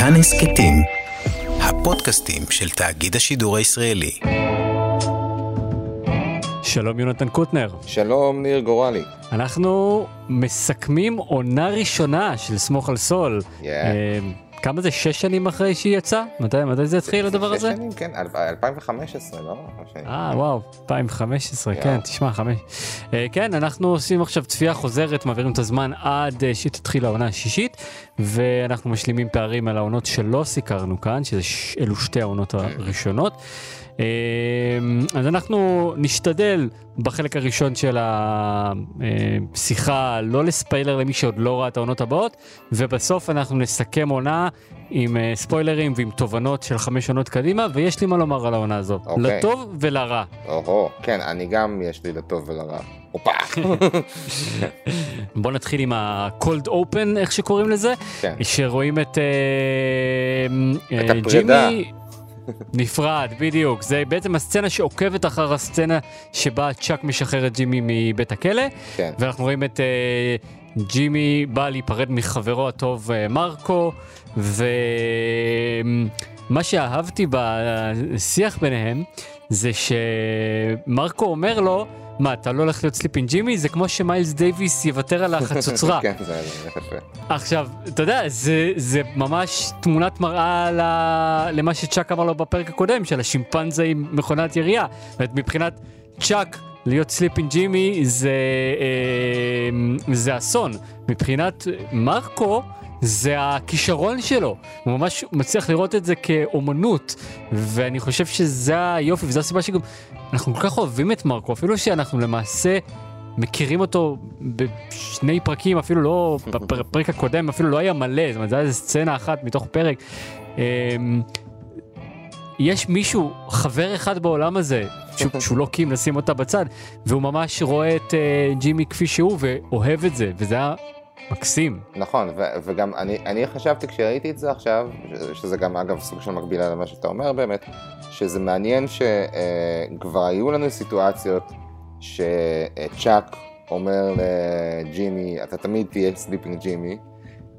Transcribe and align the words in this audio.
כאן 0.00 0.14
הסכתים, 0.14 0.74
הפודקאסטים 1.60 2.42
של 2.50 2.70
תאגיד 2.70 3.16
השידור 3.16 3.56
הישראלי. 3.56 4.18
שלום 6.62 7.00
יונתן 7.00 7.28
קוטנר. 7.28 7.68
שלום 7.86 8.42
ניר 8.42 8.60
גורלי. 8.60 9.02
אנחנו 9.32 10.06
מסכמים 10.28 11.16
עונה 11.16 11.68
ראשונה 11.68 12.38
של 12.38 12.58
סמוך 12.58 12.88
על 12.88 12.96
סול. 12.96 13.40
Yeah. 13.60 13.64
כמה 14.62 14.80
זה, 14.80 14.90
שש 14.90 15.20
שנים 15.20 15.46
אחרי 15.46 15.74
שהיא 15.74 15.98
יצאה? 15.98 16.24
מתי, 16.40 16.64
מתי 16.64 16.86
זה 16.86 16.98
התחיל 16.98 17.26
הדבר 17.26 17.52
הזה? 17.52 17.70
שש 17.70 17.76
שנים, 17.76 17.92
כן, 17.92 18.10
2015, 18.14 19.40
לא? 19.40 19.56
אה, 20.06 20.32
וואו, 20.34 20.60
2015, 20.82 21.74
Yeah. 21.74 21.82
כן, 21.82 22.00
תשמע, 22.00 22.32
חמש. 22.32 22.58
אה, 23.14 23.26
כן, 23.32 23.54
אנחנו 23.54 23.88
עושים 23.88 24.22
עכשיו 24.22 24.44
צפייה 24.44 24.74
חוזרת, 24.74 25.26
מעבירים 25.26 25.52
את 25.52 25.58
הזמן 25.58 25.90
עד 26.02 26.44
אה, 26.44 26.54
שתתחיל 26.54 27.04
העונה 27.04 27.26
השישית, 27.26 27.76
ואנחנו 28.18 28.90
משלימים 28.90 29.28
פערים 29.32 29.68
על 29.68 29.76
העונות 29.76 30.06
שלא 30.06 30.44
סיקרנו 30.44 31.00
כאן, 31.00 31.22
שאלו 31.24 31.96
שתי 31.96 32.20
העונות 32.20 32.54
הראשונות. 32.54 33.42
אה, 34.00 34.04
אז 35.20 35.26
אנחנו 35.26 35.92
נשתדל 35.96 36.68
בחלק 36.98 37.36
הראשון 37.36 37.74
של 37.74 37.98
השיחה 39.54 40.20
לא 40.20 40.44
לספיילר 40.44 40.96
למי 40.96 41.12
שעוד 41.12 41.34
לא 41.38 41.60
ראה 41.60 41.68
את 41.68 41.76
העונות 41.76 42.00
הבאות, 42.00 42.36
ובסוף 42.72 43.30
אנחנו 43.30 43.56
נסכם 43.56 44.08
עונה 44.08 44.48
עם 44.90 45.16
אה, 45.16 45.32
ספוילרים 45.34 45.92
ועם 45.96 46.10
תובנות 46.10 46.62
של 46.62 46.78
חמש 46.78 47.08
עונות 47.08 47.28
קדימה, 47.28 47.66
ויש 47.74 48.00
לי 48.00 48.06
מה 48.06 48.16
לומר 48.16 48.46
על 48.46 48.54
העונה 48.54 48.76
הזו, 48.76 48.98
אוקיי. 49.06 49.38
לטוב 49.38 49.76
ולרע. 49.80 50.24
או-הו, 50.48 50.88
כן, 51.02 51.20
אני 51.20 51.46
גם, 51.46 51.82
יש 51.84 52.04
לי 52.04 52.12
לטוב 52.12 52.48
ולרע. 52.48 52.78
הופה. 53.12 53.30
בוא 55.42 55.52
נתחיל 55.52 55.80
עם 55.80 55.92
ה-cold 55.92 56.68
open, 56.68 57.18
איך 57.18 57.32
שקוראים 57.32 57.68
לזה, 57.68 57.94
כן. 58.20 58.34
שרואים 58.42 58.98
את, 58.98 59.18
אה, 59.18 61.00
את 61.00 61.10
הפרידה. 61.10 61.70
ג'ימי 61.70 61.92
נפרד, 62.74 63.32
בדיוק. 63.40 63.82
זה 63.82 64.02
בעצם 64.08 64.34
הסצנה 64.34 64.70
שעוקבת 64.70 65.26
אחר 65.26 65.52
הסצנה 65.54 65.98
שבה 66.32 66.72
צ'אק 66.72 67.04
משחרר 67.04 67.46
את 67.46 67.56
ג'ימי 67.56 67.80
מבית 67.82 68.32
הכלא, 68.32 68.62
כן. 68.96 69.12
ואנחנו 69.18 69.44
רואים 69.44 69.64
את 69.64 69.80
אה, 69.80 70.36
ג'ימי 70.86 71.46
בא 71.46 71.68
להיפרד 71.68 72.10
מחברו 72.10 72.68
הטוב 72.68 73.10
אה, 73.10 73.28
מרקו, 73.28 73.92
ומה 74.36 74.62
שאהבתי 76.62 77.26
בשיח 77.30 78.58
ביניהם 78.58 79.02
זה 79.48 79.70
שמרקו 79.72 81.24
אומר 81.24 81.60
לו, 81.60 81.86
מה, 82.20 82.32
אתה 82.32 82.52
לא 82.52 82.62
הולך 82.62 82.84
להיות 82.84 82.94
Slippin' 82.94 83.26
Jimmy? 83.26 83.58
זה 83.58 83.68
כמו 83.68 83.88
שמיילס 83.88 84.32
דייוויס 84.32 84.84
יוותר 84.84 85.24
על 85.24 85.34
החצוצרה. 85.44 86.00
כן, 86.02 86.12
זה 86.20 86.42
יפה. 86.66 86.96
עכשיו, 87.28 87.68
אתה 87.88 88.02
יודע, 88.02 88.28
זה, 88.28 88.72
זה 88.76 89.02
ממש 89.16 89.70
תמונת 89.80 90.20
מראה 90.20 90.70
ל, 90.70 90.80
למה 91.58 91.74
שצ'אק 91.74 92.12
אמר 92.12 92.24
לו 92.24 92.34
בפרק 92.34 92.68
הקודם, 92.68 93.04
של 93.04 93.20
השימפנזה 93.20 93.84
עם 93.84 94.06
מכונת 94.12 94.56
ירייה. 94.56 94.86
זאת 95.10 95.20
אומרת, 95.20 95.34
מבחינת 95.34 95.80
צ'אק, 96.20 96.58
להיות 96.86 97.10
Slippin' 97.10 97.48
Jimmy 97.48 98.00
זה, 98.02 98.30
אה, 98.80 100.14
זה 100.14 100.36
אסון. 100.36 100.72
מבחינת 101.08 101.66
מרקו, 101.92 102.62
זה 103.00 103.34
הכישרון 103.38 104.20
שלו. 104.20 104.56
הוא 104.84 104.98
ממש 104.98 105.24
מצליח 105.32 105.70
לראות 105.70 105.94
את 105.94 106.04
זה 106.04 106.14
כאומנות, 106.14 107.14
ואני 107.52 108.00
חושב 108.00 108.26
שזה 108.26 108.94
היופי, 108.94 109.26
וזו 109.26 109.40
הסיבה 109.40 109.62
שגם 109.62 109.80
אנחנו 110.32 110.54
כל 110.54 110.60
כך 110.60 110.78
אוהבים 110.78 111.12
את 111.12 111.24
מרקו, 111.24 111.52
אפילו 111.52 111.78
שאנחנו 111.78 112.18
למעשה 112.18 112.78
מכירים 113.38 113.80
אותו 113.80 114.16
בשני 114.40 115.40
פרקים, 115.40 115.78
אפילו 115.78 116.02
לא, 116.02 116.38
בפרק 116.46 117.08
הקודם 117.08 117.48
אפילו 117.48 117.68
לא 117.68 117.78
היה 117.78 117.92
מלא, 117.92 118.22
זאת 118.28 118.36
אומרת, 118.36 118.50
זו 118.50 118.56
הייתה 118.56 118.72
סצנה 118.72 119.16
אחת 119.16 119.44
מתוך 119.44 119.66
פרק. 119.66 120.02
אמ, 120.58 121.22
יש 122.58 122.88
מישהו, 122.88 123.32
חבר 123.48 123.94
אחד 123.94 124.18
בעולם 124.18 124.56
הזה, 124.56 124.84
שהוא, 125.16 125.40
שהוא 125.40 125.58
לא 125.58 125.66
קים 125.66 125.92
לשים 125.92 126.16
אותה 126.16 126.34
בצד, 126.34 126.64
והוא 127.06 127.22
ממש 127.22 127.62
רואה 127.62 127.96
את 127.96 128.10
uh, 128.10 128.58
ג'ימי 128.58 128.86
כפי 128.86 129.06
שהוא 129.06 129.38
ואוהב 129.40 130.04
את 130.04 130.16
זה, 130.16 130.32
וזה 130.36 130.54
היה 130.54 130.74
מקסים. 131.30 131.80
נכון, 131.96 132.28
ו- 132.36 132.52
וגם 132.62 132.94
אני, 132.94 133.18
אני 133.26 133.46
חשבתי 133.46 133.86
כשראיתי 133.88 134.30
את 134.30 134.38
זה 134.38 134.50
עכשיו, 134.50 134.88
ש- 135.14 135.40
שזה 135.40 135.56
גם 135.56 135.76
אגב 135.76 136.00
סוג 136.00 136.20
של 136.20 136.30
מקבילה 136.30 136.70
למה 136.70 136.86
שאתה 136.86 137.08
אומר 137.08 137.32
באמת, 137.32 137.64
שזה 138.10 138.40
מעניין 138.40 138.86
שכבר 138.88 140.24
היו 140.24 140.50
לנו 140.50 140.70
סיטואציות 140.70 141.52
שצ'אק 142.00 143.36
אומר 143.70 144.14
לג'ימי, 144.16 145.42
אתה 145.42 145.56
תמיד 145.56 145.86
תהיה 145.90 146.16
Slippin' 146.16 146.58
Jimmy, 146.58 146.98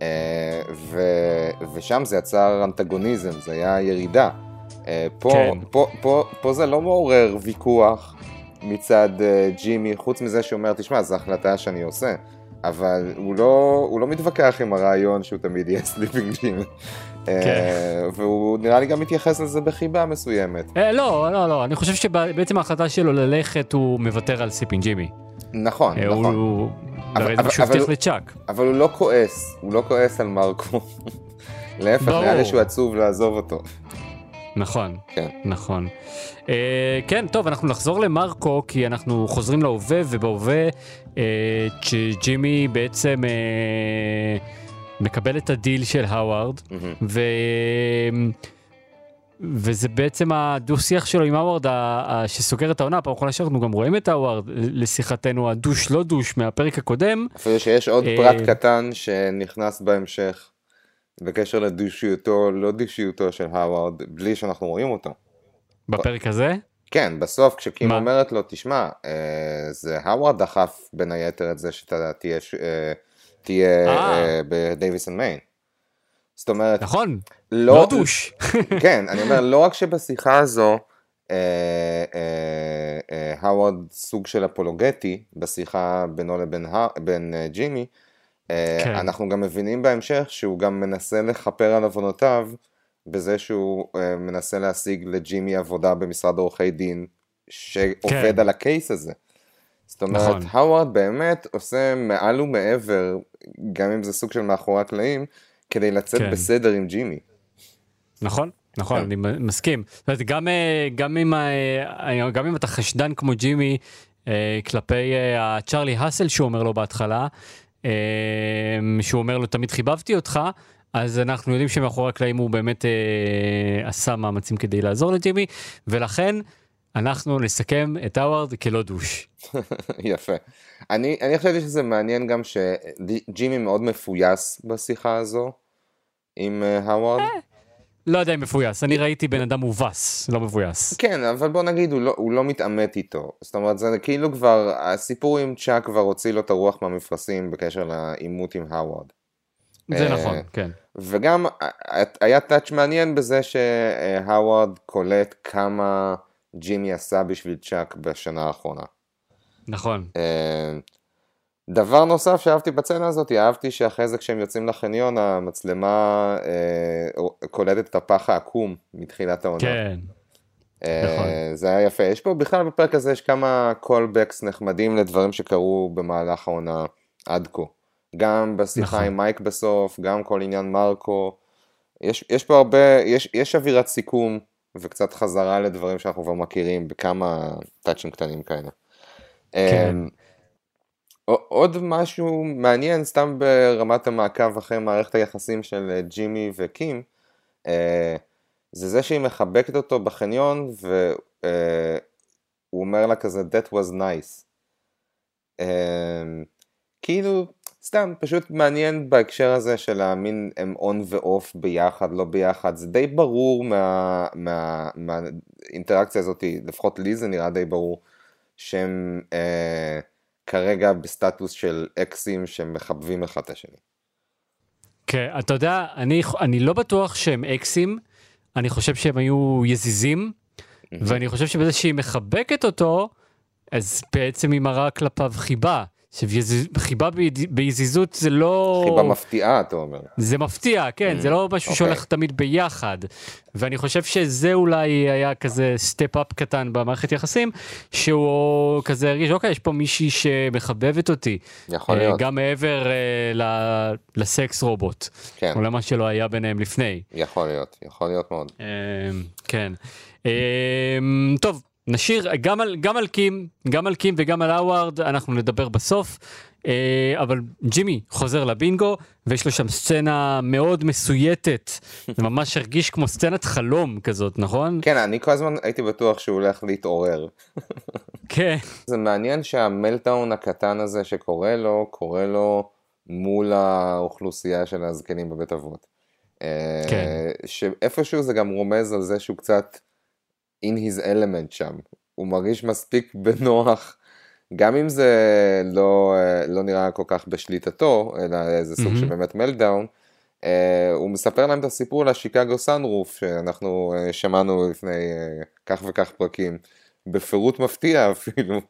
אה, 0.02 0.62
ו- 0.74 1.50
ושם 1.74 2.06
זה 2.06 2.18
יצר 2.18 2.62
אנטגוניזם, 2.64 3.32
זה 3.32 3.52
היה 3.52 3.82
ירידה. 3.82 4.30
אה, 4.88 5.08
פה, 5.20 5.30
כן. 5.30 5.60
פה, 5.72 5.88
פה, 6.02 6.24
פה 6.42 6.54
זה 6.54 6.66
לא 6.66 6.82
מעורר 6.82 7.38
ויכוח 7.42 8.16
מצד 8.64 9.10
אה, 9.22 9.50
ג'ימי, 9.64 9.96
חוץ 9.96 10.22
מזה 10.22 10.44
שהוא 10.44 10.58
אומר, 10.58 10.74
תשמע, 10.74 11.02
זו 11.02 11.16
החלטה 11.16 11.58
שאני 11.58 11.82
עושה. 11.82 12.16
אבל 12.64 13.14
הוא 13.18 13.36
לא, 13.36 13.86
הוא 13.90 14.00
לא 14.00 14.08
מתווכח 14.08 14.56
עם 14.62 14.74
הרעיון 14.74 15.24
שהוא 15.24 15.40
תמיד 15.42 15.70
יהיה 15.70 15.86
Slippin' 15.86 16.34
Jimmy. 16.42 16.64
אה, 17.28 17.34
והוא 18.14 18.58
נראה 18.60 18.80
לי 18.80 18.86
גם 18.86 19.00
מתייחס 19.00 19.40
לזה 19.40 19.62
בחיבה 19.62 20.06
מסוימת. 20.06 20.66
אה, 20.78 20.92
לא, 20.92 21.30
לא, 21.34 21.50
לא, 21.50 21.66
אני 21.66 21.76
חושב 21.76 21.94
שבעצם 21.94 22.58
ההחלטה 22.58 22.90
שלו 22.90 23.14
ללכת 23.14 23.74
הוא 23.74 24.00
מוותר 24.00 24.44
על 24.44 24.50
Slippin' 24.50 24.82
Jimmy. 24.82 25.10
נכון, 25.54 25.98
אה, 25.98 26.06
נכון. 26.06 26.36
הוא... 26.36 26.70
אבל- 27.16 27.36
שהוא 27.50 27.64
הבטיח 27.66 27.82
הוא- 27.86 27.92
לצ'אק. 27.92 28.34
אבל 28.50 28.66
הוא 28.66 28.74
לא 28.74 28.90
כועס, 28.98 29.56
הוא 29.62 29.74
לא 29.74 29.84
כועס 29.88 30.20
על 30.22 30.28
מרקו. 30.28 30.82
להפך. 31.80 32.08
נראה 32.08 32.34
לי 32.36 32.46
שהוא 32.46 32.60
עצוב 32.60 32.96
לעזוב 32.96 33.34
אותו. 33.36 33.62
נכון, 34.56 34.98
כן. 35.08 35.28
נכון. 35.46 35.88
אה, 36.50 37.00
כן, 37.08 37.28
טוב, 37.28 37.48
אנחנו 37.48 37.68
נחזור 37.68 38.00
למרקו, 38.00 38.64
כי 38.68 38.88
אנחנו 38.88 39.28
חוזרים 39.28 39.62
להווה, 39.62 40.02
ובהווה 40.10 40.70
אה, 41.18 41.68
ג'ימי 42.24 42.68
בעצם 42.68 43.22
אה, 43.24 44.38
מקבל 45.00 45.38
את 45.38 45.50
הדיל 45.50 45.84
של 45.84 46.06
האווארד, 46.06 46.56
מהמם. 46.72 46.94
ו... 47.02 47.22
וזה 49.44 49.88
בעצם 49.90 50.32
הדו-שיח 50.32 51.06
שלו 51.06 51.26
עם 51.26 51.36
האווארד 51.36 51.66
שסוגר 52.28 52.72
את 52.72 52.82
העונה, 52.82 53.02
פעם 53.02 53.14
אחרונה 53.14 53.32
שאנחנו 53.32 53.60
גם 53.60 53.72
רואים 53.72 53.96
את 53.96 54.08
האווארד, 54.08 54.44
לשיחתנו 54.56 55.50
ה 55.50 55.56
douche 55.56 55.92
לא 55.92 56.04
douche 56.04 56.38
מהפרק 56.38 56.78
הקודם. 56.78 57.28
אפילו 57.36 57.60
שיש 57.60 57.90
עוד 57.90 58.06
אה, 58.08 58.16
פרט 58.18 58.50
קטן 58.50 58.90
שנכנס 58.94 59.82
בהמשך 59.82 60.51
בקשר 61.22 61.60
לדושיותו, 61.60 62.52
לא 62.52 62.72
דושיותו 62.72 63.32
של 63.32 63.48
האווארד, 63.52 63.94
בלי 64.08 64.36
שאנחנו 64.36 64.68
רואים 64.68 64.90
אותו. 64.90 65.14
בפרק 65.90 66.28
הזה? 66.28 66.54
כן, 66.92 67.20
בסוף 67.20 67.56
כשקים 67.56 67.90
מה? 67.90 67.98
אומרת 67.98 68.32
לו, 68.32 68.42
תשמע, 68.48 68.90
אה, 69.06 69.68
זה 69.72 70.00
האווארד 70.04 70.38
דחף 70.38 70.90
בין 70.94 71.12
היתר 71.12 71.52
את 71.52 71.60
זה 71.60 71.72
שאתה 71.72 72.12
תהיה, 72.20 72.40
אה, 72.62 72.94
תהיה 73.42 73.88
אה. 73.88 74.24
אה, 74.24 74.42
בדייוויסון 74.50 75.18
מיין. 75.18 75.40
זאת 76.36 76.50
אומרת, 76.50 76.84
נכון, 76.84 77.20
לא, 77.52 77.76
לא 77.76 77.88
דוש. 77.90 78.34
כן, 78.82 79.06
אני 79.10 79.22
אומר, 79.22 79.42
לא 79.42 79.58
רק 79.58 79.74
שבשיחה 79.74 80.40
הזו, 80.40 80.80
האווארד 83.42 83.76
סוג 83.92 84.28
של 84.28 84.46
אפולוגטי, 84.46 85.24
בשיחה 85.36 86.06
בינו 86.16 86.38
לבין 86.38 86.66
בין 87.04 87.34
ג'ימי, 87.48 87.86
כן. 88.84 88.96
אנחנו 88.96 89.30
גם 89.30 89.42
מבינים 89.42 89.82
בהמשך 89.82 90.26
שהוא 90.28 90.60
גם 90.60 90.80
מנסה 90.80 91.22
לכפר 91.22 91.74
על 91.74 91.84
עוונותיו, 91.84 92.50
בזה 93.08 93.38
שהוא 93.38 93.88
אה, 93.96 94.16
מנסה 94.16 94.60
להשיג 94.60 95.06
לג'ימי 95.06 95.56
עבודה 95.56 95.96
במשרד 95.96 96.38
עורכי 96.38 96.72
דין, 96.72 97.06
שעובד 97.50 98.36
כן. 98.36 98.40
על 98.40 98.50
הקייס 98.50 98.92
הזה. 98.92 99.12
זאת 99.86 100.02
אומרת, 100.02 100.22
נכון. 100.22 100.42
האווארד 100.52 100.94
באמת 100.94 101.48
עושה 101.52 101.96
מעל 101.96 102.42
ומעבר, 102.42 103.18
גם 103.74 103.92
אם 103.92 104.04
זה 104.04 104.14
סוג 104.14 104.32
של 104.32 104.42
מאחורי 104.42 104.82
הקלעים, 104.82 105.26
כדי 105.70 105.92
לצאת 105.92 106.22
כן. 106.22 106.32
בסדר 106.32 106.72
עם 106.72 106.88
ג'ימי. 106.88 107.20
נכון, 108.22 108.50
נכון, 108.78 108.98
כן. 108.98 109.06
אני 109.06 109.16
מסכים. 109.40 109.84
זאת 109.88 110.08
אומרת, 110.08 110.22
גם, 110.22 110.48
אה, 110.48 110.88
גם, 110.96 111.18
אם, 111.18 111.34
גם 112.34 112.48
אם 112.48 112.56
אתה 112.56 112.68
חשדן 112.68 113.14
כמו 113.14 113.32
ג'ימי 113.36 113.78
אה, 114.28 114.60
כלפי 114.66 115.14
אה, 115.14 115.58
הצ'ארלי 115.58 115.96
האסל 115.96 116.28
שהוא 116.28 116.46
אומר 116.46 116.64
לו 116.64 116.74
בהתחלה, 116.74 117.22
אה, 117.22 117.28
שהוא 119.02 119.20
אומר 119.20 119.38
לו 119.38 119.46
תמיד 119.46 119.72
חיבבתי 119.72 120.16
אותך, 120.16 120.40
אז 120.94 121.20
אנחנו 121.20 121.52
יודעים 121.52 121.70
שמאחורי 121.70 122.10
הקלעים 122.10 122.38
הוא 122.38 122.50
באמת 122.50 122.86
אה, 122.86 123.88
עשה 123.88 124.16
מאמצים 124.16 124.58
כדי 124.58 124.82
לעזור 124.82 125.12
לג'ימי, 125.12 125.46
ולכן 125.88 126.36
אנחנו 126.96 127.40
נסכם 127.40 127.94
את 128.06 128.18
האווארד 128.18 128.56
כלא 128.56 128.82
douche. 128.82 129.28
יפה. 130.00 130.34
אני, 130.90 131.18
אני 131.22 131.38
חשבתי 131.38 131.62
שזה 131.62 131.84
מעניין 131.84 132.28
גם 132.28 132.42
שג'ימי 132.44 133.58
מאוד 133.58 133.82
מפויס 133.82 134.62
בשיחה 134.64 135.16
הזו 135.18 135.52
עם 136.36 136.64
אה, 136.64 136.80
האווארד. 136.80 137.22
לא 138.08 138.20
יודע 138.20 138.34
אם 138.34 138.40
מפויס, 138.40 138.84
אני 138.84 138.98
ראיתי 138.98 139.28
בן 139.28 139.42
אדם 139.42 139.60
מובס, 139.60 140.30
לא 140.30 140.40
מפויס. 140.40 140.94
כן, 140.98 141.24
אבל 141.24 141.50
בוא 141.50 141.64
נגיד, 141.64 141.92
הוא 141.92 142.02
לא, 142.02 142.14
הוא 142.18 142.32
לא 142.32 142.44
מתעמת 142.44 142.96
איתו. 142.96 143.32
זאת 143.42 143.56
אומרת, 143.56 143.80
זה 143.80 144.00
כאילו 144.00 144.32
כבר, 144.32 144.74
הסיפור 144.78 145.38
עם 145.38 145.56
צ'אק 145.56 145.86
כבר 145.86 146.00
הוציא 146.00 146.32
לו 146.32 146.40
את 146.40 146.50
הרוח 146.50 146.78
מהמפרשים 146.82 147.52
בקשר 147.52 147.84
לעימות 147.84 148.56
עם 148.56 148.66
האווארד. 148.70 149.08
זה 149.90 150.08
אה, 150.08 150.14
נכון, 150.14 150.36
כן. 150.54 150.72
וגם 150.96 151.46
אה, 151.46 152.04
היה 152.22 152.40
טאץ' 152.40 152.72
מעניין 152.72 153.16
בזה 153.16 153.44
שהאווארד 153.44 154.80
קולט 154.86 155.36
כמה 155.44 156.16
ג'ימי 156.56 156.94
עשה 156.94 157.24
בשביל 157.24 157.56
צ'אק 157.62 157.96
בשנה 157.96 158.42
האחרונה. 158.42 158.84
נכון. 159.68 160.08
דבר 161.70 162.06
נוסף 162.06 162.42
שאהבתי 162.42 162.72
בצנה 162.72 163.08
הזאת, 163.08 163.32
אהבתי 163.32 163.72
שאחרי 163.72 164.08
זה 164.08 164.18
כשהם 164.18 164.40
יוצאים 164.40 164.68
לחניון, 164.68 165.18
המצלמה 165.18 166.38
אה, 166.46 167.48
קולטת 167.52 167.90
את 167.90 167.96
הפח 167.96 168.30
העקום 168.30 168.76
מתחילת 168.94 169.46
העונה. 169.46 169.62
כן. 169.62 170.00
אה, 170.86 171.04
נכון. 171.04 171.56
זה 171.56 171.70
היה 171.70 171.82
יפה. 171.82 172.04
יש 172.04 172.22
פה 172.22 172.34
בכלל 172.34 172.64
בפרק 172.66 172.96
הזה 172.96 173.12
יש 173.12 173.22
כמה 173.22 173.74
callbacks 173.86 174.46
נחמדים 174.46 174.98
לדברים 174.98 175.32
שקרו 175.32 175.92
במהלך 175.94 176.48
העונה 176.48 176.86
עד 177.26 177.48
כה. 177.54 177.62
גם 178.18 178.58
בשיחה 178.58 178.96
נכון. 178.96 179.08
עם 179.08 179.18
מייק 179.18 179.40
בסוף, 179.40 180.00
גם 180.00 180.24
כל 180.24 180.42
עניין 180.42 180.72
מרקו. 180.72 181.38
יש, 182.02 182.26
יש 182.30 182.44
פה 182.44 182.58
הרבה, 182.58 183.02
יש, 183.06 183.30
יש 183.34 183.56
אווירת 183.56 183.88
סיכום 183.88 184.40
וקצת 184.76 185.14
חזרה 185.14 185.60
לדברים 185.60 186.00
שאנחנו 186.00 186.24
כבר 186.24 186.34
מכירים 186.34 186.88
בכמה 186.88 187.50
טאצ'ים 187.82 188.12
קטנים 188.12 188.44
כאלה. 188.44 188.70
כן. 189.52 189.90
אמ, 189.90 190.10
עוד 191.26 191.78
משהו 191.82 192.44
מעניין, 192.44 193.04
סתם 193.04 193.40
ברמת 193.40 194.08
המעקב 194.08 194.58
אחרי 194.58 194.80
מערכת 194.80 195.16
היחסים 195.16 195.64
של 195.64 195.90
אה, 195.92 196.02
ג'ימי 196.02 196.52
וקים, 196.56 197.04
אה, 197.68 198.16
זה 198.72 198.90
זה 198.90 199.04
שהיא 199.04 199.20
מחבקת 199.20 199.76
אותו 199.76 200.00
בחניון 200.00 200.72
והוא 200.82 201.52
אומר 202.74 203.08
לה 203.08 203.16
כזה 203.16 203.42
that 203.42 203.68
was 203.68 203.92
nice. 203.92 204.44
אה, 205.60 206.24
כאילו, 207.02 207.46
סתם, 207.84 208.14
פשוט 208.20 208.50
מעניין 208.50 209.10
בהקשר 209.10 209.52
הזה 209.52 209.78
של 209.78 210.02
המין 210.02 210.52
הם 210.58 210.76
און 210.76 211.02
ואוף 211.08 211.56
ביחד, 211.56 212.14
לא 212.14 212.24
ביחד, 212.24 212.76
זה 212.76 212.88
די 212.88 213.08
ברור 213.08 213.64
מה, 213.64 214.28
מה, 214.34 214.90
מהאינטראקציה 214.96 216.22
הזאת, 216.22 216.44
לפחות 216.66 217.00
לי 217.00 217.16
זה 217.16 217.28
נראה 217.28 217.50
די 217.50 217.66
ברור, 217.66 218.02
שהם 218.58 219.22
אה, 219.34 220.00
כרגע 220.52 220.94
בסטטוס 220.94 221.52
של 221.52 221.88
אקסים 222.00 222.48
שמחבבים 222.48 223.24
אחד 223.24 223.42
את 223.42 223.50
השני. 223.50 223.78
כן, 225.08 225.30
אתה 225.40 225.54
יודע, 225.54 225.88
אני, 225.96 226.22
אני 226.42 226.60
לא 226.60 226.74
בטוח 226.74 227.16
שהם 227.16 227.44
אקסים, 227.44 228.00
אני 228.56 228.70
חושב 228.70 228.96
שהם 228.96 229.18
היו 229.18 229.62
יזיזים, 229.66 230.32
ואני 230.92 231.30
חושב 231.30 231.48
שבזה 231.48 231.72
שהיא 231.72 231.94
מחבקת 231.94 232.66
אותו, 232.66 233.10
אז 233.72 234.02
בעצם 234.16 234.52
היא 234.52 234.62
מראה 234.62 234.92
כלפיו 234.92 235.32
חיבה. 235.36 235.84
עכשיו, 236.14 236.30
יז- 236.30 236.68
חיבה 236.78 237.10
ביד- 237.10 237.48
ביזיזות 237.50 238.14
זה 238.14 238.30
לא... 238.30 238.84
חיבה 238.90 239.04
מפתיעה, 239.04 239.60
אתה 239.62 239.76
אומר. 239.76 240.00
זה 240.18 240.38
מפתיע, 240.38 240.92
כן, 240.96 241.18
זה 241.20 241.30
לא 241.30 241.48
משהו 241.52 241.72
אוקיי. 241.72 241.76
שהולך 241.76 242.06
תמיד 242.06 242.38
ביחד. 242.38 242.98
ואני 243.56 243.78
חושב 243.78 244.04
שזה 244.04 244.54
אולי 244.54 244.90
היה 244.90 245.36
כזה 245.36 245.74
step-up 245.78 246.34
קטן 246.34 246.70
במערכת 246.74 247.12
יחסים, 247.12 247.52
שהוא 247.92 248.84
כזה 248.84 249.10
הרגיש, 249.10 249.32
אוקיי, 249.32 249.52
יש 249.52 249.60
פה 249.60 249.72
מישהי 249.72 250.10
שמחבבת 250.10 251.10
אותי. 251.10 251.38
יכול 251.70 251.96
אה, 251.96 252.00
להיות. 252.04 252.20
גם 252.20 252.36
מעבר 252.36 252.88
אה, 252.88 252.92
ל- 253.34 253.96
לסקס 254.22 254.64
רובוט, 254.64 255.08
כן, 255.38 255.54
או 255.56 255.62
למה 255.62 255.82
שלא 255.82 256.04
היה 256.06 256.28
ביניהם 256.28 256.60
לפני. 256.60 257.02
יכול 257.14 257.48
להיות, 257.48 257.78
יכול 257.86 258.08
להיות 258.08 258.32
מאוד. 258.32 258.52
אה, 258.60 258.66
כן. 259.48 259.74
אה, 260.26 260.32
טוב, 261.42 261.62
נשאיר 261.92 262.36
גם 262.42 262.62
על, 262.62 262.76
גם 262.76 262.98
על 262.98 263.08
קים, 263.08 263.48
גם 263.70 263.88
על 263.88 263.96
קים 263.96 264.16
וגם 264.18 264.42
על 264.42 264.52
האווארד, 264.52 265.02
אנחנו 265.02 265.34
נדבר 265.34 265.70
בסוף. 265.70 266.18
אה, 266.68 267.14
אבל 267.18 267.40
ג'ימי 267.64 268.02
חוזר 268.10 268.44
לבינגו, 268.44 268.98
ויש 269.28 269.46
לו 269.46 269.52
שם 269.52 269.68
סצנה 269.68 270.40
מאוד 270.44 270.84
מסויטת. 270.84 271.72
זה 272.18 272.24
ממש 272.24 272.58
הרגיש 272.58 272.90
כמו 272.90 273.08
סצנת 273.08 273.44
חלום 273.44 274.00
כזאת, 274.00 274.40
נכון? 274.40 274.80
כן, 274.82 274.98
אני 274.98 275.20
כל 275.20 275.32
הזמן 275.32 275.56
הייתי 275.64 275.82
בטוח 275.82 276.20
שהוא 276.20 276.36
הולך 276.36 276.64
להתעורר. 276.64 277.28
כן. 278.30 278.58
זה 278.88 278.98
מעניין 278.98 279.44
שהמלטאון 279.44 280.32
הקטן 280.32 280.80
הזה 280.80 281.04
שקורה 281.04 281.56
לו, 281.56 281.88
קורה 281.92 282.26
לו 282.26 282.70
מול 283.08 283.54
האוכלוסייה 283.54 284.66
של 284.66 284.84
הזקנים 284.84 285.30
בבית 285.30 285.52
אבות. 285.52 285.86
אה, 286.42 286.82
כן. 286.90 287.06
שאיפשהו 287.46 288.22
זה 288.22 288.34
גם 288.34 288.50
רומז 288.50 288.94
על 288.94 289.02
זה 289.02 289.20
שהוא 289.20 289.38
קצת 289.38 289.78
in 290.66 290.78
his 290.78 291.04
element 291.04 291.50
שם. 291.50 291.76
הוא 292.16 292.28
מרגיש 292.28 292.64
מספיק 292.64 293.12
בנוח, 293.24 293.98
גם 294.56 294.76
אם 294.76 294.90
זה 294.90 295.12
לא, 295.66 296.16
אה, 296.18 296.48
לא 296.48 296.64
נראה 296.64 296.92
כל 296.92 297.04
כך 297.08 297.28
בשליטתו, 297.28 298.14
אלא 298.20 298.38
איזה 298.48 298.76
סוג 298.76 298.86
מהמם. 298.86 299.00
של 299.00 299.06
באמת 299.06 299.36
מלטאון. 299.36 299.88
אה, 300.44 300.92
הוא 300.94 301.10
מספר 301.10 301.48
להם 301.48 301.60
את 301.60 301.64
הסיפור 301.64 302.02
על 302.02 302.08
השיקגו 302.08 302.58
סאנרוף, 302.58 303.18
שאנחנו 303.18 303.94
אה, 303.98 304.14
שמענו 304.14 304.70
לפני 304.70 304.90
אה, 304.90 305.44
כך 305.66 305.84
וכך 305.88 306.12
פרקים, 306.12 306.58
בפירוט 307.08 307.60
מפתיע 307.60 308.08
אפילו. 308.12 308.62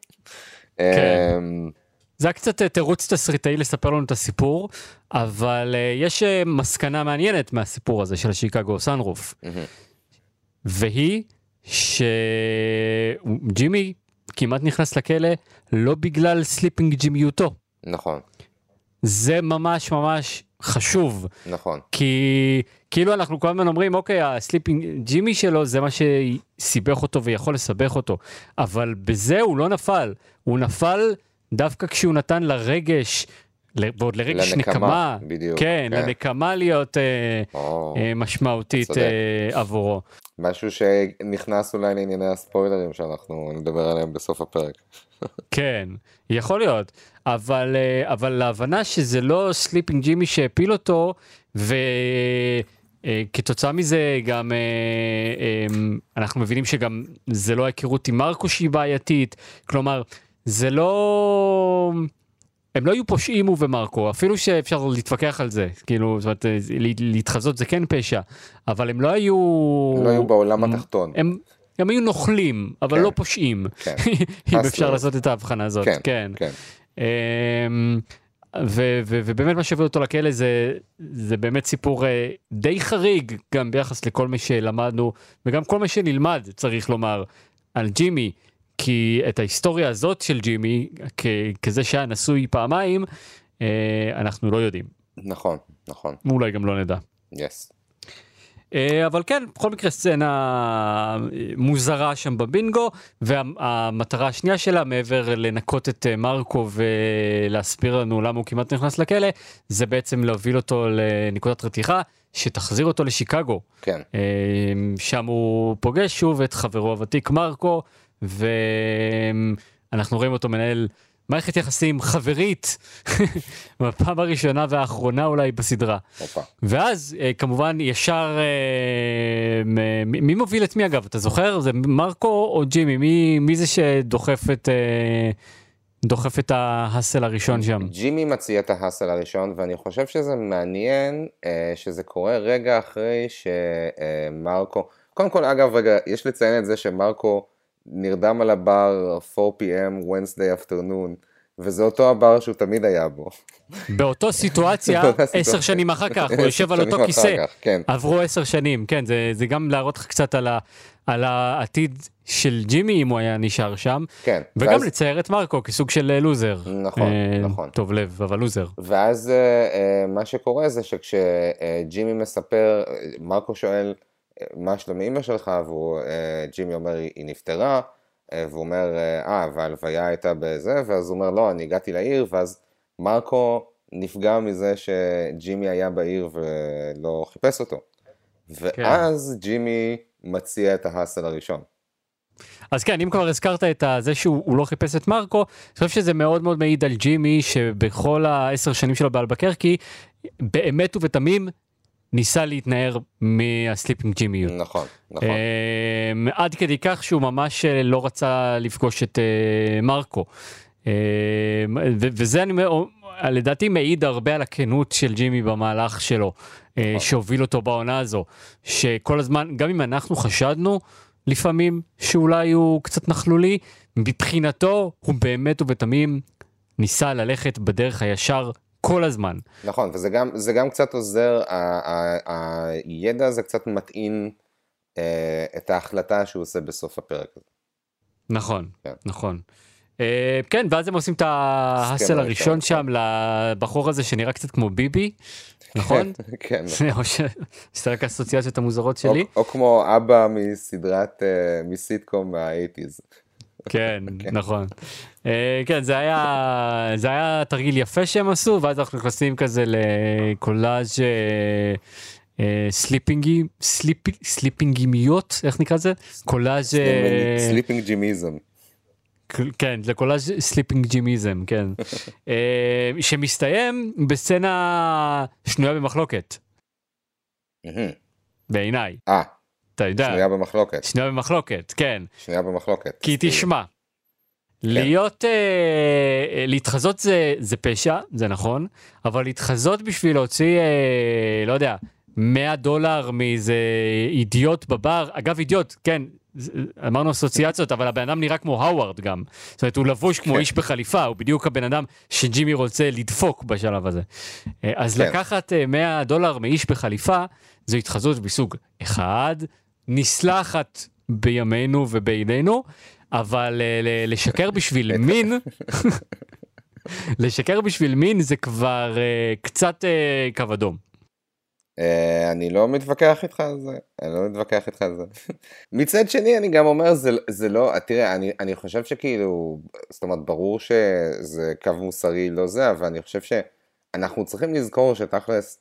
כן. 0.78 1.36
אמ, 1.38 1.72
זה 2.18 2.28
היה 2.28 2.34
קצת 2.34 2.62
תירוץ 2.62 3.14
תסריטאי 3.14 3.58
לספר 3.58 3.90
לנו 3.90 4.06
את 4.06 4.12
הסיפור, 4.12 4.70
אבל 5.14 5.76
יש 6.02 6.24
מסקנה 6.46 7.04
מעניינת 7.04 7.54
מהסיפור 7.54 8.02
הזה 8.02 8.18
של 8.18 8.30
ה 8.30 8.36
Chicago 8.36 8.80
sunroof. 8.80 9.34
מהמם. 9.44 9.66
והיא 10.66 11.24
שג'ימי 11.64 13.54
כמעט 14.36 14.64
נכנס 14.64 14.98
לכלא 14.98 15.30
לא 15.74 15.96
בגלל 15.96 16.44
Slippin' 16.44 16.96
ג'ימיותו. 16.96 17.54
נכון, 17.86 18.20
זה 19.02 19.42
ממש 19.42 19.92
ממש 19.92 20.44
חשוב, 20.64 21.28
נכון, 21.46 21.80
כי 21.92 22.62
כאילו 22.92 23.14
אנחנו 23.14 23.40
כל 23.40 23.48
הזמן 23.48 23.68
אומרים 23.68 23.96
אוקיי 23.96 24.22
ה 24.22 24.29
Slippin' 24.29 24.86
Jimmy 25.04 25.34
שלו 25.34 25.66
זה 25.66 25.82
מה 25.82 25.88
שסיבך 25.92 27.02
אותו 27.02 27.24
ויכול 27.24 27.54
לסבך 27.54 27.96
אותו, 27.96 28.18
אבל 28.58 28.94
בזה 28.94 29.42
הוא 29.42 29.58
לא 29.58 29.70
נפל, 29.70 30.14
הוא 30.44 30.60
נפל 30.60 31.16
דווקא 31.54 31.88
כשהוא 31.88 32.14
נתן 32.14 32.44
לרגש, 32.44 33.28
ועוד 33.76 34.16
לרגש 34.16 34.54
נקמה, 34.54 35.18
בדיוק, 35.22 35.60
כן, 35.60 35.88
כן. 35.92 35.98
לנקמה 35.98 36.56
להיות 36.56 36.98
אה, 36.98 37.04
או, 37.54 37.94
אה, 37.98 38.14
משמעותית 38.16 38.88
צודק. 38.88 39.00
אה, 39.00 39.60
עבורו. 39.60 40.02
משהו 40.40 40.72
שנכנס 40.72 41.74
אולי 41.74 41.96
לענייני 41.96 42.28
הספוילרים 42.28 42.94
שאנחנו 42.94 43.52
נדבר 43.56 43.90
עליהם 43.90 44.14
בסוף 44.14 44.42
הפרק. 44.42 44.74
כן, 45.52 45.90
יכול 46.30 46.60
להיות, 46.60 46.92
אבל, 47.26 47.76
אה, 47.76 48.14
אבל 48.14 48.30
להבנה 48.30 48.84
שזה 48.84 49.22
לא 49.22 49.50
Slippin' 49.52 50.04
Jimmy 50.04 50.26
שהפיל 50.26 50.72
אותו, 50.72 51.14
וכתוצאה 53.06 53.72
מזה 53.72 54.20
גם 54.26 54.52
אה, 54.52 54.58
אה, 55.40 55.68
אנחנו 56.18 56.42
מבינים 56.42 56.66
שגם 56.66 57.04
זה 57.30 57.56
לא 57.56 57.64
ההיכרות 57.64 58.08
עם 58.08 58.18
מרקו 58.18 58.50
שהיא 58.50 58.70
בעייתית, 58.70 59.36
כלומר, 59.66 60.02
זה 60.46 60.70
לא... 60.70 61.92
הם 62.76 62.86
לא 62.86 62.92
היו 62.92 63.06
פושעים 63.06 63.48
הוא 63.48 63.58
ומרקו, 63.60 64.10
אפילו 64.10 64.38
שאפשר 64.38 64.88
להתווכח 64.88 65.42
על 65.42 65.52
זה, 65.52 65.68
כאילו, 65.88 66.22
זאת 66.22 66.26
אומרת, 66.26 66.46
אה, 66.46 66.58
לה- 66.80 66.90
להתחזות 67.00 67.58
זה 67.58 67.66
כן 67.66 67.84
פשע, 67.90 68.22
אבל 68.68 68.90
הם 68.90 69.02
לא 69.02 69.10
היו... 69.10 69.36
הם 69.98 70.04
לא 70.04 70.10
היו 70.10 70.24
בעולם 70.24 70.64
התחתון. 70.64 71.12
הם, 71.16 71.38
הם 71.80 71.90
היו 71.90 72.02
נוכלים, 72.02 72.74
אבל 72.82 72.98
כן. 72.98 73.04
לא 73.04 73.12
פושעים, 73.16 73.66
כן. 73.84 73.96
אם 74.54 74.60
אפשר. 74.60 74.92
לעשות 74.92 75.16
את 75.16 75.28
ההבחנה 75.28 75.66
הזאת, 75.66 75.86
כן, 75.86 75.98
כן. 76.04 76.32
כן. 76.36 76.50
אמ, 76.98 78.00
ו- 78.66 79.02
ו- 79.06 79.22
ובאמת 79.26 79.56
מה 79.56 79.64
שהביא 79.64 79.84
אותו 79.84 80.00
לכלא 80.00 80.32
זה, 80.32 80.74
זה 81.00 81.38
באמת 81.38 81.66
סיפור 81.66 82.06
אה, 82.06 82.30
די 82.52 82.80
חריג 82.80 83.36
גם 83.56 83.72
ביחס 83.72 84.06
לכל 84.06 84.28
מה 84.28 84.38
שלמדנו 84.38 85.14
וגם 85.46 85.64
כל 85.64 85.80
מה 85.80 85.88
שנלמד 85.88 86.48
צריך 86.56 86.90
לומר 86.90 87.24
על 87.74 87.90
ג'ימי 87.90 88.32
כי 88.78 89.22
את 89.30 89.40
ההיסטוריה 89.40 89.90
הזאת 89.90 90.22
של 90.22 90.40
ג'ימי 90.40 90.90
כ- 91.18 91.26
כזה 91.62 91.84
שהיה 91.84 92.06
נשוי 92.06 92.48
פעמיים 92.48 93.06
אה, 93.62 94.12
אנחנו 94.16 94.52
לא 94.52 94.58
יודעים 94.58 94.86
נכון, 95.18 95.58
נכון, 95.90 96.16
ואולי 96.26 96.52
גם 96.52 96.66
לא 96.66 96.82
נדע. 96.82 96.98
יס. 97.38 97.72
אה, 98.74 99.06
אבל 99.06 99.24
כן, 99.28 99.44
בכל 99.56 99.70
מקרה 99.70 99.90
סצנה 99.90 100.28
אה, 101.34 101.50
מוזרה 101.58 102.16
שם 102.16 102.38
בבינגו, 102.38 102.92
והמטרה 103.22 104.28
השנייה 104.28 104.58
שלה, 104.58 104.84
מעבר 104.84 105.36
לנקות 105.36 105.90
את 105.90 106.08
מרקו 106.18 106.68
ולהסביר 106.72 107.98
לנו 107.98 108.22
למה 108.22 108.38
הוא 108.38 108.46
כמעט 108.46 108.74
נכנס 108.74 109.00
לכלא, 109.00 109.28
זה 109.68 109.86
בעצם 109.86 110.24
להוביל 110.24 110.58
אותו 110.58 110.88
לנקודת 110.90 111.66
רתיחה, 111.66 112.02
שתחזיר 112.34 112.86
אותו 112.86 113.04
לשיקגו. 113.04 113.62
כן, 113.82 114.02
שם 115.00 115.26
הוא 115.26 115.76
פוגש 115.80 116.20
שוב 116.20 116.42
את 116.42 116.54
חברו 116.54 116.92
הוותיק 116.92 117.30
מרקו, 117.30 117.82
ואנחנו 118.22 120.18
רואים 120.18 120.32
אותו 120.32 120.50
מנהל 120.50 120.88
מערכת 121.30 121.58
יחסים 121.58 122.02
חברית, 122.02 122.78
בפעם 123.80 124.20
הראשונה 124.20 124.66
והאחרונה 124.70 125.26
אולי 125.26 125.52
בסדרה. 125.52 125.98
הופה. 126.20 126.42
ואז 126.64 127.16
אה, 127.20 127.32
כמובן 127.38 127.82
ישר 127.82 128.38
אה, 128.38 129.64
מי 130.06 130.36
מוביל 130.36 130.64
את 130.64 130.76
מי 130.76 130.86
אגב 130.86 131.06
אתה 131.06 131.20
זוכר 131.20 131.60
זה 131.60 131.72
מרקו 131.74 132.52
או 132.54 132.64
ג'ימי 132.68 132.98
מי 132.98 133.40
מי 133.40 133.56
זה 133.56 133.68
שדוחף 133.68 134.42
את 134.54 134.70
אה, 134.70 135.32
דוחף 136.06 136.40
את 136.40 136.52
ההאסל 136.52 137.24
הראשון 137.24 137.62
שם. 137.64 137.88
ג'ימי 137.88 138.26
מציע 138.26 138.60
את 138.60 138.70
ההאסל 138.70 139.10
הראשון, 139.10 139.54
ואני 139.58 139.78
חושב 139.78 140.08
שזה 140.08 140.36
מעניין 140.36 141.28
אה, 141.46 141.74
שזה 141.76 142.04
קורה 142.04 142.38
רגע 142.38 142.80
אחרי 142.80 143.28
שמרקו, 143.30 144.88
קודם 145.14 145.30
כל 145.30 145.46
אגב 145.46 145.76
רגע, 145.76 145.98
יש 146.08 146.26
לציין 146.28 146.60
את 146.60 146.66
זה 146.66 146.78
שמרקו 146.78 147.46
נרדם 147.86 148.42
על 148.42 148.50
הבר 148.50 149.18
4pm 149.38 150.06
Wednesday 150.06 150.62
afternoon. 150.62 151.32
וזה 151.60 151.84
אותו 151.84 152.10
הבר 152.10 152.40
שהוא 152.40 152.56
תמיד 152.56 152.86
היה 152.86 153.08
בו. 153.10 153.30
באותו 153.90 154.34
סיטואציה, 154.34 155.02
עשר 155.34 155.60
שנים 155.60 155.90
אחר 155.90 156.10
כך, 156.10 156.32
הוא 156.32 156.46
יושב 156.46 156.72
על 156.72 156.82
אותו 156.82 157.06
כיסא. 157.06 157.46
כן. 157.62 157.82
עברו 157.88 158.20
עשר 158.20 158.44
שנים, 158.44 158.86
כן, 158.86 159.06
זה, 159.06 159.32
זה 159.34 159.46
גם 159.46 159.70
להראות 159.70 159.98
לך 159.98 160.06
קצת 160.08 160.36
על, 160.36 160.48
ה, 160.48 160.60
על 161.08 161.24
העתיד 161.24 161.98
של 162.26 162.64
ג'ימי, 162.66 163.02
אם 163.02 163.08
הוא 163.08 163.20
היה 163.20 163.38
נשאר 163.38 163.76
שם. 163.76 164.04
כן. 164.24 164.42
וגם 164.58 164.74
ואז... 164.74 164.84
לצייר 164.84 165.20
את 165.20 165.30
מרקו 165.30 165.64
כסוג 165.64 165.90
של 165.90 166.20
לוזר. 166.22 166.58
נכון, 166.66 167.04
אה, 167.04 167.38
נכון. 167.40 167.70
טוב 167.70 167.94
לב, 167.94 168.20
אבל 168.24 168.40
לוזר. 168.40 168.68
ואז 168.78 169.30
אה, 169.30 169.36
אה, 169.74 170.08
מה 170.08 170.26
שקורה 170.26 170.70
זה 170.70 170.84
שכשג'ימי 170.84 172.14
מספר, 172.14 172.84
מרקו 173.20 173.56
שואל, 173.56 173.94
מה 174.56 174.78
שלום 174.78 175.02
אמא 175.02 175.22
שלך, 175.22 175.52
וג'ימי 175.68 176.74
אומר, 176.74 176.96
היא 176.96 177.26
נפטרה. 177.26 177.82
והוא 178.34 178.60
אומר, 178.60 178.96
אה, 179.26 179.48
וההלוויה 179.56 180.08
הייתה 180.08 180.34
בזה, 180.34 180.76
ואז 180.88 181.10
הוא 181.10 181.16
אומר, 181.16 181.32
לא, 181.32 181.52
אני 181.52 181.64
הגעתי 181.64 181.92
לעיר, 181.92 182.26
ואז 182.30 182.62
מרקו 183.00 183.66
נפגע 183.92 184.40
מזה 184.40 184.74
שג'ימי 184.76 185.70
היה 185.70 185.90
בעיר 185.90 186.30
ולא 186.34 187.26
חיפש 187.34 187.60
אותו. 187.60 187.80
כן. 188.56 188.82
ואז 188.82 189.32
כן. 189.34 189.40
ג'ימי 189.40 189.98
מציע 190.24 190.76
את 190.76 190.86
ה 190.86 190.92
hustle 190.92 191.26
הראשון. 191.26 191.62
אז 192.72 192.84
כן, 192.84 193.02
אם 193.02 193.10
כבר 193.10 193.28
הזכרת 193.28 193.64
את 193.64 193.84
זה 194.00 194.16
שהוא 194.16 194.58
לא 194.58 194.66
חיפש 194.66 194.96
את 194.96 195.08
מרקו, 195.08 195.38
אני 195.38 195.74
חושב 195.74 195.90
שזה 196.02 196.14
מאוד 196.14 196.44
מאוד 196.44 196.60
מעיד 196.60 196.86
על 196.86 196.94
ג'ימי, 196.94 197.42
שבכל 197.42 198.26
העשר 198.26 198.74
שנים 198.74 198.96
שלו 198.96 199.12
באלבקרקי, 199.12 199.78
באמת 200.42 200.96
ובתמים 200.96 201.48
ניסה 202.14 202.46
להתנער 202.46 202.98
מה 203.22 203.41
Slippin' 203.41 204.16
ג'ימיות. 204.16 204.52
נכון, 204.58 204.88
נכון. 205.12 205.30
אה, 205.30 206.32
עד 206.36 206.56
כדי 206.56 206.78
כך 206.78 207.04
שהוא 207.04 207.22
ממש 207.22 207.66
אה, 207.66 207.84
לא 207.84 208.06
רצה 208.06 208.58
לפגוש 208.60 209.04
את 209.04 209.18
אה, 209.18 209.82
מרקו. 209.86 210.26
אה, 210.84 210.88
וזה 212.00 212.44
אני 212.44 212.54
לדעתי 213.24 213.70
מעיד 213.70 214.04
הרבה 214.04 214.36
על 214.36 214.42
הכנות 214.42 214.92
של 214.92 215.14
ג'ימי 215.14 215.42
במהלך 215.42 216.02
שלו, 216.02 216.34
נכון. 216.78 217.00
שהוביל 217.00 217.42
אותו 217.42 217.62
בעונה 217.62 218.00
הזו, 218.00 218.26
שכל 218.64 219.20
הזמן, 219.20 219.58
גם 219.58 219.70
אם 219.70 219.82
אנחנו 219.82 220.16
חשדנו 220.16 220.80
לפעמים 221.28 221.82
שאולי 221.98 222.52
הוא 222.52 222.84
קצת 222.84 223.08
נכלולי, 223.08 223.58
מבחינתו 223.98 224.92
הוא 225.00 225.16
באמת 225.22 225.62
ובתמים 225.62 226.20
ניסה 226.80 227.14
ללכת 227.14 227.60
בדרך 227.60 228.02
הישר 228.02 228.52
כל 228.82 229.04
הזמן. 229.04 229.38
נכון, 229.64 229.92
וזה 229.94 230.10
גם, 230.10 230.32
גם 230.56 230.70
קצת 230.70 230.94
עוזר, 230.94 231.42
הידע 232.86 233.26
הזה 233.28 233.44
קצת 233.44 233.68
מטעין 233.68 234.32
אה, 234.98 235.46
את 235.58 235.70
ההחלטה 235.70 236.26
שהוא 236.26 236.42
עושה 236.42 236.62
בסוף 236.62 236.98
הפרק 236.98 237.28
הזה. 237.38 237.46
נכון, 238.30 238.70
כן. 238.84 238.94
נכון. 239.06 239.42
אה, 240.00 240.40
כן, 240.50 240.68
ואז 240.70 240.88
הם 240.88 240.94
עושים 240.94 241.14
את 241.14 241.22
ההאסל 241.22 242.20
הראשון 242.20 242.62
שם 242.62 242.86
לבחור 242.90 243.90
הזה 243.90 244.04
שנראה 244.04 244.34
קצת 244.34 244.52
כמו 244.52 244.70
ביבי, 244.70 245.12
נכון? 245.76 246.14
כן. 246.40 246.66
או 246.98 247.04
שזה 247.04 247.92
רק 247.92 248.04
האסוציאציות 248.04 248.58
המוזרות 248.58 248.98
שלי. 248.98 249.26
או 249.36 249.44
כמו 249.44 249.84
אבא 249.96 250.28
מסדרת, 250.30 251.24
אה, 251.24 251.62
מסיטקום 251.66 252.32
מה-80's. 252.32 253.02
כן, 253.70 254.04
כן, 254.20 254.30
נכון. 254.32 254.68
אה, 255.26 255.62
כן, 255.66 255.84
זה 255.84 255.98
היה, 255.98 256.92
זה 256.96 257.08
היה 257.08 257.44
תרגיל 257.50 257.78
יפה 257.78 258.06
שהם 258.06 258.30
עשו, 258.30 258.60
ואז 258.62 258.80
אנחנו 258.80 258.98
נכנסים 258.98 259.36
כזה 259.36 259.64
לקולאז' 259.68 261.00
סליפינגי, 262.70 263.44
סליפינגימיות, 264.24 265.42
איך 265.44 265.60
נקרא 265.60 265.76
לזה? 265.78 265.94
קולאז'... 266.26 266.78
Slippin' 267.38 267.86
Jimmyism. 267.86 268.38
כן, 269.58 269.84
זה 269.84 269.94
קולאז' 269.94 270.34
Slippin' 270.40 270.88
Jimmyism, 270.88 271.44
כן. 271.48 271.68
אה, 272.28 272.92
שמסתיים 273.00 273.94
בסצנה 274.08 275.26
שנויה 275.48 275.74
במחלוקת. 275.74 276.38
בעיניי. 278.50 278.98
אה. 279.08 279.24
אתה 279.82 279.90
יודע. 279.90 280.06
שנויה 280.06 280.28
במחלוקת. 280.28 280.84
שנויה 280.84 281.08
במחלוקת, 281.08 281.74
כן. 281.78 282.04
שנויה 282.18 282.42
במחלוקת. 282.42 282.98
כי 283.02 283.18
תשמע, 283.20 283.64
כן. 283.64 284.68
להיות, 284.70 285.26
אה, 285.26 286.46
להתחזות 286.48 287.00
זה, 287.00 287.34
זה 287.40 287.58
פשע, 287.58 288.00
זה 288.14 288.28
נכון, 288.28 288.68
אבל 289.06 289.24
להתחזות 289.24 289.82
בשביל 289.82 290.14
להוציא, 290.16 290.60
אה, 290.60 291.44
לא 291.48 291.54
יודע, 291.54 291.76
100 292.18 292.56
דולר 292.56 293.12
מאיזה 293.12 293.56
אידיוט 294.10 294.66
בבר, 294.66 295.08
אגב 295.14 295.40
אידיוט, 295.40 295.76
כן, 295.84 296.02
אמרנו 296.88 297.12
אסוציאציות, 297.12 297.72
אבל 297.72 297.88
הבן 297.88 298.02
אדם 298.10 298.20
נראה 298.20 298.38
כמו 298.38 298.64
האווארד 298.64 299.00
גם. 299.00 299.24
זאת 299.52 299.62
אומרת, 299.62 299.78
הוא 299.78 299.86
לבוש 299.86 300.20
כמו 300.20 300.34
כן. 300.34 300.40
איש 300.40 300.54
בחליפה, 300.54 301.04
הוא 301.04 301.16
בדיוק 301.16 301.48
הבן 301.48 301.64
אדם 301.64 301.84
שג'ימי 302.10 302.54
רוצה 302.54 302.92
לדפוק 302.92 303.44
בשלב 303.44 303.88
הזה. 303.88 304.02
אה, 304.64 304.72
אז 304.76 304.98
כן. 304.98 305.08
לקחת 305.08 305.54
100 305.68 305.98
אה, 305.98 306.04
דולר 306.04 306.38
מאיש 306.38 306.66
בחליפה, 306.66 307.26
זו 307.66 307.78
התחזות 307.78 308.24
מסוג 308.24 308.56
אחד, 308.82 309.36
נסלחת 309.88 310.80
בימינו 311.10 311.86
ובינינו, 311.90 312.64
אבל 313.12 313.62
uh, 313.62 314.08
לשקר 314.10 314.52
בשביל 314.52 314.98
מין, 314.98 315.34
לשקר 317.20 317.62
בשביל 317.62 317.96
מין 317.96 318.22
זה 318.22 318.36
כבר 318.36 318.96
uh, 318.96 319.40
קצת 319.42 319.84
uh, 319.84 320.38
קו 320.38 320.54
אדום. 320.54 320.78
אני 322.32 322.50
לא 322.50 322.68
מתווכח 322.68 323.24
איתך 323.24 323.40
על 323.40 323.60
זה, 323.60 323.78
אני 324.02 324.14
לא 324.14 324.30
מתווכח 324.30 324.68
איתך 324.68 324.82
על 324.82 324.96
זה. 324.96 325.04
מצד 325.72 326.10
שני 326.10 326.38
אני 326.38 326.50
גם 326.50 326.66
אומר 326.66 326.94
זה, 326.94 327.12
זה 327.30 327.50
לא, 327.50 327.74
תראה 327.88 328.16
אני, 328.16 328.32
אני 328.40 328.56
חושב 328.56 328.84
שכאילו, 328.84 329.60
זאת 329.90 330.04
אומרת 330.04 330.20
ברור 330.26 330.60
שזה 330.60 331.54
קו 331.64 331.74
מוסרי 331.74 332.30
לא 332.30 332.48
זה, 332.48 332.72
אבל 332.72 332.86
אני 332.86 333.02
חושב 333.02 333.20
שאנחנו 333.22 334.26
צריכים 334.26 334.54
לזכור 334.54 334.96
שתכלס 334.96 335.60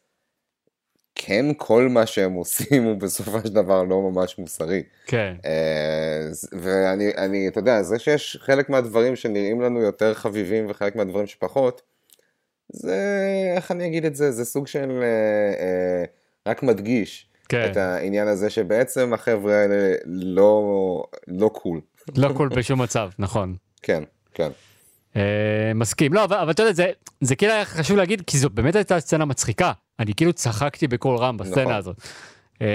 כן 1.14 1.46
כל 1.56 1.88
מה 1.88 2.06
שהם 2.06 2.32
עושים 2.32 2.84
הוא 2.84 2.96
בסופו 2.96 3.40
של 3.44 3.54
דבר 3.54 3.82
לא 3.82 4.10
ממש 4.10 4.38
מוסרי. 4.38 4.82
כן. 5.06 5.34
אה, 5.44 6.28
ואני, 6.52 7.10
אני, 7.16 7.48
אתה 7.48 7.58
יודע, 7.58 7.82
זה 7.82 7.98
שיש 7.98 8.38
חלק 8.40 8.70
מהדברים 8.70 9.16
שנראים 9.16 9.60
לנו 9.60 9.80
יותר 9.80 10.14
חביבים 10.14 10.70
וחלק 10.70 10.96
מהדברים 10.96 11.26
שפחות, 11.26 11.82
זה, 12.72 13.26
איך 13.56 13.70
אני 13.70 13.86
אגיד 13.86 14.04
את 14.04 14.14
זה, 14.14 14.32
זה 14.32 14.44
סוג 14.44 14.66
של 14.66 15.02
אה, 15.02 15.64
אה, 15.64 16.04
רק 16.46 16.62
מדגיש 16.62 17.26
כן. 17.48 17.68
את 17.70 17.76
העניין 17.76 18.28
הזה 18.28 18.50
שבעצם 18.50 19.12
החבר'ה 19.14 19.54
האלה 19.54 19.94
לא, 20.06 21.04
לא 21.28 21.48
קול. 21.48 21.80
לא 22.16 22.32
קול 22.36 22.48
בשום 22.48 22.82
מצב, 22.82 23.10
נכון. 23.18 23.56
כן, 23.82 24.02
כן. 24.34 24.50
אה, 25.16 25.72
מסכים 25.74 26.12
לא 26.12 26.24
אבל, 26.24 26.36
אבל 26.36 26.50
אתה 26.50 26.62
יודע 26.62 26.72
זה 26.72 26.90
זה 27.20 27.36
כאילו 27.36 27.52
היה 27.52 27.64
חשוב 27.64 27.96
להגיד 27.96 28.22
כי 28.26 28.38
זו 28.38 28.50
באמת 28.50 28.76
הייתה 28.76 29.00
סצנה 29.00 29.24
מצחיקה 29.24 29.72
אני 29.98 30.14
כאילו 30.14 30.32
צחקתי 30.32 30.88
בקול 30.88 31.16
רם 31.16 31.36
בסצנה 31.36 31.62
נכון. 31.62 31.74
הזאת. 31.74 31.96
אה, 32.62 32.66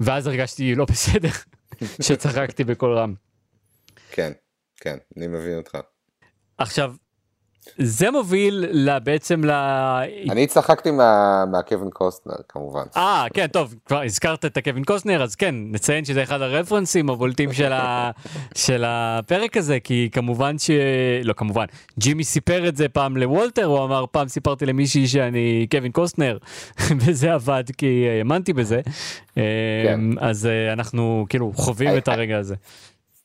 ואז 0.00 0.26
הרגשתי 0.26 0.74
לא 0.74 0.84
בסדר 0.84 1.30
שצחקתי 2.06 2.64
בקול 2.64 2.98
רם. 2.98 3.14
כן 4.10 4.32
כן 4.76 4.96
אני 5.16 5.26
מבין 5.26 5.56
אותך. 5.56 5.78
עכשיו 6.58 6.94
זה 7.78 8.10
מוביל 8.10 8.88
בעצם 9.04 9.44
ל... 9.44 9.50
אני 10.30 10.46
צחקתי 10.46 10.90
מהקווין 11.50 11.90
קוסטנר 11.90 12.34
כמובן. 12.48 12.82
אה 12.96 13.26
כן 13.34 13.46
טוב 13.46 13.74
כבר 13.86 14.02
הזכרת 14.02 14.44
את 14.44 14.56
הקווין 14.56 14.84
קוסטנר 14.84 15.22
אז 15.22 15.34
כן 15.34 15.54
נציין 15.58 16.04
שזה 16.04 16.22
אחד 16.22 16.42
הרפרנסים 16.42 17.10
הבולטים 17.10 17.52
של, 17.52 17.72
ה... 17.72 18.10
של 18.64 18.84
הפרק 18.86 19.56
הזה 19.56 19.80
כי 19.80 20.08
כמובן 20.12 20.58
ש... 20.58 20.70
לא 21.24 21.32
כמובן 21.32 21.64
ג'ימי 21.98 22.24
סיפר 22.24 22.68
את 22.68 22.76
זה 22.76 22.88
פעם 22.88 23.16
לוולטר 23.16 23.64
הוא 23.64 23.84
אמר 23.84 24.04
פעם 24.10 24.28
סיפרתי 24.28 24.66
למישהי 24.66 25.08
שאני 25.08 25.66
קווין 25.70 25.92
קוסטנר 25.92 26.38
וזה 27.00 27.32
עבד 27.32 27.64
כי 27.78 28.06
האמנתי 28.18 28.52
בזה 28.52 28.80
כן. 29.34 29.40
אמ, 29.94 30.18
אז 30.20 30.46
אה, 30.46 30.72
אנחנו 30.72 31.26
כאילו 31.28 31.52
חווים 31.54 31.96
את 31.96 32.08
הרגע 32.08 32.38
הזה. 32.38 32.54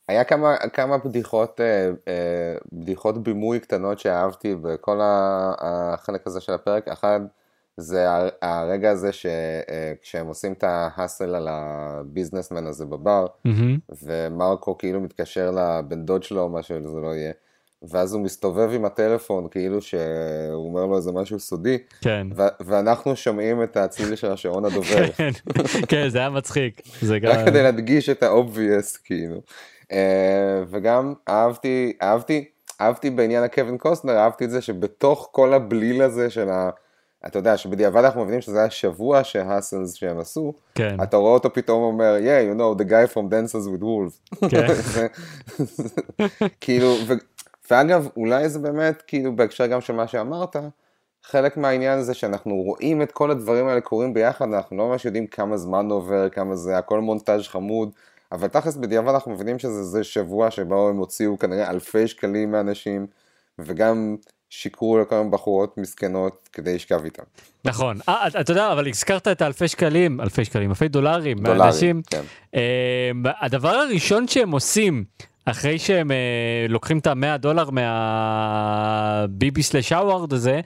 היה 0.08 0.24
כמה, 0.24 0.56
כמה 0.56 0.98
בדיחות, 0.98 1.60
אה, 1.60 1.90
אה, 2.08 2.54
בדיחות 2.72 3.22
בימוי 3.22 3.60
קטנות 3.60 3.98
שאהבתי 3.98 4.54
בכל 4.54 5.00
החלק 5.02 6.26
הזה 6.26 6.40
של 6.40 6.52
הפרק. 6.52 6.88
אחד, 6.88 7.20
זה 7.76 8.06
הרגע 8.42 8.90
הזה 8.90 9.10
שכשהם 9.12 10.24
אה, 10.24 10.28
עושים 10.28 10.52
את 10.52 10.64
ההאסל 10.64 11.34
על 11.34 11.48
הביזנסמן 11.50 12.66
הזה 12.66 12.84
בבר, 12.84 13.26
mm-hmm. 13.26 13.94
ומרקו 14.02 14.78
כאילו 14.78 15.00
מתקשר 15.00 15.50
לבן 15.50 16.04
דוד 16.04 16.22
שלו, 16.22 16.48
מה 16.48 16.62
שזה 16.62 17.00
לא 17.02 17.14
יהיה, 17.14 17.32
ואז 17.82 18.14
הוא 18.14 18.22
מסתובב 18.22 18.70
עם 18.74 18.84
הטלפון 18.84 19.48
כאילו 19.50 19.82
שהוא 19.82 20.68
אומר 20.68 20.86
לו 20.86 20.96
איזה 20.96 21.12
משהו 21.12 21.40
סודי, 21.40 21.78
כן. 22.00 22.26
ואנחנו 22.60 23.16
שומעים 23.16 23.62
את 23.62 23.76
הצליל 23.76 24.16
של 24.16 24.32
השעון 24.32 24.64
הדובר. 24.64 25.10
כן, 25.16 25.30
כן, 25.88 26.08
זה 26.08 26.18
היה 26.18 26.30
מצחיק. 26.30 26.82
זה 27.02 27.14
רק 27.16 27.22
גם... 27.22 27.46
כדי 27.46 27.62
להדגיש 27.62 28.08
את 28.08 28.22
ה 28.22 28.31
obvious 28.31 28.96
כאילו. 28.96 29.40
אה, 29.92 30.62
וגם 30.70 31.14
אהבתי, 31.28 31.92
אהבתי, 32.02 32.44
אהבתי 32.80 33.10
בעניין 33.10 33.42
הקווין 33.42 33.78
קוסטנר, 33.78 34.18
אהבתי 34.18 34.44
את 34.44 34.50
זה 34.50 34.62
שבתוך 34.62 35.28
כל 35.32 35.54
הבליל 35.54 36.02
הזה 36.02 36.30
של 36.30 36.48
ה... 36.48 36.70
אתה 37.26 37.38
יודע 37.38 37.56
שבדיעבד 37.56 38.04
אנחנו 38.04 38.22
מבינים 38.22 38.40
שזה 38.40 38.58
היה 38.58 38.70
שבוע 38.70 39.24
שה 39.24 39.45
hustles 39.45 39.94
שהם 39.94 40.18
עשו, 40.18 40.52
כן. 40.74 40.96
אתה 41.02 41.16
רואה 41.16 41.32
אותו 41.32 41.52
פתאום 41.52 41.82
אומר, 41.82 42.16
yeah, 42.18 42.54
you 42.54 42.60
know, 42.60 42.82
the 42.82 42.86
guy 42.90 43.14
from 43.14 43.20
dances 43.30 43.66
with 43.66 43.82
wolves. 43.82 44.48
כן. 44.48 44.66
כאילו, 46.60 46.96
ו... 47.06 47.12
ואגב, 47.70 48.08
אולי 48.16 48.48
זה 48.48 48.58
באמת, 48.58 49.02
כאילו, 49.06 49.36
בהקשר 49.36 49.66
גם 49.66 49.80
של 49.80 49.92
מה 49.92 50.06
שאמרת, 50.06 50.56
חלק 51.22 51.56
מהעניין 51.56 52.02
זה 52.02 52.14
שאנחנו 52.14 52.54
רואים 52.54 53.02
את 53.02 53.12
כל 53.12 53.30
הדברים 53.30 53.68
האלה 53.68 53.80
קורים 53.80 54.14
ביחד, 54.14 54.44
אנחנו 54.44 54.76
לא 54.76 54.88
ממש 54.88 55.04
יודעים 55.04 55.26
כמה 55.26 55.56
זמן 55.56 55.90
עובר, 55.90 56.28
כמה 56.28 56.56
זה, 56.56 56.78
הכל 56.78 57.00
מונטאז' 57.00 57.48
חמוד, 57.48 57.90
אבל 58.32 58.48
תכלס 58.48 58.76
בדיעבד 58.76 59.08
אנחנו 59.14 59.32
מבינים 59.32 59.58
שזה 59.58 59.82
זה 59.82 60.04
שבוע 60.04 60.50
שבו 60.50 60.88
הם 60.88 60.96
הוציאו 60.96 61.38
כנראה 61.38 61.70
אלפי 61.70 62.08
שקלים 62.08 62.50
מאנשים, 62.52 63.06
וגם 63.58 64.16
שיקרו 64.50 64.98
לכל 64.98 65.16
מיני 65.18 65.30
בחורות 65.30 65.78
מסכנות 65.78 66.48
כדי 66.52 66.74
לשכב 66.74 67.04
איתם. 67.04 67.22
נכון. 67.64 67.98
אה, 68.08 68.26
אתה- 68.26 68.40
אתה 68.40 68.52
יודע, 68.52 68.72
אבל 68.72 68.88
הזכרת 68.88 69.28
את 69.28 69.42
האלפי 69.42 69.68
שקלים, 69.68 70.20
אלפי 70.20 70.44
שקלים, 70.44 70.70
אלפי 70.70 70.88
דולרים, 70.88 71.38
דולרים, 71.38 71.58
מאנשים. 71.58 72.02
כן. 72.10 72.22
אה, 72.54 73.10
הדבר 73.40 73.68
הראשון 73.68 74.28
שהם 74.28 74.50
עושים, 74.50 75.04
אחרי 75.44 75.78
שהם 75.78 76.10
אה, 76.10 76.16
לוקחים 76.68 76.98
את 76.98 77.06
המאה 77.06 77.36
דולר 77.36 77.70
מהביבי 77.70 79.62
סלאש 79.62 79.92
האווארד 79.92 80.32
הזה, 80.32 80.60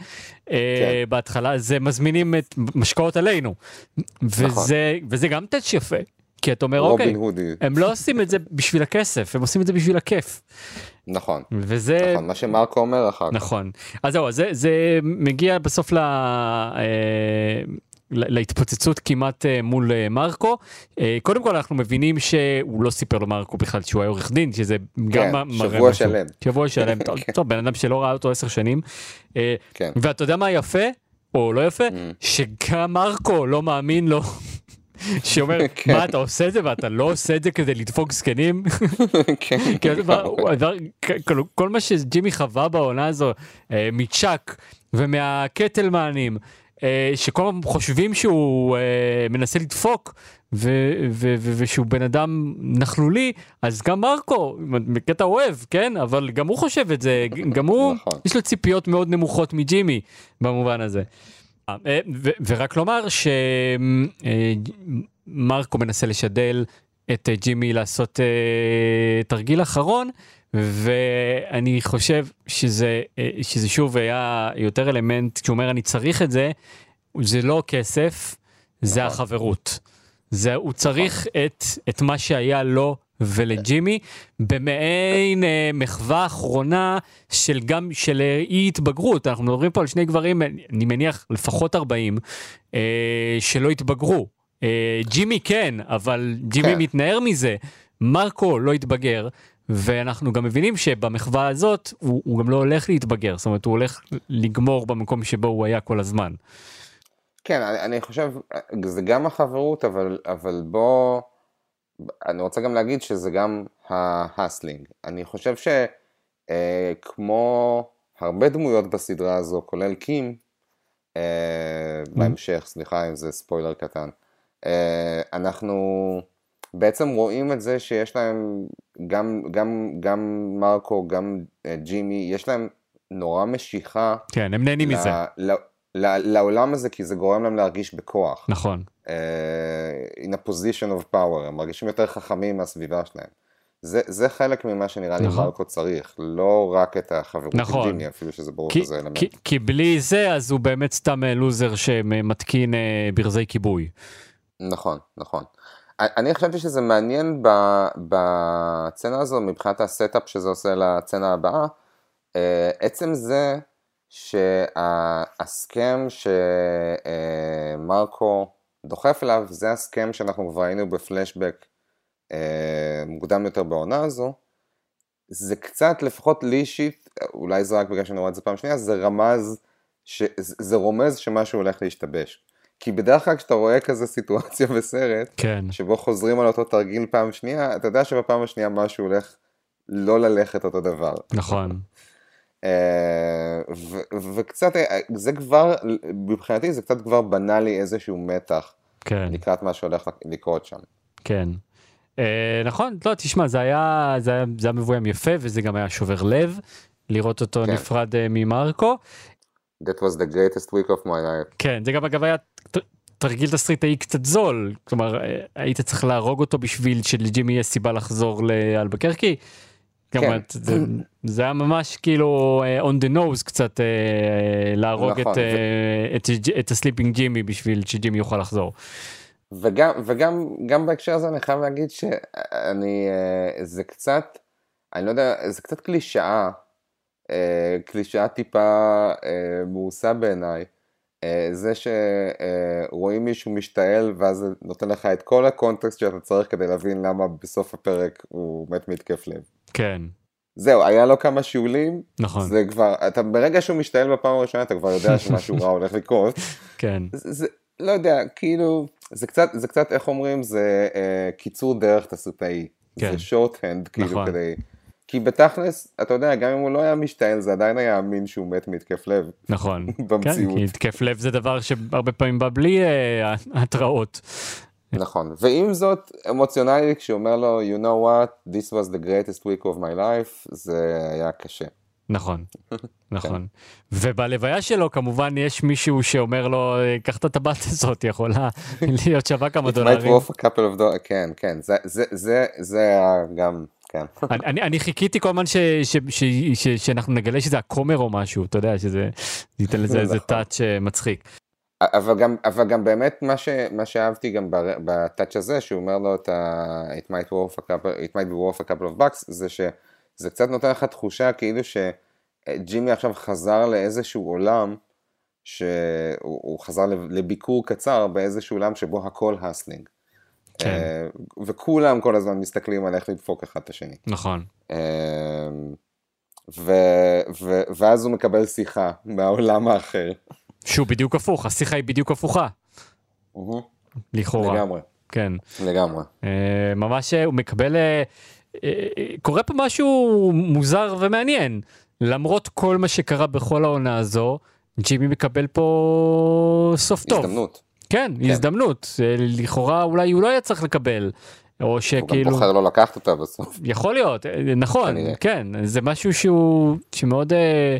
אה, 0.50 0.76
כן. 0.78 1.10
בהתחלה, 1.10 1.58
זה 1.58 1.80
מזמינים 1.80 2.34
את 2.34 2.54
משקאות 2.74 3.16
עלינו. 3.16 3.54
וזה, 4.22 4.98
וזה 5.10 5.28
גם 5.28 5.46
טאץ' 5.46 5.72
יפה. 5.72 5.96
כי 6.42 6.52
אתה 6.52 6.66
אומר, 6.66 6.80
אוקיי, 6.80 7.14
הודי, 7.14 7.54
הם 7.60 7.78
לא 7.78 7.92
עושים 7.92 8.20
את 8.20 8.30
זה 8.30 8.36
בשביל 8.50 8.82
הכסף, 8.82 9.34
הם 9.34 9.40
עושים 9.40 9.62
את 9.62 9.66
זה 9.66 9.72
בשביל 9.72 9.96
הכיף. 9.96 10.42
נכון, 11.06 11.42
וזה, 11.52 12.12
נכון, 12.12 12.26
מה 12.26 12.34
שמרקו 12.34 12.80
אומר 12.80 13.08
אחר 13.08 13.28
כך. 13.28 13.36
נכון. 13.36 13.70
אז 14.02 14.12
זהו, 14.12 14.32
זה, 14.32 14.48
זה 14.50 14.98
מגיע 15.02 15.58
בסוף 15.58 15.92
ל... 15.92 15.98
אה, 15.98 17.62
להתפוצצות 18.10 19.00
כמעט 19.04 19.46
אה, 19.46 19.62
מול 19.62 19.92
אה, 19.92 20.08
מרקו. 20.08 20.56
קודם 21.22 21.42
כל 21.42 21.56
אנחנו 21.56 21.76
מבינים 21.76 22.18
שהוא 22.18 22.84
לא 22.84 22.90
סיפר 22.90 23.18
למרקו 23.18 23.56
בכלל 23.56 23.82
שהוא 23.82 24.02
היה 24.02 24.08
עורך 24.08 24.32
דין, 24.32 24.52
שזה 24.52 24.76
גם 25.08 25.32
כן, 25.32 25.32
מראה 25.32 25.70
שבוע 25.70 25.90
משהו. 25.90 26.08
שלם. 26.08 26.26
שבוע 26.44 26.68
שלם. 26.68 26.98
טוב, 27.06 27.18
טוב, 27.34 27.48
בן 27.48 27.58
אדם 27.58 27.74
שלא 27.74 28.02
ראה 28.02 28.12
אותו 28.12 28.30
עשר 28.30 28.48
שנים. 28.48 28.80
כן. 29.74 29.90
ואתה 29.96 30.24
יודע 30.24 30.36
מה 30.36 30.50
יפה, 30.50 30.84
או 31.34 31.52
לא 31.52 31.66
יפה? 31.66 31.88
Mm. 31.88 31.92
שגם 32.20 32.92
מרקו 32.92 33.46
לא 33.46 33.62
מאמין 33.62 34.08
לו. 34.08 34.22
שאומר, 35.24 35.58
כן. 35.74 35.92
מה 35.92 36.04
אתה 36.04 36.16
עושה 36.16 36.48
את 36.48 36.52
זה 36.52 36.60
ואתה 36.64 36.88
לא 36.88 37.04
עושה 37.04 37.36
את 37.36 37.42
זה 37.42 37.50
כדי 37.50 37.74
לדפוק 37.74 38.12
זקנים? 38.12 38.62
כן, 39.80 39.94
כל 41.54 41.68
מה 41.68 41.80
שג'ימי 41.80 42.32
חווה 42.32 42.68
בעונה 42.68 43.06
הזו 43.06 43.32
אה, 43.72 43.88
מצ'אק 43.92 44.56
ומהקטלמנים 44.92 46.36
אה, 46.82 47.12
שכל 47.14 47.48
הזמן 47.48 47.60
חושבים 47.64 48.14
שהוא 48.14 48.76
אה, 48.76 49.26
מנסה 49.30 49.58
לדפוק 49.58 50.14
ו- 50.52 50.92
ו- 51.10 51.34
ו- 51.38 51.52
ושהוא 51.56 51.86
בן 51.86 52.02
אדם 52.02 52.54
נכלולי 52.58 53.32
אז 53.62 53.82
גם 53.82 54.00
מרקו 54.00 54.56
בקטע 54.70 55.24
אוהב 55.24 55.56
כן 55.70 55.96
אבל 55.96 56.30
גם 56.30 56.48
הוא 56.48 56.58
חושב 56.58 56.92
את 56.92 57.02
זה 57.02 57.26
גם 57.52 57.66
הוא 57.66 57.94
נכון. 57.94 58.20
יש 58.24 58.36
לו 58.36 58.42
ציפיות 58.42 58.88
מאוד 58.88 59.08
נמוכות 59.08 59.52
מג'ימי 59.52 60.00
במובן 60.40 60.80
הזה. 60.80 61.02
אה, 61.86 62.00
אה, 62.26 62.30
ורק 62.46 62.76
לומר 62.76 63.04
שמרקו 65.28 65.78
מנסה 65.78 66.06
לשדל 66.06 66.64
את 67.12 67.28
אה, 67.28 67.34
ג'ימי 67.36 67.72
לעשות 67.72 68.20
אה, 68.20 69.22
תרגיל 69.28 69.62
אחרון 69.62 70.10
ואני 70.54 71.82
חושב 71.82 72.26
שזה 72.46 73.02
אה, 73.18 73.30
שזה 73.42 73.68
שוב 73.68 73.96
היה 73.96 74.50
יותר 74.56 74.90
אלמנט 74.90 75.38
כשהוא 75.40 75.54
אומר 75.54 75.70
אני 75.70 75.82
צריך 75.82 76.22
את 76.22 76.30
זה 76.30 76.50
זה 77.20 77.42
לא 77.42 77.62
כסף 77.66 78.36
זה 78.82 79.04
נכון. 79.04 79.12
החברות. 79.12 79.78
זה 80.30 80.54
הוא 80.54 80.72
צריך 80.72 81.26
את 81.44 81.64
את 81.88 82.02
מה 82.02 82.18
שהיה 82.18 82.62
לו 82.62 82.96
ולג'ימי 83.26 83.98
במעין 84.40 85.44
אה, 85.44 85.70
מחווה 85.74 86.26
אחרונה 86.26 86.98
של 87.28 87.60
גם 87.60 87.88
של 87.92 88.20
אה, 88.20 88.44
אי 88.50 88.68
התבגרות 88.68 89.26
אנחנו 89.26 89.44
מדברים 89.44 89.70
פה 89.70 89.80
על 89.80 89.86
שני 89.86 90.04
גברים 90.04 90.42
אני 90.42 90.84
מניח 90.84 91.26
לפחות 91.30 91.76
40 91.76 92.18
אה, 92.74 93.36
שלא 93.40 93.70
התבגרו. 93.70 94.26
אה, 94.62 95.00
ג'ימי 95.08 95.40
כן 95.44 95.74
אבל 95.88 96.34
ג'ימי 96.48 96.72
כן. 96.72 96.78
מתנער 96.78 97.20
מזה 97.20 97.56
מרקו 98.00 98.58
לא 98.58 98.72
התבגר 98.72 99.28
ואנחנו 99.68 100.32
גם 100.32 100.44
מבינים 100.44 100.76
שבמחווה 100.76 101.48
הזאת 101.48 101.92
הוא, 101.98 102.22
הוא 102.24 102.38
גם 102.38 102.50
לא 102.50 102.56
הולך 102.56 102.88
להתבגר 102.88 103.36
זאת 103.36 103.46
אומרת 103.46 103.64
הוא 103.64 103.72
הולך 103.72 104.00
לגמור 104.28 104.86
במקום 104.86 105.24
שבו 105.24 105.48
הוא 105.48 105.64
היה 105.64 105.80
כל 105.80 106.00
הזמן. 106.00 106.32
כן, 107.44 107.62
אני, 107.62 107.80
אני 107.80 108.00
חושב, 108.00 108.32
זה 108.84 109.02
גם 109.02 109.26
החברות, 109.26 109.84
אבל, 109.84 110.18
אבל 110.26 110.62
בוא, 110.66 111.20
אני 112.26 112.42
רוצה 112.42 112.60
גם 112.60 112.74
להגיד 112.74 113.02
שזה 113.02 113.30
גם 113.30 113.64
ה 113.88 113.98
hustling. 113.98 114.86
אני 115.04 115.24
חושב 115.24 115.54
שכמו 116.50 117.90
הרבה 118.20 118.48
דמויות 118.48 118.90
בסדרה 118.90 119.36
הזו, 119.36 119.62
כולל 119.66 119.94
קים, 119.94 120.36
אה, 121.16 122.02
בהמשך, 122.10 122.64
סליחה 122.66 123.08
אם 123.08 123.16
זה 123.16 123.32
ספוילר 123.32 123.74
קטן, 123.74 124.08
אה, 124.66 125.20
אנחנו 125.32 125.76
בעצם 126.74 127.08
רואים 127.08 127.52
את 127.52 127.60
זה 127.60 127.78
שיש 127.78 128.16
להם, 128.16 128.66
גם, 129.06 129.42
גם, 129.50 129.90
גם 130.00 130.50
מרקו, 130.60 131.08
גם 131.08 131.38
אה, 131.66 131.76
ג'ימי, 131.76 132.28
יש 132.32 132.48
להם 132.48 132.68
נורא 133.10 133.44
משיכה 133.44 134.16
כן 134.32 134.54
הם 134.54 134.64
נהנים 134.64 134.88
מזה 134.88 135.10
ל- 135.36 135.52
ל- 135.94 136.32
לעולם 136.32 136.72
הזה, 136.72 136.88
כי 136.88 137.04
זה 137.04 137.14
גורם 137.14 137.42
להם 137.42 137.56
להרגיש 137.56 137.94
בכוח. 137.94 138.46
נכון 138.48 138.78
אה, 138.78 138.91
in 140.20 140.32
a 140.32 140.48
position 140.48 140.90
of 141.00 141.04
power, 141.14 141.46
הם 141.46 141.56
מרגישים 141.56 141.88
יותר 141.88 142.06
חכמים 142.06 142.56
מהסביבה 142.56 143.04
שלהם. 143.04 143.28
זה, 143.82 144.00
זה 144.06 144.28
חלק 144.28 144.64
ממה 144.64 144.88
שנראה 144.88 145.18
לי 145.18 145.26
נכון. 145.26 145.44
מרקו 145.44 145.64
צריך, 145.64 146.14
לא 146.18 146.72
רק 146.74 146.96
את 146.96 147.12
החברות 147.12 147.54
נכון. 147.54 147.80
עם 147.80 147.86
ג'ימי, 147.86 148.08
אפילו 148.08 148.32
שזה 148.32 148.52
ברור 148.52 148.70
כי, 148.70 148.84
שזה 148.84 148.96
אלמנט. 148.98 149.18
כי, 149.18 149.28
כי 149.44 149.58
בלי 149.58 150.00
זה 150.00 150.32
אז 150.34 150.50
הוא 150.50 150.60
באמת 150.60 150.92
סתם 150.92 151.24
אה, 151.24 151.34
לוזר 151.34 151.74
שמתקין 151.74 152.74
אה, 152.74 153.08
ברזי 153.14 153.46
כיבוי. 153.46 153.88
נכון, 154.60 154.98
נכון. 155.16 155.44
אני- 156.00 156.34
חשבתי 156.34 156.58
שזה 156.58 156.80
מעניין 156.80 157.42
בצנה 157.96 159.20
הזו, 159.20 159.40
מבחינת 159.40 159.80
ה 159.80 159.87
setup 159.87 160.22
שזה 160.26 160.48
עושה 160.48 160.74
לצנה 160.74 161.32
הבאה, 161.32 161.66
אה, 162.36 162.70
עצם 162.80 163.14
זה 163.14 163.58
שהסקאם 164.08 166.06
שמרקו 167.78 168.52
דוחף 168.86 169.20
אליו, 169.22 169.46
זה 169.50 169.72
הסכם 169.72 170.12
שאנחנו 170.12 170.50
כבר 170.50 170.62
היינו 170.62 170.90
בפלשבק 170.90 171.66
אה, 172.32 173.04
מוקדם 173.06 173.44
יותר 173.44 173.62
בעונה 173.62 174.04
הזו, 174.04 174.32
זה 175.28 175.56
קצת, 175.56 176.02
לפחות 176.02 176.44
לי 176.44 176.56
אישית, 176.56 177.08
אולי 177.34 177.64
זה 177.64 177.78
רק 177.78 177.88
בגלל 177.88 178.04
שאני 178.04 178.18
רואה 178.18 178.30
את 178.30 178.34
זה 178.34 178.40
פעם 178.40 178.56
שנייה, 178.56 178.76
זה 178.76 178.94
רמז, 178.94 179.58
ש- 180.04 180.22
זה 180.38 180.76
רומז 180.76 181.16
שמשהו 181.16 181.58
הולך 181.58 181.82
להשתבש. 181.82 182.44
כי 182.80 182.92
בדרך 182.92 183.24
כלל 183.24 183.36
כשאתה 183.36 183.54
רואה 183.54 183.80
כזה 183.80 184.06
סיטואציה 184.06 184.66
בסרט, 184.76 185.30
כן 185.36 185.72
שבו 185.72 185.96
חוזרים 185.96 186.40
על 186.40 186.46
אותו 186.46 186.64
תרגיל 186.64 187.06
פעם 187.10 187.32
שנייה, 187.32 187.76
אתה 187.76 187.88
יודע 187.88 188.04
שבפעם 188.04 188.42
השנייה 188.42 188.68
משהו 188.68 189.04
הולך 189.04 189.36
לא 189.88 190.20
ללכת 190.20 190.64
אותו 190.64 190.80
דבר. 190.80 191.14
נכון 191.34 191.80
ו- 193.76 194.34
וקצת, 194.34 194.76
אה, 194.76 194.98
זה 195.14 195.32
כבר, 195.32 195.74
מבחינתי 196.14 196.72
זה 196.72 196.82
קצת 196.82 197.00
כבר 197.02 197.22
בנה 197.22 197.60
לי 197.60 197.80
איזשהו 197.80 198.18
מתח 198.18 198.74
כן 199.04 199.32
לקראת 199.32 199.62
מה 199.62 199.72
שהולך 199.74 200.10
לקרות 200.24 200.64
שם. 200.64 200.76
כן. 201.24 201.48
אה, 202.18 202.62
נכון 202.64 202.98
לא 203.04 203.14
תשמע 203.14 203.46
זה 203.46 203.60
היה 203.60 204.14
זה 204.18 204.30
היה, 204.32 204.44
זה 204.58 204.66
היה 204.68 204.72
מבוים 204.72 205.06
יפה 205.06 205.30
וזה 205.40 205.62
גם 205.62 205.76
היה 205.76 205.90
שובר 205.90 206.22
לב 206.22 206.58
לראות 207.10 207.40
אותו 207.40 207.64
כן. 207.66 207.72
נפרד 207.72 208.16
אה, 208.16 208.26
ממרקו. 208.30 208.96
That 209.84 209.98
was 209.98 210.16
the 210.16 210.34
greatest 210.34 210.66
week 210.66 210.88
of 210.88 211.06
my 211.06 211.20
life. 211.26 211.54
כן 211.58 211.84
זה 211.84 211.92
גם 211.92 212.04
אגב 212.04 212.24
היה 212.24 212.36
תרגיל 213.18 213.50
תסריטאי 213.50 213.96
קצת 213.96 214.24
זול 214.24 214.74
כלומר 214.84 215.24
אה, 215.24 215.44
היית 215.56 215.80
צריך 215.80 216.04
להרוג 216.04 216.40
אותו 216.40 216.58
בשביל 216.58 217.02
שלג'ימי 217.02 217.52
יהיה 217.52 217.62
סיבה 217.62 217.92
לחזור 217.92 218.42
לאלבקרקי. 218.44 219.36
כן. 220.20 220.40
זה, 220.48 220.78
זה 221.24 221.42
היה 221.42 221.52
ממש 221.52 221.96
כאילו 221.96 222.62
אה, 222.64 222.80
on 222.80 223.04
the 223.04 223.16
nose 223.16 223.44
קצת 223.44 223.80
אה, 223.80 223.86
להרוג 224.76 225.20
נכון, 225.20 225.32
את, 225.32 225.38
אה, 225.38 226.16
את, 226.16 226.28
את 226.58 226.70
הסליפין 226.70 227.14
ג'ימי 227.14 227.42
בשביל 227.42 227.84
שג'ימי 227.86 228.18
יוכל 228.18 228.36
לחזור. 228.36 228.72
וגם, 229.52 229.92
וגם 230.04 230.48
גם 230.66 230.86
בהקשר 230.86 231.14
הזה 231.14 231.28
אני 231.28 231.40
חייב 231.40 231.60
להגיד 231.60 231.90
שאני, 231.90 233.08
זה 233.62 233.84
קצת, 233.84 234.38
אני 234.94 235.04
לא 235.04 235.10
יודע, 235.10 235.50
זה 235.50 235.62
קצת 235.62 235.80
קלישאה, 235.80 236.50
אה, 237.30 237.76
קלישאה 237.86 238.28
טיפה 238.28 239.08
מאוסה 239.66 240.12
בעיניי, 240.12 240.64
זה 241.52 241.72
שרואים 241.74 243.24
מישהו 243.24 243.50
משתעל 243.50 244.14
ואז 244.16 244.36
זה 244.36 244.46
נותן 244.62 244.88
לך 244.88 245.06
את 245.06 245.22
כל 245.22 245.46
הקונטקסט 245.46 245.98
שאתה 245.98 246.20
צריך 246.20 246.50
כדי 246.50 246.66
להבין 246.66 247.02
למה 247.02 247.28
בסוף 247.42 247.74
הפרק 247.74 248.22
הוא 248.28 248.66
מת 248.70 248.88
מהתקף 248.88 249.26
לב. 249.26 249.42
כן. 249.74 250.02
זהו, 250.56 250.82
היה 250.82 251.06
לו 251.06 251.18
כמה 251.18 251.42
שיעולים, 251.42 252.02
נכון, 252.20 252.48
זה 252.48 252.64
כבר, 252.70 252.94
אתה 253.08 253.22
ברגע 253.22 253.60
שהוא 253.60 253.76
משתעל 253.76 254.12
בפעם 254.12 254.36
הראשונה, 254.36 254.62
אתה 254.62 254.74
כבר 254.74 254.90
יודע 254.90 255.18
שמשהו 255.18 255.56
רע 255.60 255.68
הולך 255.78 255.92
לקרות. 255.92 256.34
כן, 256.78 257.02
זה, 257.12 257.32
זה, 257.32 257.46
לא 257.80 257.92
יודע, 257.92 258.22
כאילו, 258.36 258.86
זה 259.12 259.26
קצת, 259.26 259.50
זה 259.52 259.68
קצת, 259.68 259.92
איך 259.92 260.08
אומרים, 260.08 260.42
זה 260.42 260.88
אה, 260.94 261.30
קיצור 261.38 261.80
דרך 261.80 262.06
תסריטאי. 262.06 262.68
כן. 262.98 263.12
זה 263.12 263.18
שורט-הנד, 263.18 263.88
כאילו, 263.88 264.10
נכון. 264.10 264.26
כדי... 264.26 264.54
כי 265.08 265.20
בתכלס, 265.20 265.88
אתה 266.02 266.14
יודע, 266.14 266.34
גם 266.34 266.50
אם 266.50 266.58
הוא 266.58 266.70
לא 266.70 266.80
היה 266.80 266.94
משתעל, 266.94 267.40
זה 267.40 267.52
עדיין 267.52 267.78
היה 267.78 267.98
אמין 267.98 268.26
שהוא 268.26 268.50
מת 268.50 268.68
מהתקף 268.68 269.06
לב. 269.06 269.30
נכון. 269.48 269.86
במציאות. 270.08 270.36
כן, 270.50 270.56
כי 270.56 270.64
התקף 270.64 271.00
לב 271.00 271.18
זה 271.18 271.30
דבר 271.30 271.60
שהרבה 271.60 272.12
פעמים 272.12 272.38
בא 272.38 272.48
בלי 272.52 272.82
אה, 272.84 273.34
התראות. 273.54 274.20
נכון, 274.92 275.34
ועם 275.40 275.74
זאת, 275.74 276.10
אמוציונלי, 276.30 276.96
כשהוא 276.96 277.18
אומר 277.18 277.36
לו, 277.36 277.60
you 277.62 277.82
know 277.82 278.06
what, 278.26 278.52
this 278.54 278.72
was 278.72 278.92
the 278.94 279.04
greatest 279.06 279.40
week 279.40 279.64
of 279.66 279.76
my 279.78 279.94
life, 279.96 280.46
זה 280.50 280.98
היה 281.12 281.32
קשה. 281.32 281.64
נכון, 282.08 282.44
נכון. 283.12 283.46
ובלוויה 283.92 284.62
שלו 284.62 284.90
כמובן 284.90 285.38
יש 285.38 285.62
מישהו 285.62 286.02
שאומר 286.02 286.48
לו, 286.48 286.76
"אה, 286.80 286.96
קח 287.04 287.16
את 287.16 287.24
הטבעת 287.24 287.56
הזאת, 287.66 288.04
יכולה 288.04 288.48
להיות 289.06 289.26
שווה 289.26 289.50
כמה 289.50 289.68
It 289.68 289.72
might 289.72 289.74
דולרים. 289.74 290.12
worth 290.16 290.30
a 290.30 290.46
couple 290.46 290.76
of 290.76 290.78
dollars, 290.78 290.98
כן, 291.04 291.30
כן, 291.36 291.58
זה, 291.62 291.76
זה, 291.84 292.04
זה, 292.10 292.46
זה 292.58 292.92
גם, 293.36 293.64
כן. 293.92 294.04
אני- 294.30 294.46
אני, 294.46 294.62
אני 294.62 294.80
חיכיתי 294.80 295.20
כל 295.20 295.28
הזמן 295.28 295.46
ש, 295.46 295.56
ש, 295.82 295.96
ש, 296.08 296.24
ש, 296.54 296.68
שאנחנו 296.68 297.12
נגלה 297.12 297.40
שזה 297.40 297.58
הכומר 297.58 297.96
או 297.98 298.10
משהו, 298.10 298.44
אתה 298.44 298.58
יודע, 298.58 298.78
שזה 298.78 299.10
זה 299.58 299.64
ייתן 299.64 299.80
לזה 299.80 300.00
איזה 300.00 300.14
נכון. 300.14 300.26
טאץ' 300.26 300.60
אה, 300.60 300.80
מצחיק. 300.80 301.24
אבל 301.82 302.18
גם, 302.18 302.36
אבל 302.44 302.64
גם 302.68 302.84
באמת 302.84 303.18
מה, 303.22 303.36
ש, 303.36 303.48
מה 303.72 303.86
שאהבתי 303.86 304.30
גם 304.30 304.48
בטאץ' 304.84 305.36
הזה, 305.36 305.60
שהוא 305.60 305.80
אומר 305.80 305.98
לו 305.98 306.14
את 306.14 306.28
ה... 306.28 306.64
it 306.98 307.12
might, 307.12 307.26
worth 307.28 307.54
a 307.54 307.62
couple, 307.62 308.04
it 308.04 308.20
might 308.20 308.28
be 308.30 308.32
worth 308.32 308.64
a 308.64 308.72
couple 308.72 308.86
of 308.86 309.00
bucks, 309.00 309.24
זה 309.28 309.48
שזה 309.48 310.30
קצת 310.30 310.48
נותן 310.50 310.70
לך 310.70 310.84
תחושה 310.84 311.32
כאילו 311.32 311.60
שג'ימי 311.64 312.90
עכשיו 312.90 313.14
חזר 313.14 313.66
לאיזשהו 313.66 314.28
עולם, 314.28 314.76
שהוא 315.44 315.60
הוא 316.22 316.58
חזר 316.60 316.86
לב- 316.86 317.06
לביקור 317.10 317.66
קצר 317.66 318.06
באיזשהו 318.06 318.56
עולם 318.56 318.74
שבו 318.74 319.06
הכל 319.06 319.36
הסלינג. 319.40 319.88
כן. 320.58 320.68
אה, 320.68 321.06
וכולם 321.44 322.00
כל 322.00 322.16
הזמן 322.16 322.38
מסתכלים 322.38 322.86
על 322.86 322.94
איך 322.94 323.08
לדפוק 323.08 323.42
אחד 323.42 323.60
את 323.64 323.70
השני. 323.70 323.96
נכון, 324.06 324.44
אה, 324.70 324.76
ו, 326.58 326.72
ו, 327.42 327.62
ואז 327.76 328.04
הוא 328.04 328.12
מקבל 328.12 328.46
שיחה 328.46 328.92
מהעולם 329.04 329.68
האחר. 329.68 330.12
שהוא 330.64 330.86
בדיוק 330.86 331.14
הפוך, 331.14 331.46
השיחה 331.46 331.76
היא 331.76 331.84
בדיוק 331.84 332.10
הפוכה, 332.10 332.48
לכאורה. 334.14 334.54
לגמרי, 334.54 334.80
כן. 335.08 335.32
לגמרי. 335.64 336.04
אה, 336.24 336.74
ממש 336.76 337.14
הוא 337.14 337.34
מקבל, 337.34 337.76
אה, 337.76 338.02
אה, 338.64 338.70
אה, 338.98 339.06
קורה 339.22 339.42
פה 339.42 339.54
משהו 339.56 340.30
מוזר 340.34 340.96
ומעניין. 341.00 341.60
למרות 342.00 342.48
כל 342.48 342.76
מה 342.78 342.88
שקרה 342.88 343.26
בכל 343.26 343.64
העונה 343.64 343.98
הזו, 343.98 344.38
ג'ימי 344.80 345.06
מקבל 345.06 345.46
פה 345.46 346.74
סוף 346.76 347.04
טוב. 347.04 347.24
הזדמנות. 347.24 347.62
כן, 347.92 348.12
הזדמנות. 348.30 349.00
אה, 349.02 349.14
לכאורה 349.18 349.82
אולי 349.82 350.10
הוא 350.10 350.22
לא 350.22 350.28
היה 350.28 350.40
צריך 350.40 350.62
לקבל. 350.62 351.10
או 351.60 351.66
הוא 351.66 351.74
גם 351.74 351.80
שכאילו, 351.80 352.30
בוחר 352.30 352.52
לא 352.52 352.64
לקחת 352.64 352.96
אותה 352.96 353.14
בסוף. 353.14 353.58
יכול 353.64 353.94
להיות, 353.94 354.26
אה, 354.26 354.54
נכון, 354.56 354.90
כנראה. 354.90 355.14
כן, 355.16 355.46
זה 355.64 355.80
משהו 355.80 356.14
שהוא 356.14 356.76
שמאוד 356.92 357.32
אה, 357.32 357.76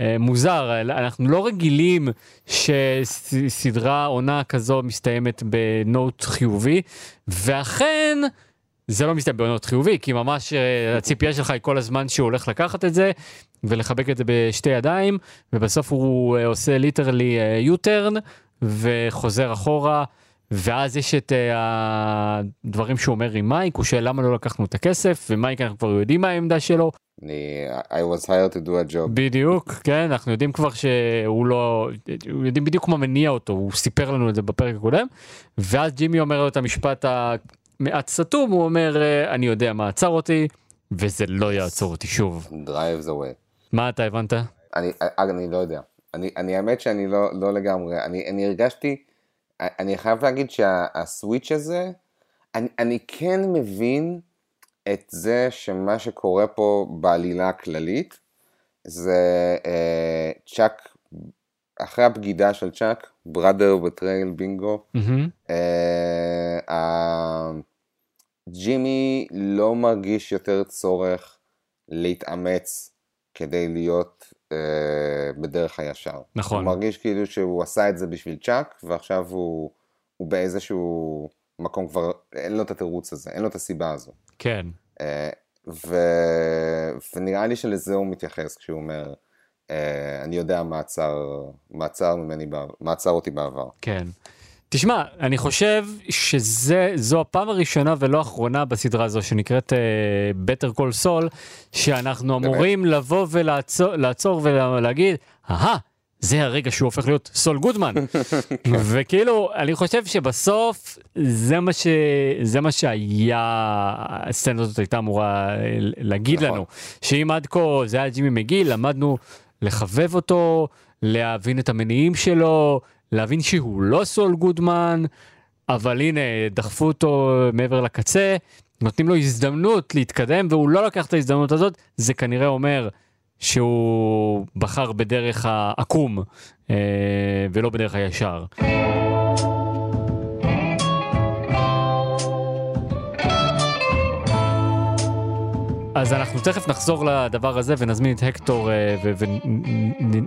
אה, 0.00 0.16
מוזר, 0.18 0.80
אנחנו 0.80 1.28
לא 1.28 1.46
רגילים 1.46 2.08
שסדרה 2.46 4.06
עונה 4.06 4.44
כזו 4.44 4.82
מסתיימת 4.82 5.42
בנוט 5.42 6.22
חיובי, 6.22 6.82
ואכן 7.28 8.18
זה 8.88 9.06
לא 9.06 9.14
מסתיים 9.14 9.36
בנוט 9.36 9.64
חיובי, 9.64 9.98
כי 9.98 10.12
ממש 10.12 10.52
אה, 10.52 10.96
הציפייה 10.96 11.32
שלך 11.32 11.50
היא 11.50 11.60
כל 11.60 11.78
הזמן 11.78 12.08
שהוא 12.08 12.24
הולך 12.24 12.48
לקחת 12.48 12.84
את 12.84 12.94
זה 12.94 13.10
ולחבק 13.64 14.10
את 14.10 14.16
זה 14.16 14.24
בשתי 14.26 14.70
ידיים, 14.70 15.18
ובסוף 15.52 15.92
הוא 15.92 16.38
אה, 16.38 16.46
עושה 16.46 16.78
ליטרלי 16.78 17.38
יוטרן 17.60 18.14
וחוזר 18.62 19.52
אחורה. 19.52 20.04
ואז 20.54 20.96
יש 20.96 21.14
את 21.14 21.32
uh, 21.32 21.54
הדברים 21.54 22.96
שהוא 22.96 23.12
אומר 23.14 23.30
עם 23.30 23.48
מייק, 23.48 23.76
הוא 23.76 23.84
שואל 23.84 24.08
למה 24.08 24.22
לא 24.22 24.34
לקחנו 24.34 24.64
את 24.64 24.74
הכסף, 24.74 25.26
ומייק 25.30 25.60
אנחנו 25.60 25.78
כבר 25.78 25.88
יודעים 25.88 26.20
מה 26.20 26.28
העמדה 26.28 26.60
שלו, 26.60 26.92
אני, 27.22 27.66
I 27.90 28.16
was 28.16 28.24
hired 28.26 28.54
to 28.54 28.66
do 28.66 28.90
a 28.90 28.92
job. 28.92 29.08
בדיוק, 29.14 29.72
כן, 29.72 30.08
אנחנו 30.10 30.32
יודעים 30.32 30.52
כבר 30.52 30.70
שהוא 30.70 31.46
לא, 31.46 31.88
יודעים 32.44 32.64
בדיוק 32.64 32.88
מה 32.88 32.96
מניע 32.96 33.30
אותו, 33.30 33.52
הוא 33.52 33.72
סיפר 33.72 34.10
לנו 34.10 34.28
את 34.28 34.34
זה 34.34 34.42
בפרק 34.42 34.74
הקודם, 34.76 35.06
ואז 35.58 35.92
ג'ימי 35.94 36.20
אומר 36.20 36.38
לו 36.38 36.48
את 36.48 36.56
המשפט 36.56 37.04
המעט 37.04 38.08
סתום, 38.08 38.50
הוא 38.50 38.64
אומר, 38.64 39.02
"אה, 39.02 39.34
אני 39.34 39.46
יודע 39.46 39.72
מה 39.72 39.88
עצר 39.88 40.08
אותי, 40.08 40.48
וזה 40.92 41.24
לא 41.28 41.52
יעצור 41.52 41.90
אותי 41.90 42.06
שוב. 42.06 42.48
drives 42.66 43.06
away. 43.06 43.34
מה 43.72 43.88
אתה 43.88 44.04
הבנת? 44.04 44.32
אני, 44.76 44.92
אני 45.18 45.50
לא 45.50 45.56
יודע. 45.56 45.80
אני, 46.14 46.30
אני 46.36 46.56
האמת 46.56 46.80
שאני 46.80 47.06
לא, 47.06 47.40
לא 47.40 47.52
לגמרי, 47.52 48.02
אני, 48.02 48.28
אני 48.28 48.46
הרגשתי, 48.46 49.04
אני 49.60 49.98
חייב 49.98 50.24
להגיד 50.24 50.50
שהסוויץ' 50.50 51.52
הזה, 51.52 51.90
אני, 52.54 52.68
אני 52.78 52.98
כן 53.08 53.52
מבין 53.52 54.20
את 54.92 55.04
זה 55.08 55.46
שמה 55.50 55.98
שקורה 55.98 56.46
פה 56.46 56.86
בעלילה 56.90 57.48
הכללית, 57.48 58.18
זה 58.84 59.56
אה, 59.66 60.32
צ'אק, 60.46 60.88
אחרי 61.78 62.04
הבגידה 62.04 62.54
של 62.54 62.70
צ'אק, 62.70 63.10
בראדר 63.26 63.76
בטרייל 63.76 64.30
בינגו, 64.30 64.84
אה, 65.50 67.52
ג'ימי 68.48 69.26
לא 69.30 69.74
מרגיש 69.74 70.32
יותר 70.32 70.62
צורך 70.62 71.38
להתאמץ 71.88 72.92
כדי 73.34 73.68
להיות 73.68 74.32
בדרך 75.40 75.80
הישר. 75.80 76.20
נכון. 76.36 76.66
הוא 76.66 76.74
מרגיש 76.74 76.96
כאילו 76.96 77.26
שהוא 77.26 77.62
עשה 77.62 77.88
את 77.88 77.98
זה 77.98 78.06
בשביל 78.06 78.38
צ'אק, 78.42 78.74
ועכשיו 78.82 79.26
הוא, 79.30 79.70
הוא 80.16 80.28
באיזשהו 80.28 81.28
מקום 81.58 81.88
כבר, 81.88 82.10
אין 82.34 82.56
לו 82.56 82.62
את 82.62 82.70
התירוץ 82.70 83.12
הזה, 83.12 83.30
אין 83.30 83.42
לו 83.42 83.48
את 83.48 83.54
הסיבה 83.54 83.90
הזו. 83.90 84.12
כן, 84.38 84.66
אה, 85.00 85.30
ו... 85.86 85.96
ונראה 87.16 87.46
לי 87.46 87.56
שלזה 87.56 87.94
הוא 87.94 88.06
מתייחס 88.06 88.56
כשהוא 88.56 88.80
אומר, 88.80 89.14
אה, 89.70 90.24
אני 90.24 90.36
יודע 90.36 90.62
מה 90.62 90.78
עצר, 90.78 91.16
מה 91.70 91.84
עצר 91.84 92.16
ממני, 92.16 92.46
מה 92.80 92.92
עצר 92.92 93.10
אותי 93.10 93.30
בעבר. 93.30 93.68
כן. 93.80 94.06
תשמע, 94.74 95.02
אני 95.20 95.38
חושב 95.38 95.86
שזו 96.08 97.20
הפעם 97.20 97.48
הראשונה 97.48 97.94
ולא 97.98 98.18
האחרונה 98.18 98.64
בסדרה 98.64 99.04
הזו 99.04 99.22
שנקראת 99.22 99.72
uh, 99.72 100.50
Better 100.50 100.78
Call 100.78 101.04
Saul, 101.04 101.28
שאנחנו 101.72 102.40
באמת? 102.40 102.54
אמורים 102.54 102.84
לבוא 102.84 103.26
ולעצור 103.30 103.96
לעצור 103.96 104.40
ולהגיד, 104.42 105.16
אהה, 105.50 105.76
זה 106.20 106.42
הרגע 106.42 106.70
שהוא 106.70 106.86
הופך 106.86 107.06
להיות 107.06 107.30
סול 107.34 107.58
גודמן. 107.58 107.94
וכאילו, 108.90 109.50
אני 109.54 109.74
חושב 109.74 110.04
שבסוף 110.04 110.98
זה 111.14 111.60
מה, 111.60 111.72
ש... 111.72 111.86
זה 112.42 112.60
מה 112.60 112.72
שהיה, 112.72 113.94
הסצנה 114.08 114.62
הזאת 114.62 114.78
הייתה 114.78 114.98
אמורה 114.98 115.48
אה, 115.48 115.76
להגיד 115.80 116.42
נכון. 116.44 116.54
לנו. 116.54 116.66
שאם 117.02 117.30
עד 117.30 117.46
כה 117.46 117.60
זה 117.86 117.96
היה 117.96 118.08
ג'ימי 118.08 118.30
מגיל, 118.30 118.72
למדנו 118.72 119.18
לחבב 119.62 120.14
אותו, 120.14 120.68
להבין 121.02 121.58
את 121.58 121.68
המניעים 121.68 122.14
שלו, 122.14 122.80
להבין 123.12 123.40
שהוא 123.40 123.82
לא 123.82 124.04
סול 124.04 124.34
גודמן, 124.36 125.04
אבל 125.68 126.00
הנה, 126.00 126.20
דחפו 126.50 126.84
אותו 126.84 127.32
מעבר 127.52 127.80
לקצה, 127.80 128.36
נותנים 128.80 129.08
לו 129.08 129.16
הזדמנות 129.16 129.94
להתקדם, 129.94 130.46
והוא 130.50 130.68
לא 130.68 130.86
לקח 130.86 131.06
את 131.06 131.12
ההזדמנות 131.12 131.52
הזאת, 131.52 131.78
זה 131.96 132.14
כנראה 132.14 132.46
אומר 132.46 132.88
שהוא 133.38 134.46
בחר 134.56 134.92
בדרך 134.92 135.46
העקום 135.48 136.22
אה, 136.70 136.76
ולא 137.52 137.70
בדרך 137.70 137.94
הישר. 137.94 138.44
אז 145.94 146.12
אנחנו 146.12 146.40
תכף 146.40 146.68
נחזור 146.68 147.04
לדבר 147.04 147.58
הזה 147.58 147.74
ונזמין 147.78 148.16
את 148.16 148.22
הקטור 148.22 148.70
אה, 148.70 148.96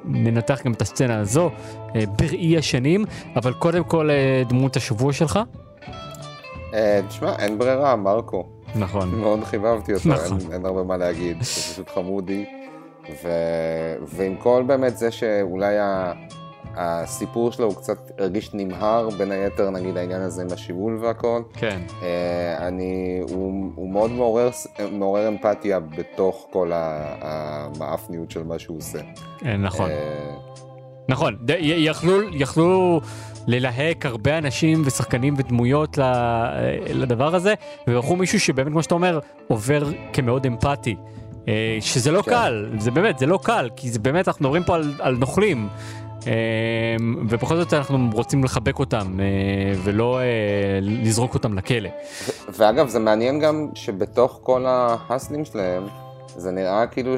וננתח 0.06 0.62
גם 0.66 0.72
את 0.72 0.82
הסצנה 0.82 1.20
הזו 1.20 1.52
אה, 1.96 2.04
בראי 2.20 2.58
השנים, 2.58 3.06
אבל 3.36 3.54
קודם 3.54 3.84
כל 3.84 4.10
אה, 4.10 4.44
דמות 4.50 4.76
השבוע 4.76 5.14
שלך. 5.14 5.40
תשמע, 7.08 7.36
אין 7.40 7.58
ברירה, 7.58 7.96
מרקו. 7.96 8.46
נכון. 8.76 9.10
מאוד 9.10 9.44
חיבבתי 9.44 9.94
אותו, 9.94 10.10
נכון. 10.10 10.40
אין, 10.42 10.52
אין 10.52 10.66
הרבה 10.66 10.84
מה 10.84 10.98
להגיד, 10.98 11.38
זה 11.38 11.46
פשוט 11.46 11.90
חמודי. 11.90 12.46
ו... 13.24 13.30
ועם 14.02 14.36
כל 14.36 14.64
באמת 14.68 14.98
זה 14.98 15.12
שאולי 15.12 15.80
ה... 15.80 16.14
הסיפור 16.78 17.52
שלו 17.52 17.66
הוא 17.66 17.76
קצת 17.76 17.98
הרגיש 18.18 18.54
נמהר, 18.54 19.10
בין 19.18 19.32
היתר 19.32 19.70
נגיד 19.70 19.98
העניין 19.98 20.22
הזה 20.22 20.42
עם 20.42 20.48
השיבול 20.52 20.98
והכל. 21.02 21.42
כן, 21.54 21.82
אה, 22.02 22.68
אני, 22.68 23.20
הוא, 23.30 23.72
הוא 23.76 23.90
מאוד 23.92 24.12
מעורר, 24.12 24.50
מעורר 24.92 25.28
אמפתיה 25.28 25.80
בתוך 25.80 26.48
כל 26.52 26.72
המאפניות 26.74 28.32
של 28.32 28.44
מה 28.44 28.60
שהוא 28.60 28.78
עושה. 28.78 29.00
אה, 29.46 29.58
נכון. 29.58 29.90
אה, 29.90 30.36
נכון, 31.10 31.38
יכלו, 31.60 32.34
יכלו 32.34 33.02
ללהק 33.48 34.06
הרבה 34.06 34.38
אנשים 34.38 34.82
ושחקנים 34.86 35.34
ודמויות 35.38 35.98
ל- 35.98 36.04
לדבר 36.90 37.36
הזה, 37.36 37.54
ובחרו 37.88 38.16
מישהו 38.16 38.40
שבאמת, 38.40 38.72
כמו 38.72 38.84
שאתה 38.84 38.96
אומר, 38.96 39.20
עובר 39.48 39.84
כמאוד 40.14 40.46
אמפתי. 40.46 40.96
שזה 41.80 42.12
לא 42.12 42.22
כן. 42.22 42.32
קל, 42.32 42.70
זה 42.80 42.92
באמת, 42.92 43.20
זה 43.20 43.26
לא 43.26 43.40
קל, 43.44 43.70
כי 43.76 43.90
זה 43.90 44.00
באמת, 44.00 44.28
אנחנו 44.28 44.44
מדברים 44.44 44.64
פה 44.64 44.76
על, 44.76 44.94
על 45.00 45.16
נוכלים. 45.16 45.68
אה, 46.28 46.96
ובכל 47.30 47.56
זאת 47.56 47.74
אנחנו 47.74 48.10
רוצים 48.14 48.44
לחבק 48.44 48.80
אותם 48.80 49.20
אה, 49.20 49.26
ולא 49.84 50.20
אה, 50.20 50.24
לזרוק 50.82 51.34
אותם 51.34 51.58
לכלא. 51.58 51.90
ואגב, 52.58 52.88
זה 52.88 53.00
מעניין 53.00 53.40
גם 53.40 53.70
שבתוך 53.74 54.40
כל 54.44 54.66
ההסלים 54.68 55.46
שלהם, 55.46 55.88
זה 56.38 56.52
נראה 56.52 56.88
כאילו 56.88 57.16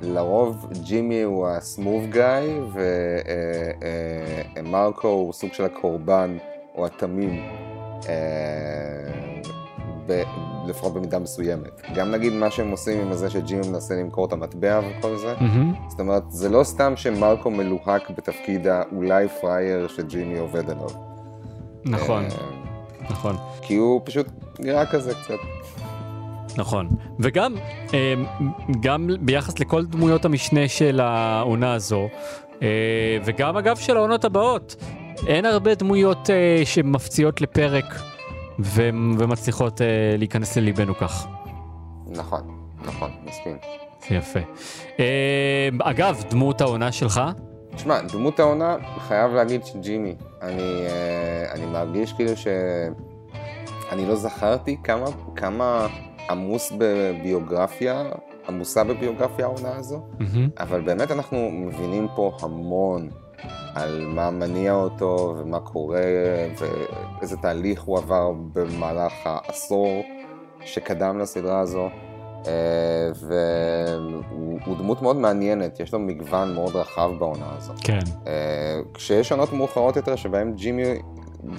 שלרוב 0.00 0.66
ג'ימי 0.84 1.22
הוא 1.22 1.48
הסמוב 1.48 2.06
גאי, 2.06 2.48
ומרקו 4.56 5.08
הוא 5.08 5.32
סוג 5.32 5.52
של 5.52 5.64
הקורבן 5.64 6.36
או 6.74 6.86
התמים, 6.86 7.42
אה, 8.08 9.51
ב- 10.06 10.22
לפחות 10.66 10.94
במידה 10.94 11.18
מסוימת. 11.18 11.82
גם 11.94 12.10
נגיד 12.10 12.32
מה 12.32 12.50
שהם 12.50 12.70
עושים 12.70 13.00
עם 13.00 13.12
זה 13.12 13.30
שג'ימי 13.30 13.68
מנסה 13.68 13.94
למכור 13.94 14.26
את 14.26 14.32
המטבע 14.32 14.80
וכל 14.80 15.16
זה, 15.16 15.34
מהמם. 15.40 15.74
זאת 15.88 16.00
אומרת, 16.00 16.22
זה 16.28 16.48
לא 16.48 16.64
סתם 16.64 16.92
שמרקו 16.96 17.50
מלוהק 17.50 18.10
בתפקיד 18.10 18.66
האולי 18.66 19.28
פראייר 19.28 19.88
שג'ימי 19.88 20.38
עובד 20.38 20.70
עליו. 20.70 20.88
נכון, 21.84 22.24
אה, 22.24 22.30
נכון. 23.10 23.36
כי 23.62 23.74
הוא 23.74 24.00
פשוט 24.04 24.26
נראה 24.58 24.86
כזה 24.86 25.14
קצת. 25.14 25.34
נכון, 26.56 26.88
וגם 27.20 27.54
אה, 27.94 28.14
גם 28.80 29.10
ביחס 29.20 29.58
לכל 29.58 29.84
דמויות 29.86 30.24
המשנה 30.24 30.68
של 30.68 31.00
העונה 31.00 31.74
הזו, 31.74 32.08
אה, 32.62 32.68
וגם 33.24 33.56
אגב 33.56 33.76
של 33.76 33.96
העונות 33.96 34.24
הבאות, 34.24 34.76
אין 35.26 35.44
הרבה 35.44 35.74
דמויות 35.74 36.30
שמפציעות 36.64 37.40
לפרק 37.40 37.84
ו- 38.64 38.90
ומצליחות 39.18 39.80
אה, 39.82 39.86
להיכנס 40.18 40.56
לליבנו 40.56 40.94
כך. 40.94 41.26
נכון, 42.06 42.40
נכון, 42.84 43.10
מסכים. 43.24 43.56
יפה. 44.10 44.40
אה, 45.00 45.68
אגב, 45.82 46.22
דמות 46.30 46.60
העונה 46.60 46.92
שלך? 46.92 47.20
תשמע, 47.74 48.00
דמות 48.02 48.40
העונה, 48.40 48.76
חייב 48.98 49.32
להגיד 49.32 49.64
שג'ימי. 49.64 50.14
אני, 50.42 50.86
אה, 50.86 51.52
אני 51.52 51.66
מרגיש 51.66 52.12
כאילו 52.12 52.36
ש... 52.36 52.46
אני 53.92 54.06
לא 54.06 54.16
זכרתי 54.16 54.76
כמה, 54.84 55.06
כמה 55.36 55.86
עמוס 56.30 56.72
בביוגרפיה, 56.78 58.02
עמוסה 58.48 58.84
בביוגרפיה 58.84 59.44
העונה 59.44 59.76
הזו, 59.76 60.02
מהמם. 60.18 60.48
אבל 60.60 60.80
באמת 60.80 61.10
אנחנו 61.10 61.50
מבינים 61.52 62.08
פה 62.16 62.36
המון 62.42 63.10
על 63.74 64.06
מה 64.06 64.30
מניע 64.30 64.74
אותו 64.74 65.34
ומה 65.38 65.60
קורה 65.60 66.00
ואיזה 66.58 67.36
תהליך 67.36 67.82
הוא 67.82 67.98
עבר 67.98 68.32
במהלך 68.52 69.12
העשור 69.24 70.02
שקדם 70.64 71.18
לסדרה 71.18 71.60
הזו. 71.60 71.88
אה, 72.46 72.52
והוא 73.14 74.60
הוא 74.64 74.78
דמות 74.78 75.02
מאוד 75.02 75.16
מעניינת, 75.16 75.80
יש 75.80 75.92
לו 75.92 75.98
מגוון 75.98 76.54
מאוד 76.54 76.76
רחב 76.76 77.10
בעונה 77.18 77.46
הזו. 77.56 77.72
כן, 77.84 77.98
אה, 78.26 78.80
כשיש 78.94 79.32
עונות 79.32 79.52
מאוחרות 79.52 79.96
יותר 79.96 80.16
שבהן 80.16 80.54
ג'ימי 80.54 80.82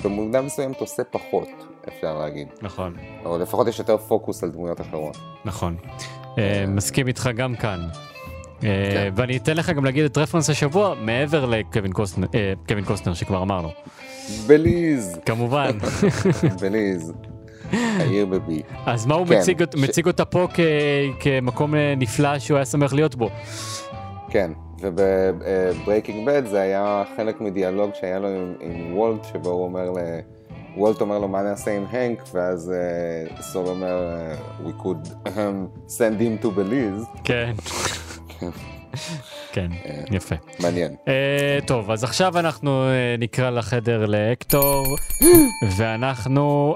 במובן 0.03 0.45
מסוימת 0.45 0.79
עושה 0.79 1.03
פחות, 1.03 1.47
אפשר 1.87 2.17
להגיד. 2.17 2.47
נכון, 2.61 2.95
או 3.25 3.37
לפחות 3.37 3.67
יש 3.67 3.79
יותר 3.79 3.97
פוקוס 3.97 4.43
על 4.43 4.51
דמויות 4.51 4.81
אחרות. 4.81 5.17
נכון. 5.45 5.75
אה, 6.37 6.65
מסכים 6.67 7.07
איתך 7.07 7.29
גם 7.35 7.55
כאן. 7.55 7.79
אה, 8.63 8.89
כן. 8.93 9.13
ואני 9.15 9.37
אתן 9.37 9.57
לך 9.57 9.69
גם 9.69 9.85
להגיד 9.85 10.05
את 10.05 10.17
רפרנס 10.17 10.49
השבוע 10.49 10.95
מעבר 11.01 11.45
לקווין 11.45 11.93
קוסטנר, 11.93 12.27
אה, 13.09 13.15
שכבר 13.15 13.41
אמרנו. 13.41 13.69
בליז, 14.47 15.19
כמובן. 15.25 15.71
בליז, 16.61 17.13
העיר 17.71 18.25
ב-B. 18.25 18.61
אז 18.85 19.05
מה 19.05 19.15
הוא 19.15 19.27
כן, 19.27 19.41
מציג, 19.75 20.07
אותה 20.07 20.25
פה 20.25 20.47
כמקום 21.19 21.75
אה, 21.75 21.93
נפלא 21.97 22.39
שהוא 22.39 22.57
היה 22.57 22.65
שמח 22.65 22.93
להיות 22.93 23.15
בו. 23.15 23.29
כן, 24.29 24.51
ובברייקינג 24.81 26.27
בד 26.27 26.45
זה 26.45 26.61
היה 26.61 27.03
חלק 27.17 27.41
מדיאלוג 27.41 27.91
שהיה 27.99 28.19
לו 28.19 28.27
עם, 28.61 28.97
וולט, 28.97 29.25
שבו 29.33 29.49
הוא 29.49 29.63
אומר 29.63 29.91
ל... 29.91 29.97
וולט 30.77 31.01
אומר 31.01 31.19
לו 31.19 31.27
מה 31.27 31.41
נעשה 31.41 31.71
עם 31.71 31.85
הנק, 31.89 32.23
ואז 32.33 32.73
סול 33.41 33.67
אומר, 33.67 34.11
we 34.65 34.83
could 34.83 35.29
send 35.87 36.19
him 36.19 36.43
to 36.43 36.47
Belize. 36.47 37.21
כן. 37.23 37.53
כן, 39.53 39.67
יפה. 40.11 40.35
מעניין. 40.59 40.95
Uh, 41.05 41.65
טוב, 41.67 41.91
אז 41.91 42.03
עכשיו 42.03 42.39
אנחנו 42.39 42.85
uh, 42.85 43.21
נקרא 43.21 43.49
לחדר 43.49 44.05
להקטור, 44.05 44.97
ואנחנו 45.77 46.75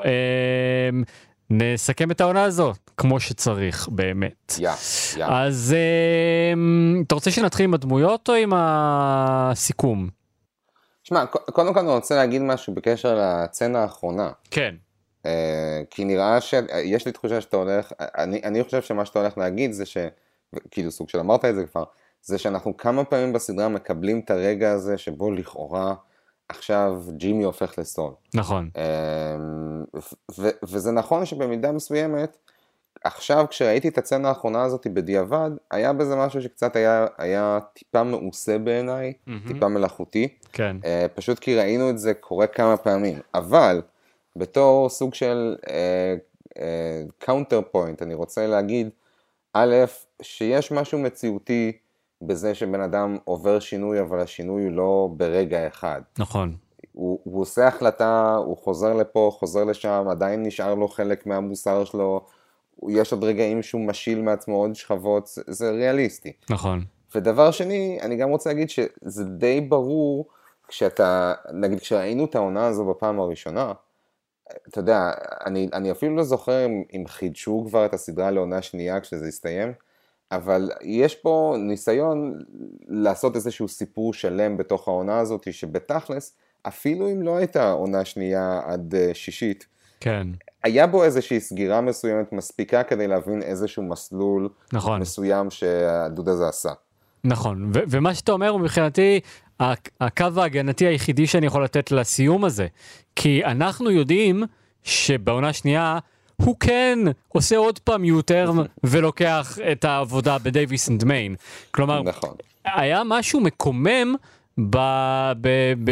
נסכם 1.50 2.12
את 2.12 2.22
העונה 2.22 2.44
הזו, 2.44 2.74
כמו 2.98 3.20
שצריך, 3.20 3.90
באמת. 3.92 4.54
יא, 4.60 4.72
יא. 5.18 5.26
אז 5.26 5.76
אתה 7.06 7.16
רוצה 7.16 7.32
שנתחיל 7.32 7.64
עם 7.64 7.74
הדמויות 7.74 8.30
או 8.30 8.34
עם 8.34 8.54
הסיכום? 8.56 10.10
שמע, 11.04 11.26
קודם 11.26 11.74
כל 11.74 11.80
אני 11.80 11.90
רוצה 11.90 12.16
להגיד 12.16 12.42
משהו 12.42 12.74
בקשר 12.74 13.20
לצנה 13.22 13.80
האחרונה. 13.80 14.30
כן. 14.52 14.76
כי 15.90 16.06
נראה 16.06 16.42
שיש 16.42 17.06
לי 17.06 17.12
תחושה 17.12 17.42
שאתה 17.42 17.58
הולך, 17.58 17.92
אני, 18.00 18.42
אני 18.44 18.64
חושב 18.64 18.82
שמה 18.82 19.06
שאתה 19.06 19.20
הולך 19.20 19.38
להגיד 19.38 19.72
זה 19.72 19.86
ש... 19.86 19.98
כאילו 20.72 20.92
סוג 20.92 21.10
של 21.10 21.20
אמרת 21.20 21.46
את 21.46 21.56
זה 21.56 21.66
כבר, 21.66 21.84
זה 22.22 22.38
שאנחנו 22.38 22.78
כמה 22.78 23.04
פעמים 23.04 23.34
בסדרה 23.34 23.70
מקבלים 23.70 24.20
את 24.20 24.32
הרגע 24.32 24.72
הזה 24.72 24.98
שבו 24.98 25.32
לכאורה 25.32 25.96
עכשיו 26.50 27.04
ג'ימי 27.10 27.44
הופך 27.44 27.80
לסול. 27.80 28.14
נכון. 28.34 28.70
אמ, 28.78 29.84
וזה 30.64 30.92
נכון 30.92 31.26
שבמידה 31.26 31.72
מסוימת, 31.72 32.38
עכשיו 33.04 33.46
כשראיתי 33.50 33.88
את 33.88 33.98
הסצנה 33.98 34.30
האחרונה 34.30 34.64
הזאת 34.64 34.88
בדיעבד, 34.88 35.52
היה 35.72 35.94
בזה 35.94 36.16
משהו 36.16 36.42
שקצת 36.42 36.76
היה, 36.76 37.06
היה 37.18 37.60
טיפה 37.74 38.04
מעושה 38.04 38.58
בעיניי, 38.58 39.14
מהמם. 39.28 39.48
טיפה 39.48 39.68
מלאכותי, 39.68 40.28
כן. 40.54 40.78
אה, 40.86 41.06
פשוט 41.16 41.40
כי 41.40 41.56
ראינו 41.56 41.90
את 41.90 42.00
זה 42.00 42.14
קורה 42.14 42.48
כמה 42.48 42.78
פעמים, 42.78 43.20
אבל 43.36 43.82
בתור 44.36 44.90
סוג 44.90 45.14
של 45.14 45.56
counterpoint, 47.20 48.02
אני 48.02 48.14
רוצה 48.14 48.48
להגיד, 48.48 48.90
א', 49.60 49.76
שיש 50.22 50.72
משהו 50.72 51.00
מציאותי 51.00 51.72
בזה 52.22 52.56
שבן 52.56 52.82
אדם 52.82 53.18
עובר 53.24 53.60
שינוי, 53.60 54.02
אבל 54.02 54.20
השינוי 54.20 54.64
הוא 54.64 54.72
לא 54.72 55.10
ברגע 55.18 55.68
אחד. 55.68 56.02
נכון. 56.20 56.56
הוא, 56.94 57.20
הוא 57.24 57.42
עושה 57.42 57.68
החלטה, 57.68 58.36
הוא 58.36 58.58
חוזר 58.58 58.94
לפה, 58.94 59.32
חוזר 59.34 59.64
לשם, 59.64 60.06
עדיין 60.10 60.44
נשאר 60.44 60.76
לו 60.76 60.88
חלק 60.88 61.26
מהמוסר 61.26 61.86
שלו, 61.86 62.26
יש 62.90 63.12
עוד 63.12 63.24
רגעים 63.24 63.64
שהוא 63.64 63.88
משיל 63.88 64.22
מעצמו 64.22 64.56
עוד 64.56 64.76
שכבות, 64.76 65.28
זה, 65.28 65.42
זה 65.48 65.72
ריאליסטי. 65.72 66.32
נכון. 66.50 66.84
ודבר 67.16 67.52
שני, 67.52 67.98
אני 68.02 68.16
גם 68.16 68.30
רוצה 68.30 68.50
להגיד 68.50 68.70
שזה 68.70 69.24
די 69.24 69.62
ברור 69.62 70.28
כשאתה, 70.68 71.34
נגיד 71.54 71.80
כשראינו 71.80 72.26
את 72.26 72.36
העונה 72.36 72.66
הזו 72.66 72.86
בפעם 72.86 73.20
הראשונה, 73.20 73.74
אתה 74.70 74.80
יודע, 74.80 75.12
אני, 75.46 75.70
אני 75.74 75.92
אפילו 75.92 76.16
לא 76.16 76.24
זוכר 76.24 76.66
אם, 76.66 76.84
אם 76.94 77.04
חידשו 77.08 77.66
כבר 77.68 77.86
את 77.86 77.94
הסדרה 77.94 78.32
לעונה 78.32 78.62
שנייה 78.62 79.00
כשזה 79.00 79.26
הסתיים, 79.26 79.74
אבל 80.32 80.72
יש 80.82 81.16
פה 81.16 81.56
ניסיון 81.60 82.44
לעשות 82.88 83.36
איזשהו 83.36 83.68
סיפור 83.68 84.14
שלם 84.14 84.58
בתוך 84.58 84.88
העונה 84.88 85.20
הזאת, 85.20 85.54
שבתכלס, 85.54 86.36
אפילו 86.68 87.12
אם 87.12 87.22
לא 87.22 87.38
הייתה 87.38 87.72
עונה 87.72 88.06
שנייה 88.06 88.62
עד 88.66 88.96
uh, 88.96 89.14
שישית, 89.14 89.66
כן. 90.00 90.28
היה 90.64 90.88
בו 90.88 91.04
איזושהי 91.04 91.40
סגירה 91.40 91.82
מסוימת 91.82 92.34
מספיקה 92.34 92.84
כדי 92.84 93.08
להבין 93.08 93.42
איזשהו 93.42 93.84
מסלול 93.84 94.50
נכון. 94.74 95.02
מסוים 95.02 95.50
שהדוד 95.50 96.30
הזה 96.30 96.48
עשה. 96.48 96.72
נכון, 97.24 97.72
ו- 97.74 97.80
ומה 97.90 98.14
שאתה 98.14 98.32
אומר 98.32 98.50
הוא 98.50 98.60
מבחינתי 98.60 99.20
הקו 100.02 100.26
ההגנתי 100.38 100.86
היחידי 100.88 101.28
שאני 101.28 101.46
יכול 101.46 101.64
לתת 101.64 101.92
לסיום 101.92 102.46
הזה. 102.46 102.68
כי 103.16 103.46
אנחנו 103.46 103.92
יודעים 103.92 104.44
שבעונה 104.84 105.54
שנייה 105.54 106.00
הוא 106.36 106.56
כן 106.60 107.00
עושה 107.28 107.58
עוד 107.58 107.80
פעם 107.80 108.06
U-turn 108.06 108.56
ולוקח 108.84 109.58
את 109.72 109.86
העבודה 109.86 110.38
בדייוויס 110.38 110.90
אנד 110.90 111.04
מיין. 111.04 111.36
כלומר, 111.72 112.04
נכון. 112.04 112.36
היה 112.66 113.02
משהו 113.06 113.40
מקומם 113.40 114.16
ב, 114.70 114.78
ב, 115.42 115.48
ב, 115.84 115.92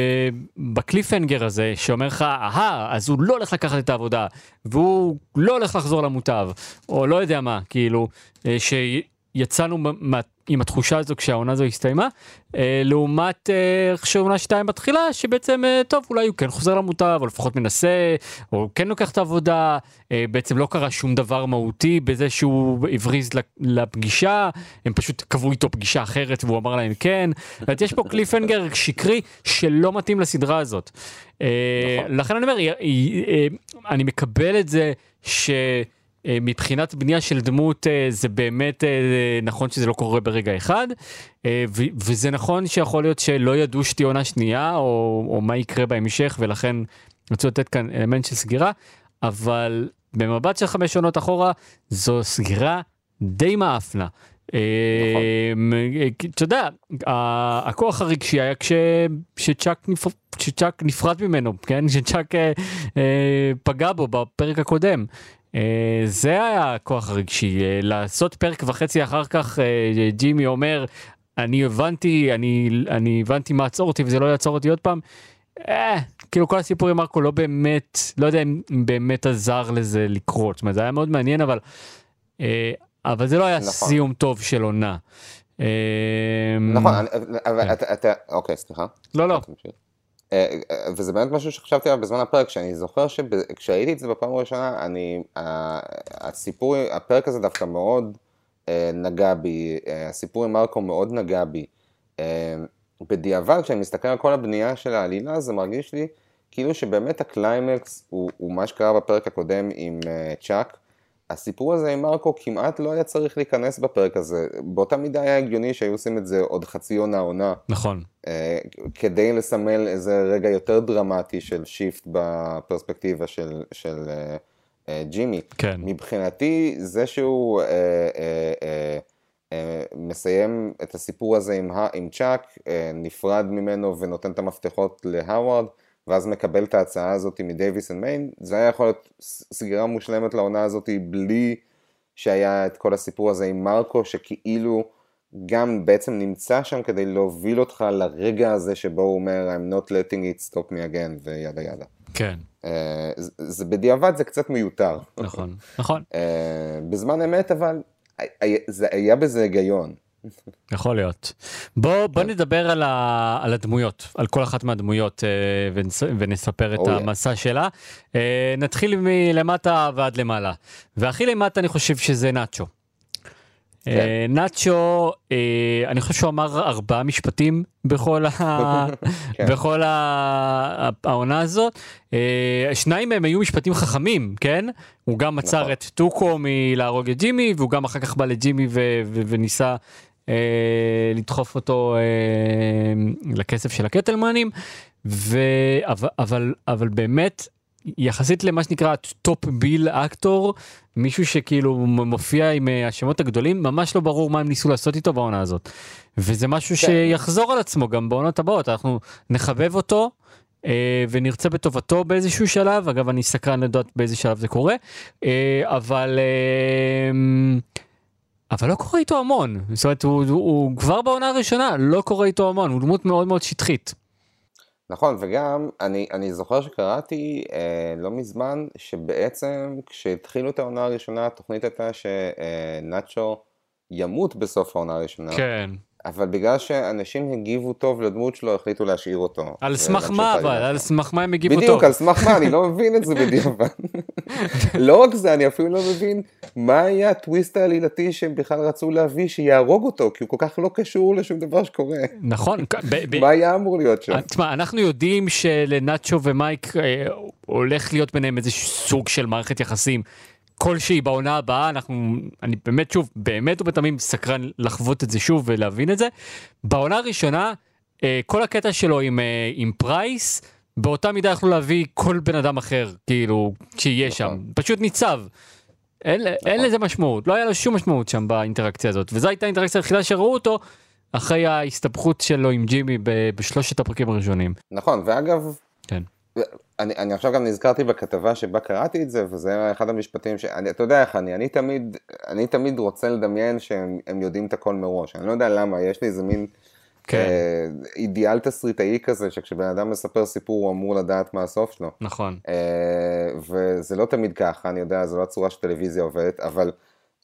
בקליפהנגר 0.57 1.45
הזה 1.45 1.73
שאומר 1.75 2.07
לך, 2.07 2.21
אהה, 2.21 2.95
אז 2.95 3.09
הוא 3.09 3.21
לא 3.21 3.33
הולך 3.33 3.53
לקחת 3.53 3.79
את 3.79 3.89
העבודה, 3.89 4.27
והוא 4.65 5.17
לא 5.35 5.53
הולך 5.53 5.75
לחזור 5.75 6.03
למוטב, 6.03 6.49
או 6.89 7.07
לא 7.07 7.15
יודע 7.15 7.41
מה, 7.41 7.59
כאילו, 7.69 8.07
אה, 8.45 8.57
שיצאנו 8.59 9.77
מה- 9.77 10.19
עם 10.49 10.61
התחושה 10.61 10.97
הזו 10.97 11.15
כשהעונה 11.15 11.51
הזו 11.51 11.63
הסתיימה, 11.63 12.07
אה, 12.55 12.81
לעומת 12.85 13.49
אה, 13.49 13.91
איך 13.91 14.07
שעונה 14.07 14.37
2 14.37 14.65
מתחילה, 14.65 15.13
שבעצם, 15.13 15.65
אה, 15.65 15.81
טוב, 15.87 16.05
אולי 16.09 16.27
הוא 16.27 16.35
כן 16.35 16.47
חוזר 16.47 16.75
למוטב, 16.75 17.17
או 17.21 17.27
לפחות 17.27 17.55
מנסה, 17.55 18.15
או 18.53 18.69
כן 18.75 18.87
לוקח 18.87 19.11
את 19.11 19.17
העבודה, 19.17 19.77
אה, 20.11 20.25
בעצם 20.31 20.57
לא 20.57 20.67
קרה 20.71 20.91
שום 20.91 21.15
דבר 21.15 21.45
מהותי 21.45 21.99
בזה 21.99 22.29
שהוא 22.29 22.87
הבריז 22.91 23.29
לפגישה, 23.59 24.49
הם 24.85 24.93
פשוט 24.93 25.23
קבעו 25.27 25.51
איתו 25.51 25.71
פגישה 25.71 26.03
אחרת 26.03 26.43
והוא 26.43 26.57
אמר 26.57 26.75
להם 26.75 26.93
כן. 26.99 27.29
זאת 27.35 27.61
אומרת, 27.61 27.81
יש 27.81 27.93
פה 27.93 28.03
קליפהנגר 28.11 28.73
שקרי 28.73 29.21
שלא 29.43 29.93
מתאים 29.93 30.19
לסדרה 30.19 30.57
הזאת. 30.57 30.91
אה, 31.41 31.47
נכון. 31.99 32.17
לכן 32.17 32.35
אני 32.35 32.43
אומר, 32.43 32.59
אה, 32.59 32.73
אה, 33.27 33.47
אני 33.89 34.03
מקבל 34.03 34.59
את 34.59 34.69
זה 34.69 34.93
ש... 35.23 35.49
אה, 36.25 36.37
מבחינת 36.41 36.95
בנייה 36.95 37.21
של 37.21 37.39
דמות 37.41 37.87
אה, 37.87 38.07
זה 38.09 38.29
באמת 38.29 38.83
אה, 38.83 38.89
נכון 39.43 39.69
שזה 39.69 39.85
לא 39.85 39.93
קורה 39.93 40.19
ברגע 40.19 40.57
אחד 40.57 40.87
וזה 42.03 42.31
נכון 42.31 42.67
שיכול 42.67 43.03
להיות 43.03 43.19
שלא 43.19 43.57
ידעו 43.57 43.83
שתהיה 43.83 44.07
עונה 44.07 44.23
שנייה 44.23 44.75
או, 44.75 45.25
או 45.29 45.41
מה 45.41 45.57
יקרה 45.57 45.85
בהמשך 45.85 46.35
ולכן 46.39 46.75
רצו 47.31 47.47
לתת 47.47 47.69
כאן 47.69 47.89
אלמנט 47.89 48.25
של 48.25 48.35
סגירה 48.35 48.71
אבל 49.23 49.89
במבט 50.13 50.57
של 50.57 50.67
חמש 50.67 50.95
עונות 50.95 51.17
אחורה 51.17 51.51
זו 51.89 52.23
סגירה 52.23 52.81
די 53.21 53.55
מאפנה. 53.55 54.07
אה, 54.53 54.59
אתה 56.35 56.43
יודע, 56.43 56.67
הכוח 57.65 58.01
הרגשי 58.01 58.41
היה 58.41 58.55
כש- 58.55 58.71
שצ'אק 59.37 59.89
נפ- 59.89 60.15
שצ'אק 60.39 60.83
נפרד 60.83 61.23
ממנו, 61.23 61.53
כן? 61.61 61.87
שצ'אק 61.93 62.35
אה, 62.35 62.51
פגע 63.63 63.93
בו 63.93 64.07
בפרק 64.07 64.59
הקודם. 64.59 65.05
אה, 65.55 65.61
זה 66.05 66.29
היה 66.29 66.73
הכוח 66.75 67.09
הרגשי, 67.09 67.59
אה, 67.61 67.79
לעשות 67.83 68.35
פרק 68.35 68.63
וחצי 68.65 69.03
אחר 69.03 69.25
כך 69.25 69.59
אה, 69.59 70.09
ג'ימי 70.09 70.45
אומר 70.45 70.85
אני 71.37 71.65
הבנתי, 71.65 72.33
אני, 72.33 72.69
אני 72.89 73.21
הבנתי 73.21 73.53
מה 73.53 73.65
עצור 73.65 73.87
אותי 73.87 74.03
וזה 74.03 74.19
לא 74.19 74.25
יעצור 74.25 74.53
אותי 74.53 74.69
עוד 74.69 74.79
פעם. 74.79 74.99
אה, 75.67 75.97
כאילו 76.31 76.47
כל 76.47 76.57
הסיפור 76.57 76.89
עם 76.89 76.97
מרקו 76.97 77.21
לא 77.21 77.31
באמת, 77.31 77.97
לא 78.17 78.25
יודע 78.25 78.41
אם 78.41 78.61
באמת 78.85 79.25
עזר 79.25 79.71
לזה 79.71 80.05
לקרות, 80.09 80.55
זאת 80.55 80.61
אומרת 80.61 80.75
זה 80.75 80.81
היה 80.81 80.91
מאוד 80.91 81.09
מעניין 81.09 81.41
אבל, 81.41 81.59
אה, 82.41 82.71
אבל 83.05 83.27
זה 83.27 83.37
לא 83.37 83.45
היה 83.45 83.57
נכון. 83.57 83.71
סיום 83.71 84.13
טוב 84.13 84.41
של 84.41 84.61
עונה. 84.61 84.97
נכון, 86.59 86.93
אני- 86.93 87.07
אבל 87.45 87.75
כן. 87.75 87.93
אתה, 87.93 88.13
אוקיי, 88.29 88.57
סליחה. 88.57 88.85
לא 89.15 89.27
לא, 89.27 89.41
וזה 90.97 91.13
באמת 91.13 91.31
משהו 91.31 91.51
שחשבתי 91.51 91.89
עליו 91.89 92.01
בזמן 92.01 92.19
הפרק, 92.19 92.49
שאני 92.49 92.75
זוכר 92.75 93.07
שכשראיתי 93.07 93.93
את 93.93 93.99
זה 93.99 94.07
בפעם 94.07 94.35
הראשונה, 94.35 94.85
אני, 94.85 95.23
הסיפור, 96.21 96.75
הפרק 96.91 97.27
הזה 97.27 97.39
דווקא 97.39 97.65
מאוד 97.65 98.17
אה, 98.69 98.91
נגע 98.93 99.33
בי, 99.33 99.79
אה, 99.87 100.09
הסיפור 100.09 100.45
עם 100.45 100.53
מרקו 100.53 100.81
מאוד 100.81 101.11
נגע 101.11 101.45
בי. 101.45 101.65
אה, 102.19 102.55
בדיעבד, 103.09 103.61
כשאני 103.63 103.79
מסתכל 103.79 104.07
על 104.07 104.17
כל 104.17 104.33
הבנייה 104.33 104.75
של 104.75 104.93
העלילה, 104.93 105.39
זה 105.39 105.53
מרגיש 105.53 105.93
לי 105.93 106.07
כאילו 106.51 106.73
שבאמת 106.73 107.21
הקליימקס 107.21 108.03
הוא, 108.09 108.29
הוא 108.37 108.51
מה 108.51 108.67
שקרה 108.67 108.93
בפרק 108.93 109.27
הקודם 109.27 109.69
עם 109.73 109.99
אה, 110.07 110.33
צ'אק. 110.41 110.77
הסיפור 111.29 111.73
הזה 111.73 111.93
עם 111.93 112.01
מרקו 112.01 112.35
כמעט 112.35 112.79
לא 112.79 112.91
היה 112.91 113.03
צריך 113.03 113.37
להיכנס 113.37 113.79
בפרק 113.79 114.17
הזה. 114.17 114.47
באותה 114.63 114.97
מידה 114.97 115.21
היה 115.21 115.37
הגיוני 115.37 115.73
שהיו 115.73 115.91
עושים 115.91 116.17
את 116.17 116.27
זה 116.27 116.41
עוד 116.41 116.65
חצי 116.65 116.95
עונה 116.97 117.19
עונה. 117.19 117.53
נכון, 117.69 118.03
אה, 118.27 118.57
כדי 118.93 119.33
לסמל 119.33 119.87
איזה 119.87 120.23
רגע 120.23 120.49
יותר 120.49 120.79
דרמטי 120.79 121.41
של 121.41 121.65
shift 121.65 122.03
בפרספקטיבה 122.05 123.27
של, 123.27 123.63
של 123.71 124.09
אה, 124.09 124.37
אה, 124.89 125.03
ג'ימי. 125.09 125.41
כן. 125.57 125.81
מבחינתי, 125.83 126.75
זה 126.77 127.07
שהוא 127.07 127.61
אה, 127.61 127.67
אה, 127.67 128.53
אה, 128.63 128.99
אה, 129.53 129.83
מסיים 129.95 130.73
את 130.83 130.95
הסיפור 130.95 131.35
הזה 131.35 131.53
עם, 131.53 131.71
עם 131.93 132.09
צ'אק, 132.09 132.47
אה, 132.67 132.91
נפרד 132.93 133.45
ממנו 133.49 133.99
ונותן 133.99 134.31
את 134.31 134.39
המפתחות 134.39 135.01
להווארד, 135.05 135.65
ואז 136.07 136.27
מקבל 136.27 136.63
את 136.63 136.73
ההצעה 136.73 137.11
הזאת 137.11 137.41
מדייוויס 137.41 137.91
אנד 137.91 138.01
מיין, 138.01 138.29
זה 138.39 138.55
היה 138.55 138.67
יכול 138.67 138.85
להיות 138.85 139.09
סגירה 139.53 139.85
מושלמת 139.85 140.33
לעונה 140.33 140.63
הזאת 140.63 140.89
בלי 141.09 141.55
שהיה 142.15 142.65
את 142.65 142.77
כל 142.77 142.93
הסיפור 142.93 143.29
הזה 143.29 143.45
עם 143.45 143.63
מרקו, 143.63 144.05
שכאילו 144.05 144.83
גם 145.45 145.85
בעצם 145.85 146.13
נמצא 146.13 146.63
שם 146.63 146.83
כדי 146.83 147.05
להוביל 147.05 147.59
אותך 147.59 147.85
לרגע 147.91 148.51
הזה 148.51 148.75
שבו 148.75 149.01
הוא 149.01 149.15
אומר 149.15 149.49
I'm 149.55 149.73
not 149.73 149.87
letting 149.91 150.13
it 150.37 150.51
stop 150.51 150.71
me 150.71 150.93
again 150.93 151.19
וידה 151.23 151.61
ידה. 151.61 151.85
כן, 152.13 152.35
אה, 152.65 153.11
זה- 153.17 153.31
זה 153.37 153.65
בדיעבד 153.65 154.15
זה 154.17 154.23
קצת 154.23 154.49
מיותר. 154.49 154.99
נכון, 155.19 155.55
נכון, 155.79 156.03
אה, 156.15 156.79
בזמן 156.89 157.21
אמת 157.21 157.51
אבל 157.51 157.81
היה- 158.41 158.57
זה 158.67 158.87
היה 158.91 159.15
בזה 159.15 159.41
היגיון. 159.41 159.95
יכול 160.71 160.95
להיות. 160.95 161.33
בוא, 161.77 162.07
בוא 162.07 162.23
נדבר 162.23 162.69
על, 162.69 162.83
ה, 162.83 163.39
על 163.41 163.53
הדמויות, 163.53 164.07
על 164.17 164.27
כל 164.27 164.43
אחת 164.43 164.63
מהדמויות 164.63 165.23
אה, 165.23 165.29
ונס, 165.73 166.03
ונספר 166.17 166.73
את 166.73 166.79
Oh, 166.79 166.87
yeah. 166.87 166.91
המסע 166.91 167.35
שלה. 167.35 167.67
אה, 168.15 168.55
נתחיל 168.57 168.95
מלמטה 168.97 169.89
ועד 169.95 170.17
למעלה. 170.17 170.53
והכי 170.97 171.25
למטה 171.25 171.59
אני 171.59 171.67
חושב 171.67 171.97
שזה 171.97 172.31
נאצ'ו. 172.31 172.65
אה, 173.87 174.25
נאצ'ו, 174.29 175.11
אה, 175.31 175.83
אני 175.87 176.01
חושב 176.01 176.13
שהוא 176.13 176.29
אמר 176.29 176.59
ארבעה 176.59 177.03
משפטים 177.03 177.63
בכל, 177.85 178.25
ה... 178.25 178.29
כן. 179.33 179.45
בכל 179.49 179.83
ה... 179.83 180.89
העונה 181.03 181.39
הזאת. 181.39 181.79
אה, 182.13 182.69
שניים 182.73 183.09
מהם 183.09 183.25
היו 183.25 183.39
משפטים 183.39 183.73
חכמים, 183.73 184.35
כן? 184.41 184.65
הוא 185.03 185.19
גם 185.19 185.39
עצר 185.39 185.61
נכון. 185.61 185.71
את 185.71 185.83
טוקו 185.83 186.37
מלהרוג 186.39 187.09
את 187.09 187.17
ג'ימי, 187.17 187.53
והוא 187.57 187.69
גם 187.69 187.83
אחר 187.83 187.99
כך 187.99 188.17
בא 188.17 188.25
לג'ימי 188.25 188.67
ו... 188.69 189.01
ו... 189.05 189.21
וניסה 189.27 189.75
אה, 190.29 191.11
לדחוף 191.15 191.55
אותו 191.55 191.95
אה, 191.95 193.31
לכסף 193.35 193.71
של 193.71 193.85
הקטלמנים. 193.85 194.49
ו... 195.05 195.39
אבל, 195.83 196.09
אבל, 196.19 196.53
אבל 196.67 196.89
באמת, 196.89 197.47
יחסית 197.97 198.43
למה 198.43 198.63
שנקרא 198.63 198.95
top 199.21 199.45
billed 199.45 199.89
actor, 199.89 200.53
מישהו 200.95 201.25
שכאילו 201.25 201.75
מופיע 201.87 202.51
עם 202.51 202.67
אה, 202.67 202.87
השמות 202.87 203.19
הגדולים, 203.19 203.63
ממש 203.63 203.95
לא 203.95 204.01
ברור 204.01 204.29
מה 204.29 204.39
הם 204.39 204.47
ניסו 204.47 204.69
לעשות 204.69 204.95
איתו 204.95 205.13
בעונה 205.13 205.41
הזאת. 205.41 205.69
וזה 206.17 206.47
משהו 206.47 206.77
שיחזור 206.77 207.53
על 207.53 207.59
עצמו 207.59 207.87
גם 207.87 208.09
בעונות 208.09 208.39
הבאות, 208.39 208.69
אנחנו 208.69 208.99
נחבב 209.29 209.75
אותו. 209.75 210.11
אה, 210.65 211.05
ונרצה 211.09 211.49
בטובתו 211.49 212.03
באיזשהו 212.03 212.47
שלב, 212.47 212.89
אגב 212.89 213.09
אני 213.09 213.23
סקרן 213.23 213.63
לדעת 213.63 213.85
באיזה 213.95 214.15
שלב 214.15 214.37
זה 214.37 214.47
קורה, 214.47 214.75
אה, 215.23 215.61
אבל 215.65 216.19
אבל 218.59 218.69
לא 218.69 218.75
קורה 218.75 218.99
איתו 218.99 219.19
המון, 219.19 219.65
זאת 219.73 219.85
אומרת 219.85 220.03
הוא, 220.03 220.23
הוא, 220.23 220.29
הוא 220.29 220.77
כבר 220.77 221.01
בעונה 221.01 221.29
הראשונה 221.29 221.77
לא 221.79 222.01
קורה 222.01 222.25
איתו 222.25 222.49
המון, 222.49 222.71
הוא 222.71 222.81
דמות 222.81 223.05
מאוד 223.05 223.27
מאוד 223.27 223.41
שטחית. 223.41 223.93
נכון, 224.89 225.17
וגם 225.19 225.69
אני, 225.81 226.07
אני 226.13 226.33
זוכר 226.33 226.61
שקראתי 226.61 227.43
אה, 227.53 227.93
לא 227.97 228.11
מזמן 228.11 228.67
שבעצם 228.77 229.75
כשהתחילו 229.85 230.49
את 230.49 230.59
העונה 230.59 230.85
הראשונה 230.85 231.25
התוכנית 231.25 231.63
הייתה 231.63 231.89
שנאצ'ו 231.93 233.41
ימות 233.91 234.35
בסוף 234.35 234.75
העונה 234.75 234.95
הראשונה, 234.95 235.35
כן. 235.35 235.69
אבל 236.05 236.25
בגלל 236.25 236.57
שאנשים 236.57 237.33
הגיבו 237.33 237.73
טוב 237.73 238.01
לדמות 238.01 238.35
שלו 238.35 238.55
החליטו 238.55 238.85
להשאיר 238.85 239.17
אותו. 239.17 239.57
על 239.61 239.75
סמך 239.75 240.11
מה 240.11 240.35
אבל, 240.39 240.61
על. 240.61 240.77
סמך 240.77 241.13
מה 241.13 241.23
הם 241.23 241.33
הגיבו 241.33 241.55
בדיוק, 241.55 241.71
טוב. 241.71 241.83
על 241.83 241.91
סמך 241.93 242.23
מה, 242.23 242.37
אני 242.37 242.49
לא 242.49 242.69
מבין 242.69 242.95
את 242.95 243.05
זה 243.05 243.15
בדיעבד. 243.25 243.67
לא 244.73 244.95
רק 244.95 245.15
זה, 245.15 245.33
אני 245.33 245.47
אפילו 245.47 245.69
לא 245.69 245.79
מבין 245.89 246.21
מה 246.55 246.81
היה 246.81 247.09
הטוויסט 247.09 247.57
העלילתי 247.57 248.11
שהם 248.11 248.35
בכלל 248.35 248.59
רצו 248.59 248.91
להביא 248.91 249.27
שיהרוג 249.27 249.83
אותו, 249.83 250.11
כי 250.13 250.23
הוא 250.23 250.29
כל 250.29 250.37
כך 250.39 250.59
לא 250.59 250.69
קשור 250.73 251.15
לשום 251.15 251.39
דבר 251.39 251.63
שקורה. 251.63 251.97
נכון, 252.21 252.59
מה 253.21 253.29
היה 253.29 253.55
אמור 253.55 253.77
להיות 253.77 254.03
שם? 254.03 254.13
אה, 254.13 254.21
תשמע, 254.21 254.53
אנחנו 254.53 254.79
יודעים 254.79 255.29
שלנאצ'ו 255.29 256.23
ומייק 256.23 256.77
אה, 256.77 257.05
הולך 257.45 257.93
להיות 257.93 258.13
ביניהם 258.13 258.37
איזה 258.37 258.51
סוג 258.51 259.07
של 259.07 259.25
מערכת 259.25 259.59
יחסים 259.59 260.01
כלשהי 260.65 261.01
בעונה 261.01 261.37
הבאה, 261.37 261.69
אנחנו, 261.69 262.15
אני 262.43 262.55
באמת 262.65 262.91
שוב, 262.91 263.09
באמת 263.15 263.61
ובתמים 263.61 263.99
סקרן 263.99 264.49
לחוות 264.59 265.03
את 265.03 265.09
זה 265.09 265.19
שוב 265.19 265.43
ולהבין 265.45 265.91
את 265.91 265.97
זה. 265.97 266.07
בעונה 266.63 266.97
הראשונה, 266.97 267.53
אה, 268.03 268.19
כל 268.25 268.43
הקטע 268.43 268.73
שלו 268.73 268.99
עם, 268.99 269.19
אה, 269.19 269.51
עם 269.55 269.71
פרייס, 269.77 270.41
באותה 270.77 271.11
מידה 271.11 271.29
יכלו 271.29 271.49
להביא 271.49 271.85
כל 271.93 272.19
בן 272.19 272.35
אדם 272.35 272.57
אחר, 272.57 272.91
כאילו, 273.07 273.53
שיהיה 273.77 274.11
שם, 274.11 274.25
נכון. 274.25 274.51
פשוט 274.55 274.79
ניצב. 274.79 275.21
אין, 276.05 276.21
אין 276.45 276.63
לזה 276.63 276.79
משמעות, 276.79 277.27
לא 277.27 277.33
היה 277.33 277.45
לו 277.45 277.55
שום 277.55 277.75
משמעות 277.75 278.07
שם 278.07 278.27
באינטראקציה 278.27 278.89
הזאת, 278.89 279.13
וזו 279.13 279.27
הייתה 279.27 279.45
האינטראקציה 279.45 279.79
היחידה 279.79 280.03
שראו 280.03 280.33
אותו 280.33 280.59
אחרי 281.11 281.45
ההסתבכות 281.45 282.21
שלו 282.21 282.49
עם 282.49 282.65
ג'ימי 282.65 282.97
בשלושת 283.35 283.79
הפרקים 283.79 284.09
הראשונים. 284.09 284.53
נכון, 284.71 285.01
ואגב, 285.05 285.41
כן. 285.87 286.03
אני, 286.79 286.93
אני 286.97 287.13
עכשיו 287.13 287.31
גם 287.31 287.43
נזכרתי 287.43 287.83
בכתבה 287.83 288.35
שבה 288.35 288.59
קראתי 288.59 289.03
את 289.03 289.09
זה, 289.09 289.25
וזה 289.29 289.71
אחד 289.71 289.89
המשפטים 289.89 290.37
שאני, 290.37 290.69
אתה 290.69 290.83
יודע 290.83 291.01
איך 291.01 291.15
אני, 291.15 291.35
אני 291.35 291.49
תמיד, 291.49 291.97
אני 292.27 292.47
תמיד 292.47 292.79
רוצה 292.79 293.09
לדמיין 293.09 293.59
שהם 293.59 293.99
הם 294.07 294.21
יודעים 294.21 294.45
את 294.45 294.53
הכל 294.53 294.75
מראש, 294.75 295.15
אני 295.15 295.27
לא 295.27 295.31
יודע 295.31 295.49
למה, 295.49 295.81
יש 295.81 296.01
לי 296.01 296.07
איזה 296.07 296.23
מין 296.23 296.47
כן. 297.07 297.17
אה, 297.17 297.67
אידיאל 297.95 298.39
תסריטאי 298.39 298.99
כזה, 299.03 299.31
שכשבן 299.31 299.65
אדם 299.65 299.89
מספר 299.89 300.25
סיפור 300.25 300.65
הוא 300.65 300.71
אמור 300.71 300.95
לדעת 300.95 301.33
מה 301.33 301.43
הסוף 301.43 301.71
שלו. 301.71 301.91
נכון. 302.01 302.39
אה, 302.47 303.29
וזה 303.39 303.95
לא 303.95 304.05
תמיד 304.05 304.33
ככה, 304.33 304.69
אני 304.69 304.79
יודע, 304.79 305.05
זו 305.05 305.17
לא 305.17 305.23
הצורה 305.23 305.49
שטלוויזיה 305.49 306.03
עובדת, 306.03 306.39
אבל 306.39 306.71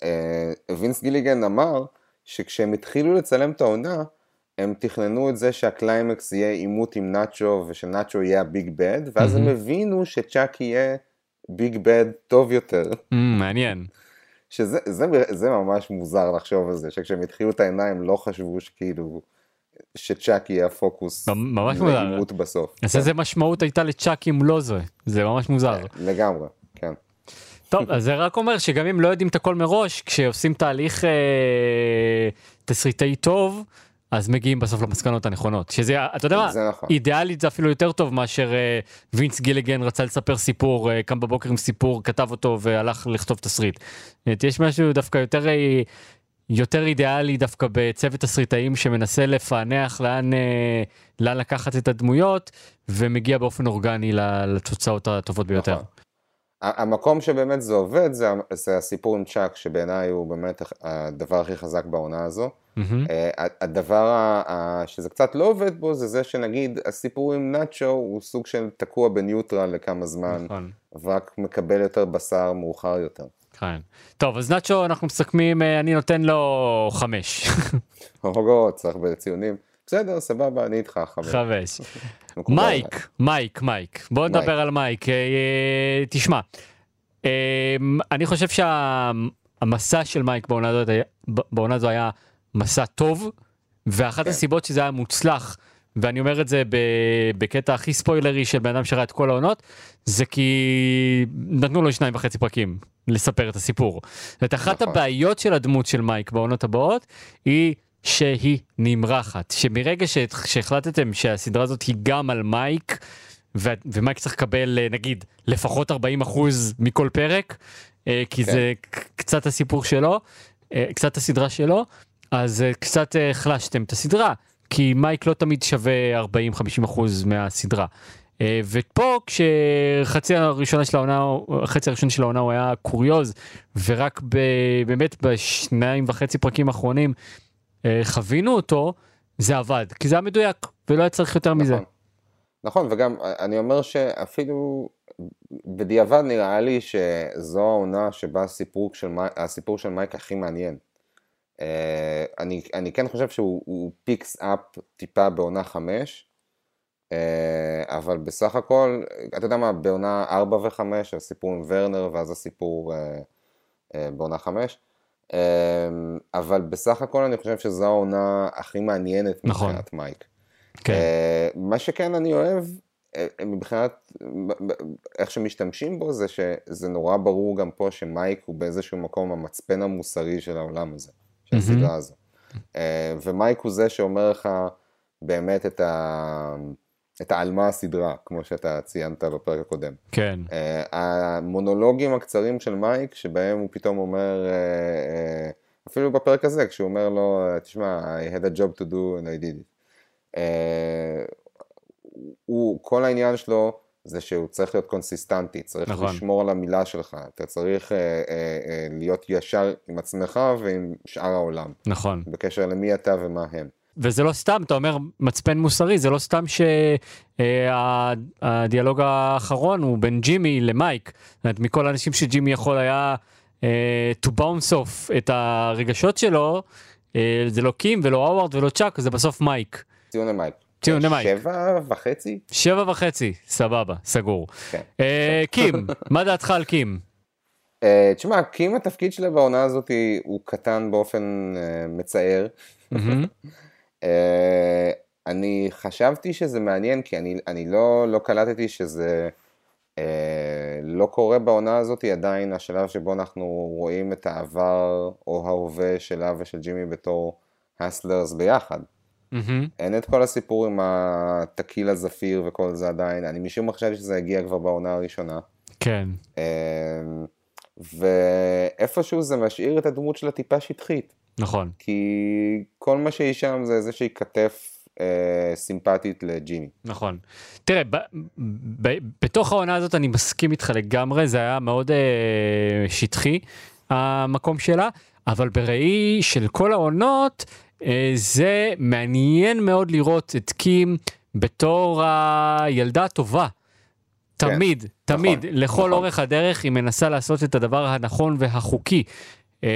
אה, 0.03 0.51
וינס 0.71 1.01
גיליגן 1.01 1.43
אמר 1.43 1.85
שכשהם 2.23 2.73
התחילו 2.73 3.13
לצלם 3.13 3.51
את 3.51 3.61
העונה, 3.61 4.03
הם 4.61 4.73
תכננו 4.79 5.29
את 5.29 5.37
זה 5.37 5.51
שהקליימקס 5.51 6.31
יהיה 6.31 6.51
עימות 6.51 6.95
עם 6.95 7.11
נאצ'ו 7.11 7.65
ושנאצ'ו 7.67 8.21
יהיה 8.21 8.41
ה 8.41 8.49
big 8.49 8.71
bad, 8.75 9.01
ואז 9.15 9.35
הם 9.35 9.45
מהמם. 9.45 9.57
הבינו 9.57 10.05
שצ'אק 10.05 10.61
יהיה 10.61 10.95
big 11.49 11.77
bad 11.77 12.05
טוב 12.27 12.51
יותר. 12.51 12.83
Mm, 12.91 13.15
מעניין. 13.39 13.85
שזה 14.49 14.79
זה, 14.85 15.05
זה 15.29 15.49
ממש 15.49 15.89
מוזר 15.89 16.31
לחשוב 16.31 16.69
על 16.69 16.75
זה, 16.75 16.91
שכשהם 16.91 17.21
התחילו 17.21 17.49
את 17.49 17.59
העיניים 17.59 18.01
לא 18.01 18.15
חשבו 18.15 18.61
שכאילו, 18.61 19.21
שצ'אק 19.95 20.49
יהיה 20.49 20.65
הפוקוס 20.65 21.29
ממש 21.29 21.77
מוזר. 21.77 22.03
לעימות 22.03 22.31
בסוף. 22.31 22.75
אז 22.83 22.95
איזה 22.95 23.13
משמעות 23.13 23.61
הייתה 23.61 23.83
לצ'אק 23.83 24.27
אם 24.27 24.43
לא 24.43 24.61
זה? 24.61 24.79
זה 25.05 25.23
ממש 25.23 25.49
מוזר. 25.49 25.77
לגמרי, 25.99 26.47
כן. 26.75 26.93
טוב, 27.69 27.91
אז 27.91 28.03
זה 28.03 28.15
רק 28.15 28.37
אומר 28.37 28.57
שגם 28.57 28.85
אם 28.87 29.01
לא 29.01 29.07
יודעים 29.07 29.27
את 29.27 29.35
הכל 29.35 29.55
מראש, 29.55 30.01
כשעושים 30.01 30.53
תהליך 30.53 31.05
אה, 31.05 32.29
תסריטאי 32.65 33.15
טוב, 33.15 33.63
אז 34.11 34.29
מגיעים 34.29 34.59
בסוף 34.59 34.81
למסקנות 34.81 35.25
הנכונות. 35.25 35.69
שזה, 35.69 36.05
אתה 36.15 36.25
יודע 36.25 36.37
מה, 36.37 36.51
נכון. 36.69 36.89
אידיאלית 36.89 37.41
זה 37.41 37.47
אפילו 37.47 37.69
יותר 37.69 37.91
טוב 37.91 38.13
מאשר 38.13 38.53
אה, 38.53 38.79
וינס 39.13 39.41
גיליגן 39.41 39.81
רצה 39.81 40.03
לספר 40.03 40.37
סיפור, 40.37 40.91
אה, 40.91 41.03
קם 41.03 41.19
בבוקר 41.19 41.49
עם 41.49 41.57
סיפור, 41.57 42.03
כתב 42.03 42.31
אותו 42.31 42.57
והלך 42.61 43.07
לכתוב 43.07 43.37
תסריט. 43.37 43.79
יש 44.43 44.59
משהו 44.59 44.93
דווקא 44.93 45.17
יותר... 45.17 45.47
אה, 45.47 45.81
יותר 46.51 46.85
אידיאלי 46.85 47.37
דווקא 47.37 47.67
בצוות 47.71 48.19
תסריטאים 48.19 48.75
שמנסה 48.75 49.25
לפענח 49.25 50.01
לאן, 50.01 50.33
אה, 50.33 50.83
לאן 51.19 51.37
לקחת 51.37 51.75
את 51.75 51.87
הדמויות 51.87 52.51
ומגיע 52.89 53.37
באופן 53.37 53.67
אורגני 53.67 54.11
לתוצאות 54.47 55.07
הטובות 55.07 55.47
ביותר. 55.47 55.73
נכון. 55.73 55.85
המקום 56.61 57.21
שבאמת 57.21 57.61
זה 57.61 57.73
עובד 57.73 58.13
זה, 58.13 58.29
זה 58.53 58.77
הסיפור 58.77 59.15
עם 59.15 59.23
צ'אק 59.25 59.55
שבעיניי 59.55 60.09
הוא 60.09 60.27
באמת 60.27 60.61
הדבר 60.81 61.41
הכי 61.41 61.55
חזק 61.55 61.85
בעונה 61.85 62.23
הזו. 62.23 62.49
מהמם. 62.75 63.05
אה, 63.09 63.29
הדבר 63.61 64.41
שזה 64.87 65.09
קצת 65.09 65.35
לא 65.35 65.45
עובד 65.45 65.79
בו 65.79 65.93
זה 65.93 66.07
זה 66.07 66.23
שנגיד 66.23 66.79
הסיפור 66.85 67.33
עם 67.33 67.51
נאצ'ו 67.51 67.85
הוא 67.85 68.21
סוג 68.21 68.47
של 68.47 68.69
תקוע 68.77 69.09
בניוטרל 69.09 69.69
לכמה 69.69 70.05
זמן 70.05 70.43
נכון. 70.45 70.71
ורק 71.03 71.31
מקבל 71.37 71.81
יותר 71.81 72.05
בשר 72.05 72.53
מאוחר 72.53 72.97
יותר. 72.99 73.23
כן. 73.59 73.79
טוב 74.17 74.37
אז 74.37 74.51
נאצ'ו 74.51 74.85
אנחנו 74.85 75.07
מסכמים 75.07 75.61
אה, 75.61 75.79
אני 75.79 75.93
נותן 75.93 76.21
לו 76.21 76.89
חמש. 76.91 77.47
הוגו 78.21 78.71
צריך 78.75 78.95
בציונים. 78.95 79.55
בסדר 79.87 80.19
סבבה 80.19 80.65
אני 80.65 80.77
איתך 80.77 80.99
חמש. 81.15 81.27
חמש. 81.27 81.81
עליי. 82.35 82.43
מייק 82.49 83.07
מייק 83.19 83.61
מייק 83.61 84.07
בוא. 84.11 84.27
נדבר 84.27 84.59
על 84.59 84.69
מייק 84.71 85.09
אה, 85.09 85.13
תשמע. 86.09 86.39
אני 88.11 88.25
חושב 88.25 88.47
שהמסע 88.47 90.05
של 90.05 90.21
מייק 90.23 90.47
בעונה 90.47 90.69
הזאת 90.69 90.89
היה- 90.89 91.03
בעונה 91.51 91.75
הזו 91.75 91.89
היה 91.89 92.09
מסע 92.55 92.85
טוב 92.85 93.31
ואחת 93.87 94.23
כן. 94.23 94.29
הסיבות 94.29 94.65
שזה 94.65 94.81
היה 94.81 94.91
מוצלח 94.91 95.57
ואני 95.95 96.19
אומר 96.19 96.41
את 96.41 96.47
זה 96.47 96.63
בקטע 97.37 97.73
הכי 97.73 97.93
ספוילרי 97.93 98.45
של 98.45 98.59
בן 98.59 98.75
אדם 98.75 98.85
שראה 98.85 99.03
את 99.03 99.11
כל 99.11 99.29
העונות 99.29 99.63
זה 100.05 100.25
כי 100.25 101.25
נתנו 101.47 101.81
לו 101.81 101.91
שניים 101.93 102.15
וחצי 102.15 102.37
פרקים 102.37 102.77
לספר 103.07 103.49
את 103.49 103.55
הסיפור. 103.55 104.01
זאת 104.41 104.53
אחת 104.53 104.81
נכון. 104.81 104.87
הבעיות 104.87 105.39
של 105.39 105.53
הדמות 105.53 105.85
של 105.85 106.01
מייק 106.01 106.31
בעונות 106.31 106.63
הבאות 106.63 107.07
היא 107.45 107.75
שהיא 108.03 108.59
נמרחת 108.77 109.51
שמרגע 109.51 110.05
שהחלטתם 110.45 111.13
שהסדרה 111.13 111.63
הזאת 111.63 111.81
היא 111.81 111.95
גם 112.03 112.29
על 112.29 112.43
מייק 112.43 113.05
ו- 113.57 113.73
ומייק 113.85 114.19
צריך 114.19 114.33
לקבל 114.33 114.79
אה, 114.81 114.87
נגיד 114.91 115.25
לפחות 115.47 115.91
40 115.91 116.21
אחוז 116.21 116.73
מכל 116.79 117.09
פרק 117.13 117.57
אה, 118.07 118.23
כי 118.29 118.45
כן. 118.45 118.51
זה 118.51 118.73
קצת 119.15 119.45
הסיפור 119.45 119.83
שלו 119.83 120.19
אה, 120.73 120.85
קצת 120.95 121.17
הסדרה 121.17 121.49
שלו 121.49 121.85
אז 122.31 122.61
אה, 122.61 122.73
קצת 122.73 123.15
אה, 123.15 123.29
החלשתם 123.29 123.83
את 123.83 123.91
הסדרה 123.91 124.33
כי 124.69 124.93
מייק 124.93 125.27
לא 125.27 125.33
תמיד 125.33 125.63
שווה 125.63 126.21
40-50 126.23 126.25
אחוז 126.85 127.23
מהסדרה. 127.23 127.85
אה, 128.41 128.61
ופה 128.71 129.19
כשחצי 129.25 130.35
הראשונה 130.35 130.85
של 130.85 130.97
העונה, 130.97 131.25
החצי 131.63 131.89
הראשון 131.89 132.09
של 132.09 132.21
העונה 132.23 132.39
הוא 132.39 132.51
היה 132.51 132.73
קוריוז 132.81 133.33
ורק 133.85 134.21
ב, 134.29 134.37
באמת 134.87 135.25
בשניים 135.25 136.05
וחצי 136.07 136.37
פרקים 136.37 136.67
האחרונים 136.67 137.13
אה, 137.85 138.01
חווינו 138.03 138.51
אותו 138.55 138.93
זה 139.37 139.57
עבד 139.57 139.85
כי 139.99 140.07
זה 140.07 140.15
היה 140.15 140.21
מדויק 140.21 140.57
ולא 140.89 141.01
היה 141.01 141.09
צריך 141.09 141.35
יותר 141.35 141.53
מזה. 141.53 141.73
נכון. 141.73 141.85
נכון, 142.63 142.87
וגם 142.91 143.15
אני 143.39 143.57
אומר 143.57 143.81
שאפילו 143.81 144.89
בדיעבד 145.65 146.21
נראה 146.25 146.61
לי 146.61 146.79
שזו 146.81 147.59
העונה 147.61 148.11
שבה 148.11 148.43
הסיפור 148.43 148.91
של, 148.93 149.07
מי- 149.07 149.21
הסיפור 149.37 149.77
של 149.77 149.89
מייק 149.89 150.15
הכי 150.15 150.35
מעניין. 150.35 150.77
אה, 151.61 152.25
אני, 152.39 152.61
אני 152.73 152.91
כן 152.91 153.07
חושב 153.07 153.29
שהוא 153.29 153.91
picks 154.03 154.41
up 154.41 154.59
טיפה 154.95 155.29
בעונה 155.29 155.63
חמש, 155.63 156.27
אה, 157.11 157.83
אבל 157.87 158.17
בסך 158.17 158.55
הכל, 158.55 159.03
אתה 159.37 159.45
יודע 159.45 159.57
מה, 159.57 159.73
בעונה 159.73 160.25
ארבע 160.29 160.57
וחמש, 160.57 161.13
הסיפור 161.13 161.51
עם 161.51 161.63
ורנר 161.67 162.09
ואז 162.13 162.31
הסיפור 162.31 162.93
אה, 162.93 164.11
בעונה 164.11 164.37
חמש, 164.37 164.79
אבל 166.33 166.61
בסך 166.61 167.01
הכל 167.01 167.23
אני 167.23 167.37
חושב 167.37 167.57
שזו 167.57 167.85
העונה 167.85 168.49
הכי 168.53 168.79
מעניינת 168.79 169.41
נכון. 169.43 169.67
מבחינת 169.67 169.93
מייק. 169.93 170.23
כן. 170.73 170.93
מה 171.55 171.79
שכן 171.79 172.15
אני 172.15 172.33
אוהב, 172.33 172.65
מבחינת 173.45 174.11
איך 175.19 175.31
שמשתמשים 175.31 175.99
בו, 175.99 176.13
זה 176.13 176.27
שזה 176.27 176.89
נורא 176.89 177.17
ברור 177.17 177.57
גם 177.57 177.71
פה 177.71 177.91
שמייק 177.91 178.41
הוא 178.45 178.55
באיזשהו 178.55 178.97
מקום 178.97 179.31
המצפן 179.31 179.81
המוסרי 179.81 180.41
של 180.41 180.57
העולם 180.57 180.93
הזה, 180.93 181.11
של 181.51 181.57
מהמם. 181.57 181.83
הסדרה 181.83 181.95
הזו. 181.95 182.13
אה, 182.75 183.15
ומייק 183.23 183.59
הוא 183.59 183.71
זה 183.71 183.89
שאומר 183.89 184.31
לך 184.31 184.49
באמת 185.21 185.65
את 185.65 185.79
ה... 185.79 186.55
את 187.21 187.31
העל 187.31 187.51
מה 187.51 187.67
הסדרה, 187.67 188.15
כמו 188.25 188.43
שאתה 188.43 188.81
ציינת 188.81 189.23
בפרק 189.23 189.59
הקודם. 189.59 189.93
כן. 190.11 190.39
אה, 190.51 190.83
המונולוגים 190.91 192.13
הקצרים 192.13 192.59
של 192.59 192.75
מייק, 192.75 193.15
שבהם 193.15 193.59
הוא 193.59 193.69
פתאום 193.71 193.97
אומר, 193.97 194.45
אה, 194.45 194.51
אה, 194.51 195.51
אפילו 195.87 196.11
בפרק 196.11 196.45
הזה, 196.45 196.67
כשהוא 196.67 196.87
אומר 196.87 197.09
לו, 197.09 197.41
תשמע, 197.63 198.17
I 198.19 198.35
had 198.35 198.43
a 198.43 198.57
job 198.57 198.81
to 198.81 198.85
do 198.91 199.19
and 199.19 199.25
I 199.25 199.43
did 199.43 199.55
it. 199.59 199.71
אה, 200.37 201.23
הוא, 202.45 202.79
כל 202.81 203.05
העניין 203.05 203.37
שלו 203.37 203.79
זה 204.03 204.21
שהוא 204.21 204.47
צריך 204.47 204.75
להיות 204.75 204.85
קונסיסטנטי, 204.87 205.63
צריך 205.63 205.89
נכון. 205.89 206.15
לשמור 206.15 206.41
על 206.41 206.49
המילה 206.49 206.85
שלך, 206.85 207.17
אתה 207.35 207.45
צריך 207.45 207.91
אה, 207.91 207.97
אה, 207.97 208.23
אה, 208.69 208.87
להיות 208.91 209.25
ישר 209.29 209.73
עם 209.89 209.97
עצמך 209.97 210.39
ועם 210.59 210.93
שאר 211.05 211.31
העולם, 211.31 211.73
נכון. 211.87 212.23
בקשר 212.27 212.65
למי 212.65 212.93
אתה 212.93 213.15
ומה 213.19 213.45
הם. 213.51 213.67
וזה 213.97 214.23
לא 214.23 214.33
סתם, 214.33 214.61
אתה 214.65 214.73
אומר 214.73 214.97
מצפן 215.19 215.57
מוסרי, 215.57 215.97
זה 215.97 216.09
לא 216.09 216.19
סתם 216.19 216.43
שהדיאלוג 217.37 219.01
האחרון 219.01 219.83
הוא 219.83 219.97
בין 219.97 220.21
ג'ימי 220.21 220.61
למייק. 220.61 221.11
זאת 221.35 221.43
אומרת, 221.43 221.59
מכל 221.59 221.87
האנשים 221.87 222.13
שג'ימי 222.13 222.51
יכול 222.51 222.77
היה 222.77 223.15
אה, 223.63 224.11
to 224.25 224.29
bounce 224.29 224.73
off 224.73 225.17
את 225.17 225.29
הרגשות 225.33 226.17
שלו, 226.17 226.63
אה, 227.15 227.45
זה 227.47 227.61
לא 227.61 227.73
קים 227.77 227.99
ולא 228.03 228.25
האווארד 228.25 228.55
ולא 228.55 228.69
צ'אק, 228.69 229.01
זה 229.01 229.09
בסוף 229.09 229.41
מייק. 229.41 229.83
ציון 230.09 230.27
למייק. 230.27 230.53
ציון 230.81 231.01
למייק. 231.01 231.27
שבע 231.27 231.79
וחצי? 231.87 232.39
שבע 232.51 232.83
וחצי, 232.91 233.33
סבבה, 233.47 233.95
סגור. 234.05 234.47
כן. 234.71 234.81
אה, 234.99 235.43
קים, 235.51 235.87
מה 236.09 236.23
דעתך 236.23 236.51
על 236.51 236.63
קים? 236.63 236.99
Uh, 237.85 238.15
תשמע, 238.15 238.43
קים 238.43 238.75
התפקיד 238.75 239.13
שלה 239.13 239.29
בעונה 239.29 239.63
הזאת 239.63 239.91
הוא 240.23 240.39
קטן 240.45 240.91
באופן 240.91 241.53
uh, 241.55 241.87
מצער. 241.99 242.47
אני 245.27 245.67
חשבתי 245.71 246.33
שזה 246.33 246.59
מעניין, 246.59 247.01
כי 247.01 247.17
אני, 247.17 247.37
אני 247.47 247.65
לא, 247.65 248.05
לא 248.07 248.19
קלטתי 248.19 248.67
שזה 248.67 249.29
uh, 249.99 250.01
לא 250.83 251.05
קורה 251.05 251.39
בעונה 251.39 251.77
הזאת, 251.77 252.03
עדיין 252.03 252.53
השלב 252.53 252.87
שבו 252.87 253.13
אנחנו 253.13 253.45
רואים 253.77 254.13
את 254.13 254.25
העבר 254.25 255.11
או 255.27 255.47
ההווה 255.47 255.99
שלה 255.99 256.33
ושל 256.37 256.59
ג'ימי 256.59 256.85
בתור 256.85 257.39
הסלרס 257.79 258.33
ביחד. 258.33 258.79
מהמם. 259.31 259.67
אין 259.79 259.97
את 259.97 260.05
כל 260.05 260.21
הסיפור 260.21 260.65
עם 260.65 260.79
הטקילה 260.81 261.95
זפיר 261.95 262.43
וכל 262.47 262.75
זה 262.75 262.89
עדיין, 262.89 263.25
אני 263.25 263.39
משום 263.39 263.65
מה 263.65 263.73
חשבתי 263.73 263.95
שזה 263.95 264.15
הגיע 264.15 264.43
כבר 264.43 264.57
בעונה 264.57 264.93
הראשונה. 264.93 265.39
כן, 265.79 266.09
אמ, 266.37 267.25
ואיפשהו 267.77 269.21
זה 269.21 269.37
משאיר 269.37 269.79
את 269.79 269.85
הדמות 269.85 270.15
שלה 270.15 270.31
טיפה 270.31 270.59
שטחית, 270.59 271.13
נכון. 271.39 271.71
כי 271.79 272.63
כל 272.77 272.97
מה 272.97 273.11
שהיא 273.11 273.33
שם 273.33 273.61
זה 273.63 273.73
איזושהי 273.73 274.09
כתף 274.15 274.81
אה, 274.99 275.55
סימפטית 275.55 276.23
לג'ימי. 276.23 276.69
נכון. 276.85 277.17
תראה, 277.65 277.83
ב, 277.83 277.97
ב, 278.81 278.89
בתוך 279.21 279.51
העונה 279.51 279.75
הזאת 279.75 279.95
אני 279.95 280.07
מסכים 280.07 280.51
איתך 280.51 280.71
לגמרי, 280.75 281.27
זה 281.27 281.37
היה 281.37 281.59
מאוד 281.59 281.91
אה, 281.91 282.85
שטחי 282.89 283.39
המקום 283.89 284.59
שלה, 284.59 284.89
אבל 285.27 285.49
בראי 285.49 286.19
של 286.21 286.47
כל 286.47 286.71
העונות, 286.71 287.45
זה 288.15 288.73
מעניין 288.77 289.65
מאוד 289.65 289.91
לראות 289.91 290.35
את 290.35 290.51
קים 290.57 290.97
בתור 291.35 292.03
הילדה 292.03 293.03
הטובה. 293.03 293.47
תמיד, 294.37 294.85
תמיד, 295.05 295.39
נכון, 295.45 295.49
לכל 295.53 295.73
נכון. 295.73 295.91
אורך 295.91 296.19
הדרך 296.19 296.63
היא 296.63 296.71
מנסה 296.71 297.09
לעשות 297.09 297.43
את 297.43 297.55
הדבר 297.55 297.85
הנכון 297.85 298.35
והחוקי. 298.39 299.03
אה, 299.63 299.69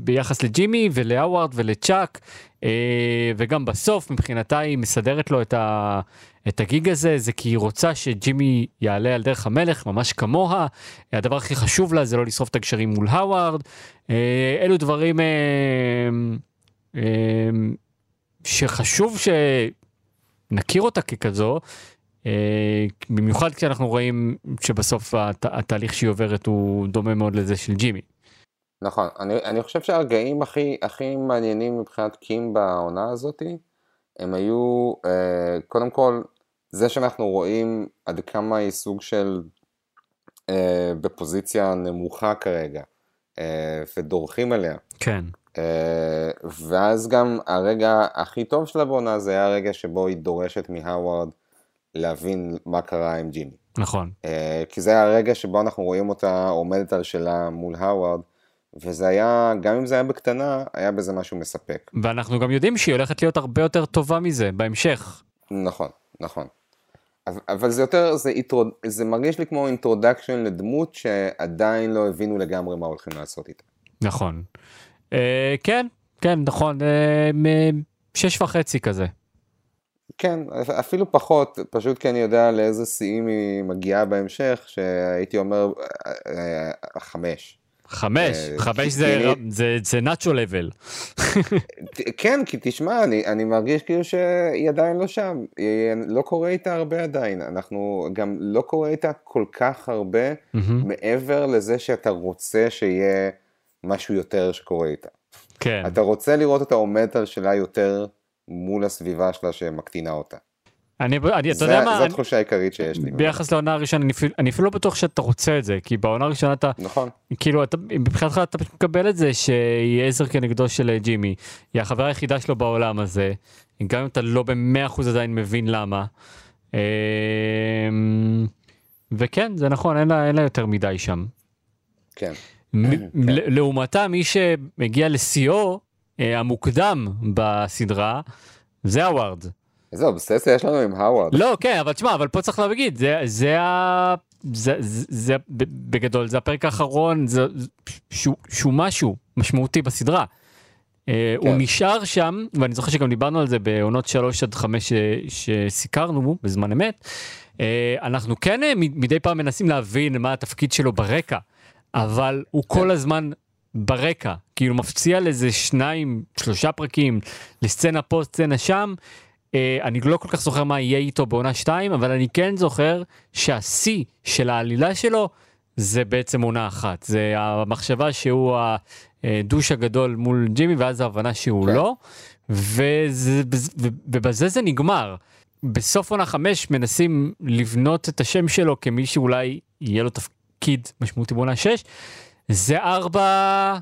ביחס 0.00 0.42
לג'ימי 0.42 0.88
ולהאווארד 0.92 1.50
ולצ'אק 1.54 2.20
אה, 2.64 3.32
וגם 3.36 3.64
בסוף 3.64 4.10
מבחינתה 4.10 4.58
היא 4.58 4.78
מסדרת 4.78 5.30
לו 5.30 5.42
את, 5.42 5.54
ה, 5.54 6.00
את 6.48 6.60
הגיג 6.60 6.88
הזה 6.88 7.18
זה 7.18 7.32
כי 7.32 7.48
היא 7.48 7.58
רוצה 7.58 7.94
שג'ימי 7.94 8.66
יעלה 8.80 9.14
על 9.14 9.22
דרך 9.22 9.46
המלך 9.46 9.86
ממש 9.86 10.12
כמוה 10.12 10.66
הדבר 11.12 11.36
הכי 11.36 11.56
חשוב 11.56 11.94
לה 11.94 12.04
זה 12.04 12.16
לא 12.16 12.24
לשרוף 12.24 12.48
את 12.48 12.56
הגשרים 12.56 12.90
מול 12.90 13.08
האווארד 13.08 13.60
אה, 14.10 14.58
אלו 14.60 14.76
דברים 14.76 15.20
אה, 15.20 15.26
אה, 16.96 17.50
שחשוב 18.44 19.18
שנכיר 19.18 20.82
אותה 20.82 21.02
ככזו. 21.02 21.60
במיוחד 23.10 23.54
כשאנחנו 23.54 23.88
רואים 23.88 24.36
שבסוף 24.60 25.14
הת, 25.14 25.44
התהליך 25.44 25.94
שהיא 25.94 26.10
עוברת 26.10 26.46
הוא 26.46 26.88
דומה 26.88 27.14
מאוד 27.14 27.36
לזה 27.36 27.56
של 27.56 27.74
ג'ימי. 27.74 28.00
נכון, 28.82 29.08
אני, 29.20 29.34
אני 29.44 29.62
חושב 29.62 29.80
שהרגעים 29.80 30.42
הכי, 30.42 30.76
הכי 30.82 31.16
מעניינים 31.16 31.80
מבחינת 31.80 32.16
קים 32.16 32.54
בעונה 32.54 33.10
הזאתי, 33.10 33.56
הם 34.18 34.34
היו, 34.34 34.92
אה, 35.04 35.58
קודם 35.68 35.90
כל, 35.90 36.22
זה 36.70 36.88
שאנחנו 36.88 37.28
רואים 37.28 37.86
עד 38.06 38.20
כמה 38.20 38.56
היא 38.56 38.70
סוג 38.70 39.02
של 39.02 39.42
אה, 40.50 40.92
בפוזיציה 41.00 41.74
נמוכה 41.74 42.34
כרגע, 42.34 42.82
אה, 43.38 43.82
ודורכים 43.96 44.52
עליה. 44.52 44.76
כן. 45.00 45.24
אה, 45.58 46.30
ואז 46.68 47.08
גם 47.08 47.38
הרגע 47.46 48.06
הכי 48.14 48.44
טוב 48.44 48.66
שלה 48.66 48.84
בעונה 48.84 49.18
זה 49.18 49.30
היה 49.30 49.46
הרגע 49.46 49.72
שבו 49.72 50.06
היא 50.06 50.16
דורשת 50.16 50.68
מהאווארד 50.68 51.28
להבין 51.94 52.56
מה 52.66 52.82
קרה 52.82 53.16
עם 53.16 53.30
ג'ימי. 53.30 53.56
נכון. 53.78 54.10
אה, 54.24 54.62
כי 54.68 54.80
זה 54.80 55.02
הרגע 55.02 55.34
שבו 55.34 55.60
אנחנו 55.60 55.82
רואים 55.82 56.08
אותה 56.08 56.48
עומדת 56.48 56.92
על 56.92 57.02
שלה 57.02 57.50
מול 57.50 57.74
האווארד, 57.78 58.20
וזה 58.80 59.06
היה, 59.06 59.52
גם 59.60 59.76
אם 59.76 59.86
זה 59.86 59.94
היה 59.94 60.02
בקטנה, 60.02 60.64
היה 60.74 60.92
בזה 60.92 61.12
משהו 61.12 61.36
מספק. 61.36 61.90
ואנחנו 62.02 62.38
גם 62.38 62.50
יודעים 62.50 62.76
שהיא 62.76 62.94
הולכת 62.94 63.22
להיות 63.22 63.36
הרבה 63.36 63.62
יותר 63.62 63.86
טובה 63.86 64.20
מזה 64.20 64.52
בהמשך. 64.52 65.22
נכון, 65.50 65.88
נכון. 66.20 66.46
אבל, 67.48 67.70
זה 67.70 67.82
יותר, 67.82 68.16
זה, 68.16 68.30
איתרו, 68.30 68.64
זה 68.86 69.04
מרגיש 69.04 69.38
לי 69.38 69.46
כמו 69.46 69.66
introduction 69.66 70.44
לדמות 70.44 70.94
שעדיין 70.94 71.94
לא 71.94 72.08
הבינו 72.08 72.38
לגמרי 72.38 72.76
מה 72.76 72.86
הולכים 72.86 73.12
לעשות 73.16 73.48
איתה. 73.48 73.64
נכון. 74.02 74.42
אה, 75.12 75.54
כן, 75.62 75.86
כן, 76.20 76.38
נכון, 76.46 76.82
אה, 76.82 77.70
שש 78.14 78.42
וחצי 78.42 78.80
כזה. 78.80 79.06
כן, 80.18 80.40
אפילו 80.80 81.12
פחות, 81.12 81.58
פשוט 81.70 81.98
כי 81.98 82.10
אני 82.10 82.18
יודע 82.18 82.50
לאיזה 82.50 82.86
שיאים 82.86 83.26
היא 83.26 83.62
מגיעה 83.62 84.04
בהמשך, 84.04 84.64
שהייתי 84.66 85.38
אומר 85.38 85.72
אה, 86.06 86.12
אה, 86.96 87.00
חמש. 87.00 87.58
חמש, 87.88 88.36
אה, 88.36 88.58
חמש 88.58 88.92
זה, 89.82 90.00
נאצ'ו 90.02 90.32
לבל. 90.32 90.70
ת- 91.94 92.00
כן, 92.16 92.40
כי 92.46 92.58
תשמע, 92.60 93.04
אני, 93.04 93.26
אני 93.26 93.44
מרגיש 93.44 93.82
כאילו 93.82 94.04
שהיא 94.04 94.68
עדיין 94.68 94.96
לא 94.96 95.06
שם, 95.06 95.44
היא, 95.56 95.66
לא 96.06 96.22
קורה 96.22 96.48
איתה 96.48 96.74
הרבה 96.74 97.02
עדיין, 97.02 97.42
אנחנו 97.42 98.08
גם 98.12 98.36
לא 98.40 98.60
קורה 98.60 98.88
איתה 98.88 99.12
כל 99.24 99.44
כך 99.52 99.88
הרבה, 99.88 100.32
מעבר 100.84 101.46
לזה 101.46 101.78
שאתה 101.78 102.10
רוצה 102.10 102.66
שיהיה 102.70 103.30
משהו 103.84 104.14
יותר 104.14 104.52
שקורה 104.52 104.88
איתה. 104.88 105.08
כן. 105.60 105.82
אתה 105.86 106.00
רוצה 106.00 106.36
לראות 106.36 106.60
אותה 106.60 106.74
עומדת 106.74 107.16
על 107.16 107.26
שלה 107.26 107.54
יותר 107.54 108.06
מול 108.48 108.84
הסביבה 108.84 109.32
שלה 109.32 109.52
שמקטינה 109.52 110.10
אותה. 110.10 110.36
אני, 111.00 111.18
אני, 111.34 111.52
אתה 111.52 111.64
יודע 111.64 111.84
מה, 111.84 111.98
זו 111.98 112.04
התחושה 112.04 112.36
העיקרית 112.36 112.74
שיש 112.74 112.98
לי. 112.98 113.10
ביחס 113.10 113.52
לעונה 113.52 113.72
הראשונה, 113.72 114.04
אני, 114.04 114.12
אפילו- 114.12 114.34
אני 114.38 114.50
אפילו 114.50 114.64
לא 114.64 114.70
בטוח 114.70 114.94
שאתה 114.94 115.22
רוצה 115.22 115.58
את 115.58 115.64
זה, 115.64 115.78
כי 115.84 115.96
בעונה 115.96 116.24
הראשונה 116.24 116.52
אתה, 116.52 116.70
נכון, 116.78 117.08
כאילו, 117.40 117.62
אתה, 117.64 117.76
מבחינתך 117.76 118.40
אתה 118.42 118.58
פשוט 118.58 118.74
מקבל 118.74 119.08
את 119.08 119.16
זה 119.16 119.34
שהיא 119.34 120.02
עזר 120.02 120.26
כנגדו 120.26 120.68
של 120.68 120.90
אה, 120.90 120.98
ג'ימי, 120.98 121.34
היא 121.74 121.82
החברה 121.82 122.06
היחידה 122.06 122.40
שלו 122.40 122.56
בעולם 122.56 122.98
הזה, 122.98 123.32
גם 123.86 124.00
אם 124.00 124.06
אתה 124.06 124.20
לא 124.22 124.42
במאה 124.42 124.86
אחוז 124.86 125.08
עדיין 125.08 125.34
מבין 125.34 125.66
למה. 125.66 126.04
אמ, 126.74 126.78
וכן, 129.12 129.52
זה 129.56 129.68
נכון, 129.68 129.96
אין 129.96 130.08
לה, 130.08 130.26
אין 130.26 130.36
לה 130.36 130.42
יותר 130.42 130.66
מדי 130.66 130.98
שם. 130.98 131.24
כן. 132.16 132.32
ל- 132.74 133.54
לעומתה, 133.54 134.08
מי 134.08 134.22
שמגיע 134.24 135.08
לשיאו 135.08 135.80
אה, 136.20 136.38
המוקדם 136.40 137.06
בסדרה, 137.34 138.20
זה 138.84 139.06
הווארד. 139.06 139.44
איזה 139.92 140.06
אובססיה 140.06 140.54
יש 140.54 140.64
לנו 140.64 140.76
עם 140.76 140.94
האווארד. 140.94 141.34
לא, 141.34 141.56
כן, 141.60 141.78
אבל 141.80 141.92
תשמע, 141.92 142.14
אבל 142.14 142.28
פה 142.28 142.42
צריך 142.42 142.58
להגיד, 142.58 142.96
זה, 142.98 143.20
זה 143.24 143.60
ה... 143.60 144.14
זה, 144.52 144.74
זה, 144.78 145.04
זה 145.08 145.36
בגדול, 145.90 146.28
זה 146.28 146.38
הפרק 146.38 146.64
האחרון, 146.64 147.26
זה, 147.26 147.46
שהוא, 148.10 148.36
שהוא 148.48 148.72
משהו 148.72 149.16
משמעותי 149.36 149.82
בסדרה. 149.82 150.24
אה, 151.08 151.34
הוא 151.38 151.48
כן. 151.48 151.58
נשאר 151.58 152.04
שם, 152.04 152.44
ואני 152.54 152.74
זוכר 152.74 152.90
שגם 152.90 153.08
דיברנו 153.08 153.40
על 153.40 153.46
זה 153.46 153.58
בעונות 153.58 154.08
3 154.08 154.42
עד 154.42 154.54
5 154.54 154.92
ש- 154.92 154.94
שסיקרנו 155.28 156.36
בזמן 156.42 156.72
אמת. 156.72 157.08
אה, 157.60 157.96
אנחנו 158.02 158.40
כן 158.40 158.62
אה, 158.62 158.72
מדי 158.76 159.20
פעם 159.20 159.38
מנסים 159.38 159.68
להבין 159.68 160.16
מה 160.16 160.32
התפקיד 160.32 160.72
שלו 160.72 160.92
ברקע, 160.92 161.38
אבל 161.94 162.44
הוא 162.50 162.64
כל 162.66 162.90
הזמן 162.90 163.30
ברקע, 163.74 164.34
כאילו 164.56 164.74
מפציע 164.74 165.20
לאיזה 165.20 165.52
שניים, 165.52 166.22
שלושה 166.40 166.72
פרקים, 166.72 167.20
לסצנה 167.62 168.02
פה, 168.02 168.20
סצנה 168.24 168.58
שם. 168.58 168.94
אה, 169.54 169.78
אני 169.82 170.00
לא 170.00 170.16
כל 170.16 170.28
כך 170.28 170.40
זוכר 170.40 170.64
מה 170.64 170.80
יהיה 170.80 170.98
איתו 170.98 171.26
בעונה 171.26 171.54
2, 171.54 171.92
אבל 171.92 172.10
אני 172.10 172.28
כן 172.28 172.56
זוכר 172.56 173.02
שהשיא 173.32 174.04
של 174.24 174.50
העלילה 174.50 174.94
שלו 174.94 175.28
זה 175.76 176.04
בעצם 176.04 176.42
עונה 176.42 176.66
אחת. 176.66 177.02
זה 177.02 177.34
המחשבה 177.36 178.12
שהוא 178.12 178.56
הדוש 179.24 179.72
הגדול 179.72 180.16
מול 180.16 180.48
ג'ימי, 180.52 180.74
ואז 180.74 181.00
ההבנה 181.00 181.34
שהוא 181.34 181.66
כן. 181.66 181.74
לא, 181.74 181.94
וזה, 182.48 183.42
ובזה 184.06 184.48
זה 184.48 184.62
נגמר. 184.62 185.16
בסוף 185.62 186.10
עונה 186.10 186.26
5 186.26 186.70
מנסים 186.70 187.32
לבנות 187.40 188.08
את 188.08 188.20
השם 188.20 188.48
שלו 188.48 188.80
כמי 188.80 189.06
שאולי 189.06 189.60
יהיה 189.80 190.02
לו 190.02 190.10
תפקיד 190.10 190.88
משמעותי 191.00 191.34
בעונה 191.34 191.56
6. 191.56 191.84
זה 192.48 192.78
ארבע... 192.78 193.78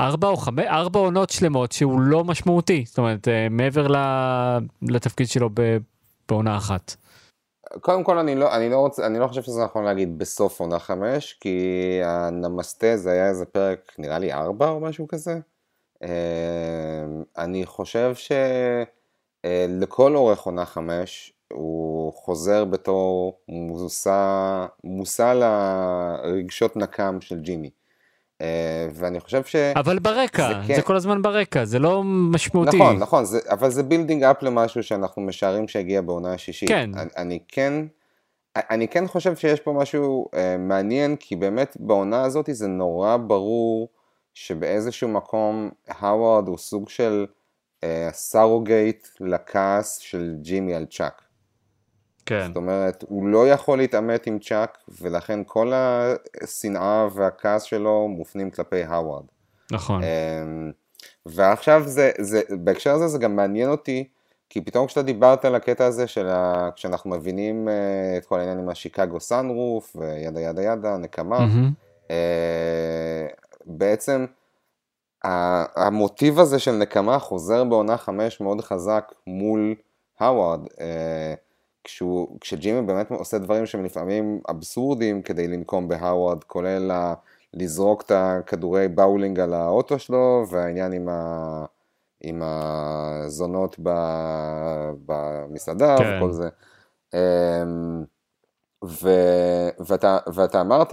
ארבע 0.00 0.28
או 0.28 0.36
חמש, 0.36 0.64
ארבע 0.66 1.00
עונות 1.00 1.30
שלמות 1.30 1.72
שהוא 1.72 2.00
לא 2.00 2.24
משמעותי, 2.24 2.84
זאת 2.86 2.98
אומרת, 2.98 3.28
אה, 3.28 3.48
מעבר 3.50 3.86
לתפקיד 4.82 5.28
שלו 5.28 5.50
בעונה 6.28 6.56
אחת. 6.56 6.96
קודם 7.80 8.04
כל, 8.04 8.18
אני 8.18 8.34
לא, 8.34 8.56
אני, 8.56 8.70
לא 8.70 8.76
רוצה, 8.76 9.06
אני 9.06 9.18
לא 9.18 9.26
חושב 9.26 9.42
שזה 9.42 9.64
נכון 9.64 9.84
להגיד 9.84 10.18
בסוף 10.18 10.60
עונה 10.60 10.78
חמש, 10.78 11.32
כי 11.40 11.58
הנמסטה 12.04 12.96
זה 12.96 13.10
היה 13.10 13.28
איזה 13.28 13.44
פרק, 13.44 13.92
נראה 13.98 14.18
לי 14.18 14.32
ארבע 14.32 14.68
או 14.68 14.80
משהו 14.80 15.08
כזה. 15.08 15.38
אה, 16.02 17.04
אני 17.38 17.66
חושב 17.66 18.12
שלכל 19.44 20.16
אורך 20.16 20.40
עונה 20.42 20.64
חמש, 20.64 21.32
הוא 21.52 22.12
חוזר 22.12 22.64
בתור 22.64 23.40
מושא 24.84 25.32
לרגשות 25.32 26.76
נקם 26.76 27.20
של 27.20 27.40
ג'ימי. 27.40 27.70
אה, 28.40 28.88
ואני 28.94 29.20
חושב 29.20 29.44
ש... 29.44 29.56
אבל 29.56 29.98
ברקע, 29.98 30.48
זה 30.48 30.66
זה, 30.66 30.74
כן. 30.74 30.86
כל 30.86 30.96
הזמן 30.96 31.22
ברקע, 31.22 31.64
זה 31.64 31.78
לא 31.78 32.02
משמעותי. 32.04 32.76
נכון, 32.76 32.96
נכון, 32.98 33.24
זה, 33.24 33.38
אבל 33.50 33.70
זה 33.70 33.82
building 33.82 34.22
up 34.22 34.42
למשהו 34.42 34.82
שאנחנו 34.82 35.22
משערים 35.22 35.68
שיגיע 35.68 36.00
בעונה 36.00 36.32
השישית. 36.32 36.68
כן. 36.68 36.90
אני, 36.94 37.10
אני 37.16 37.38
כן, 37.48 37.72
אני 38.56 38.88
כן 38.88 39.06
חושב 39.06 39.36
שיש 39.36 39.60
פה 39.60 39.72
משהו 39.72 40.26
אה, 40.34 40.56
מעניין, 40.58 41.16
כי 41.16 41.36
באמת 41.36 41.76
בעונה 41.80 42.22
הזאת 42.22 42.48
זה 42.52 42.68
נורא 42.68 43.16
ברור 43.16 43.88
שבאיזשהו 44.34 45.08
מקום 45.08 45.70
האווארד 45.88 46.48
הוא 46.48 46.58
סוג 46.58 46.88
של 46.88 47.26
אה, 47.84 48.08
surrogate 48.12 49.08
לכעס 49.20 49.96
של 49.98 50.34
ג'ימי 50.42 50.74
על 50.74 50.86
צ'אק. 50.86 51.22
כן. 52.26 52.46
זאת 52.46 52.56
אומרת, 52.56 53.04
הוא 53.08 53.26
לא 53.26 53.48
יכול 53.48 53.78
להתעמת 53.78 54.26
עם 54.26 54.38
צ'אק, 54.38 54.78
ולכן 55.00 55.40
כל 55.46 55.72
השנאה 56.42 57.06
והכעס 57.12 57.62
שלו 57.62 58.08
מופנים 58.08 58.50
כלפי 58.50 58.82
האווארד. 58.82 59.24
נכון. 59.72 60.02
אמ, 60.02 60.70
ועכשיו 61.26 61.82
זה, 61.86 62.10
זה, 62.18 62.40
בהקשר 62.50 62.94
הזה 62.94 63.08
זה 63.08 63.18
גם 63.18 63.36
מעניין 63.36 63.70
אותי, 63.70 64.08
כי 64.50 64.60
פתאום 64.60 64.86
כשאתה 64.86 65.02
דיברת 65.02 65.44
על 65.44 65.54
הקטע 65.54 65.86
הזה 65.86 66.06
של 66.06 66.28
ה... 66.28 66.70
כשאנחנו 66.76 67.10
מבינים 67.10 67.68
אה, 67.68 67.74
את 68.16 68.24
כל 68.24 68.38
העניין 68.38 68.58
עם 68.58 68.68
ה 68.68 68.74
Chicago 68.74 69.20
sunroof 69.20 69.96
ו 69.96 70.05
yada 70.05 70.40
yada 70.40 70.62
yada, 70.62 70.96
נקמה, 70.96 71.38
מהמם. 71.38 71.70
אה, 72.10 73.26
בעצם 73.66 74.26
ה- 75.24 75.84
המוטיב 75.86 76.38
הזה 76.38 76.58
של 76.58 76.72
נקמה 76.72 77.18
חוזר 77.18 77.64
בעונה 77.64 77.96
חמש 77.96 78.40
מאוד 78.40 78.60
חזק 78.60 79.12
מול 79.26 79.74
האווארד, 80.20 80.60
אה, 80.80 81.34
כשהוא, 81.84 82.38
כשג'ימי 82.40 82.82
באמת 82.82 83.10
עושה 83.10 83.38
דברים 83.38 83.66
שהם 83.66 83.84
לפעמים 83.84 84.40
אבסורדים 84.50 85.22
כדי 85.22 85.48
לנקום 85.48 85.88
בהאווארד, 85.88 86.44
כולל 86.44 86.90
ה... 86.90 87.14
לזרוק 87.54 88.02
את 88.02 88.12
הכדורי 88.14 88.88
באולינג 88.88 89.40
על 89.40 89.54
האוטו 89.54 89.98
שלו, 89.98 90.44
והעניין 90.50 90.92
עם, 90.92 91.08
ה... 91.08 91.64
עם 92.20 92.42
הזונות 92.44 93.76
ב... 93.82 93.90
במסעדה 95.06 95.96
כן. 95.98 96.16
וכל 96.16 96.32
זה. 96.32 96.48
אמ, 97.14 98.04
ו... 98.84 99.08
ואתה, 99.86 100.18
ואתה 100.34 100.60
אמרת, 100.60 100.92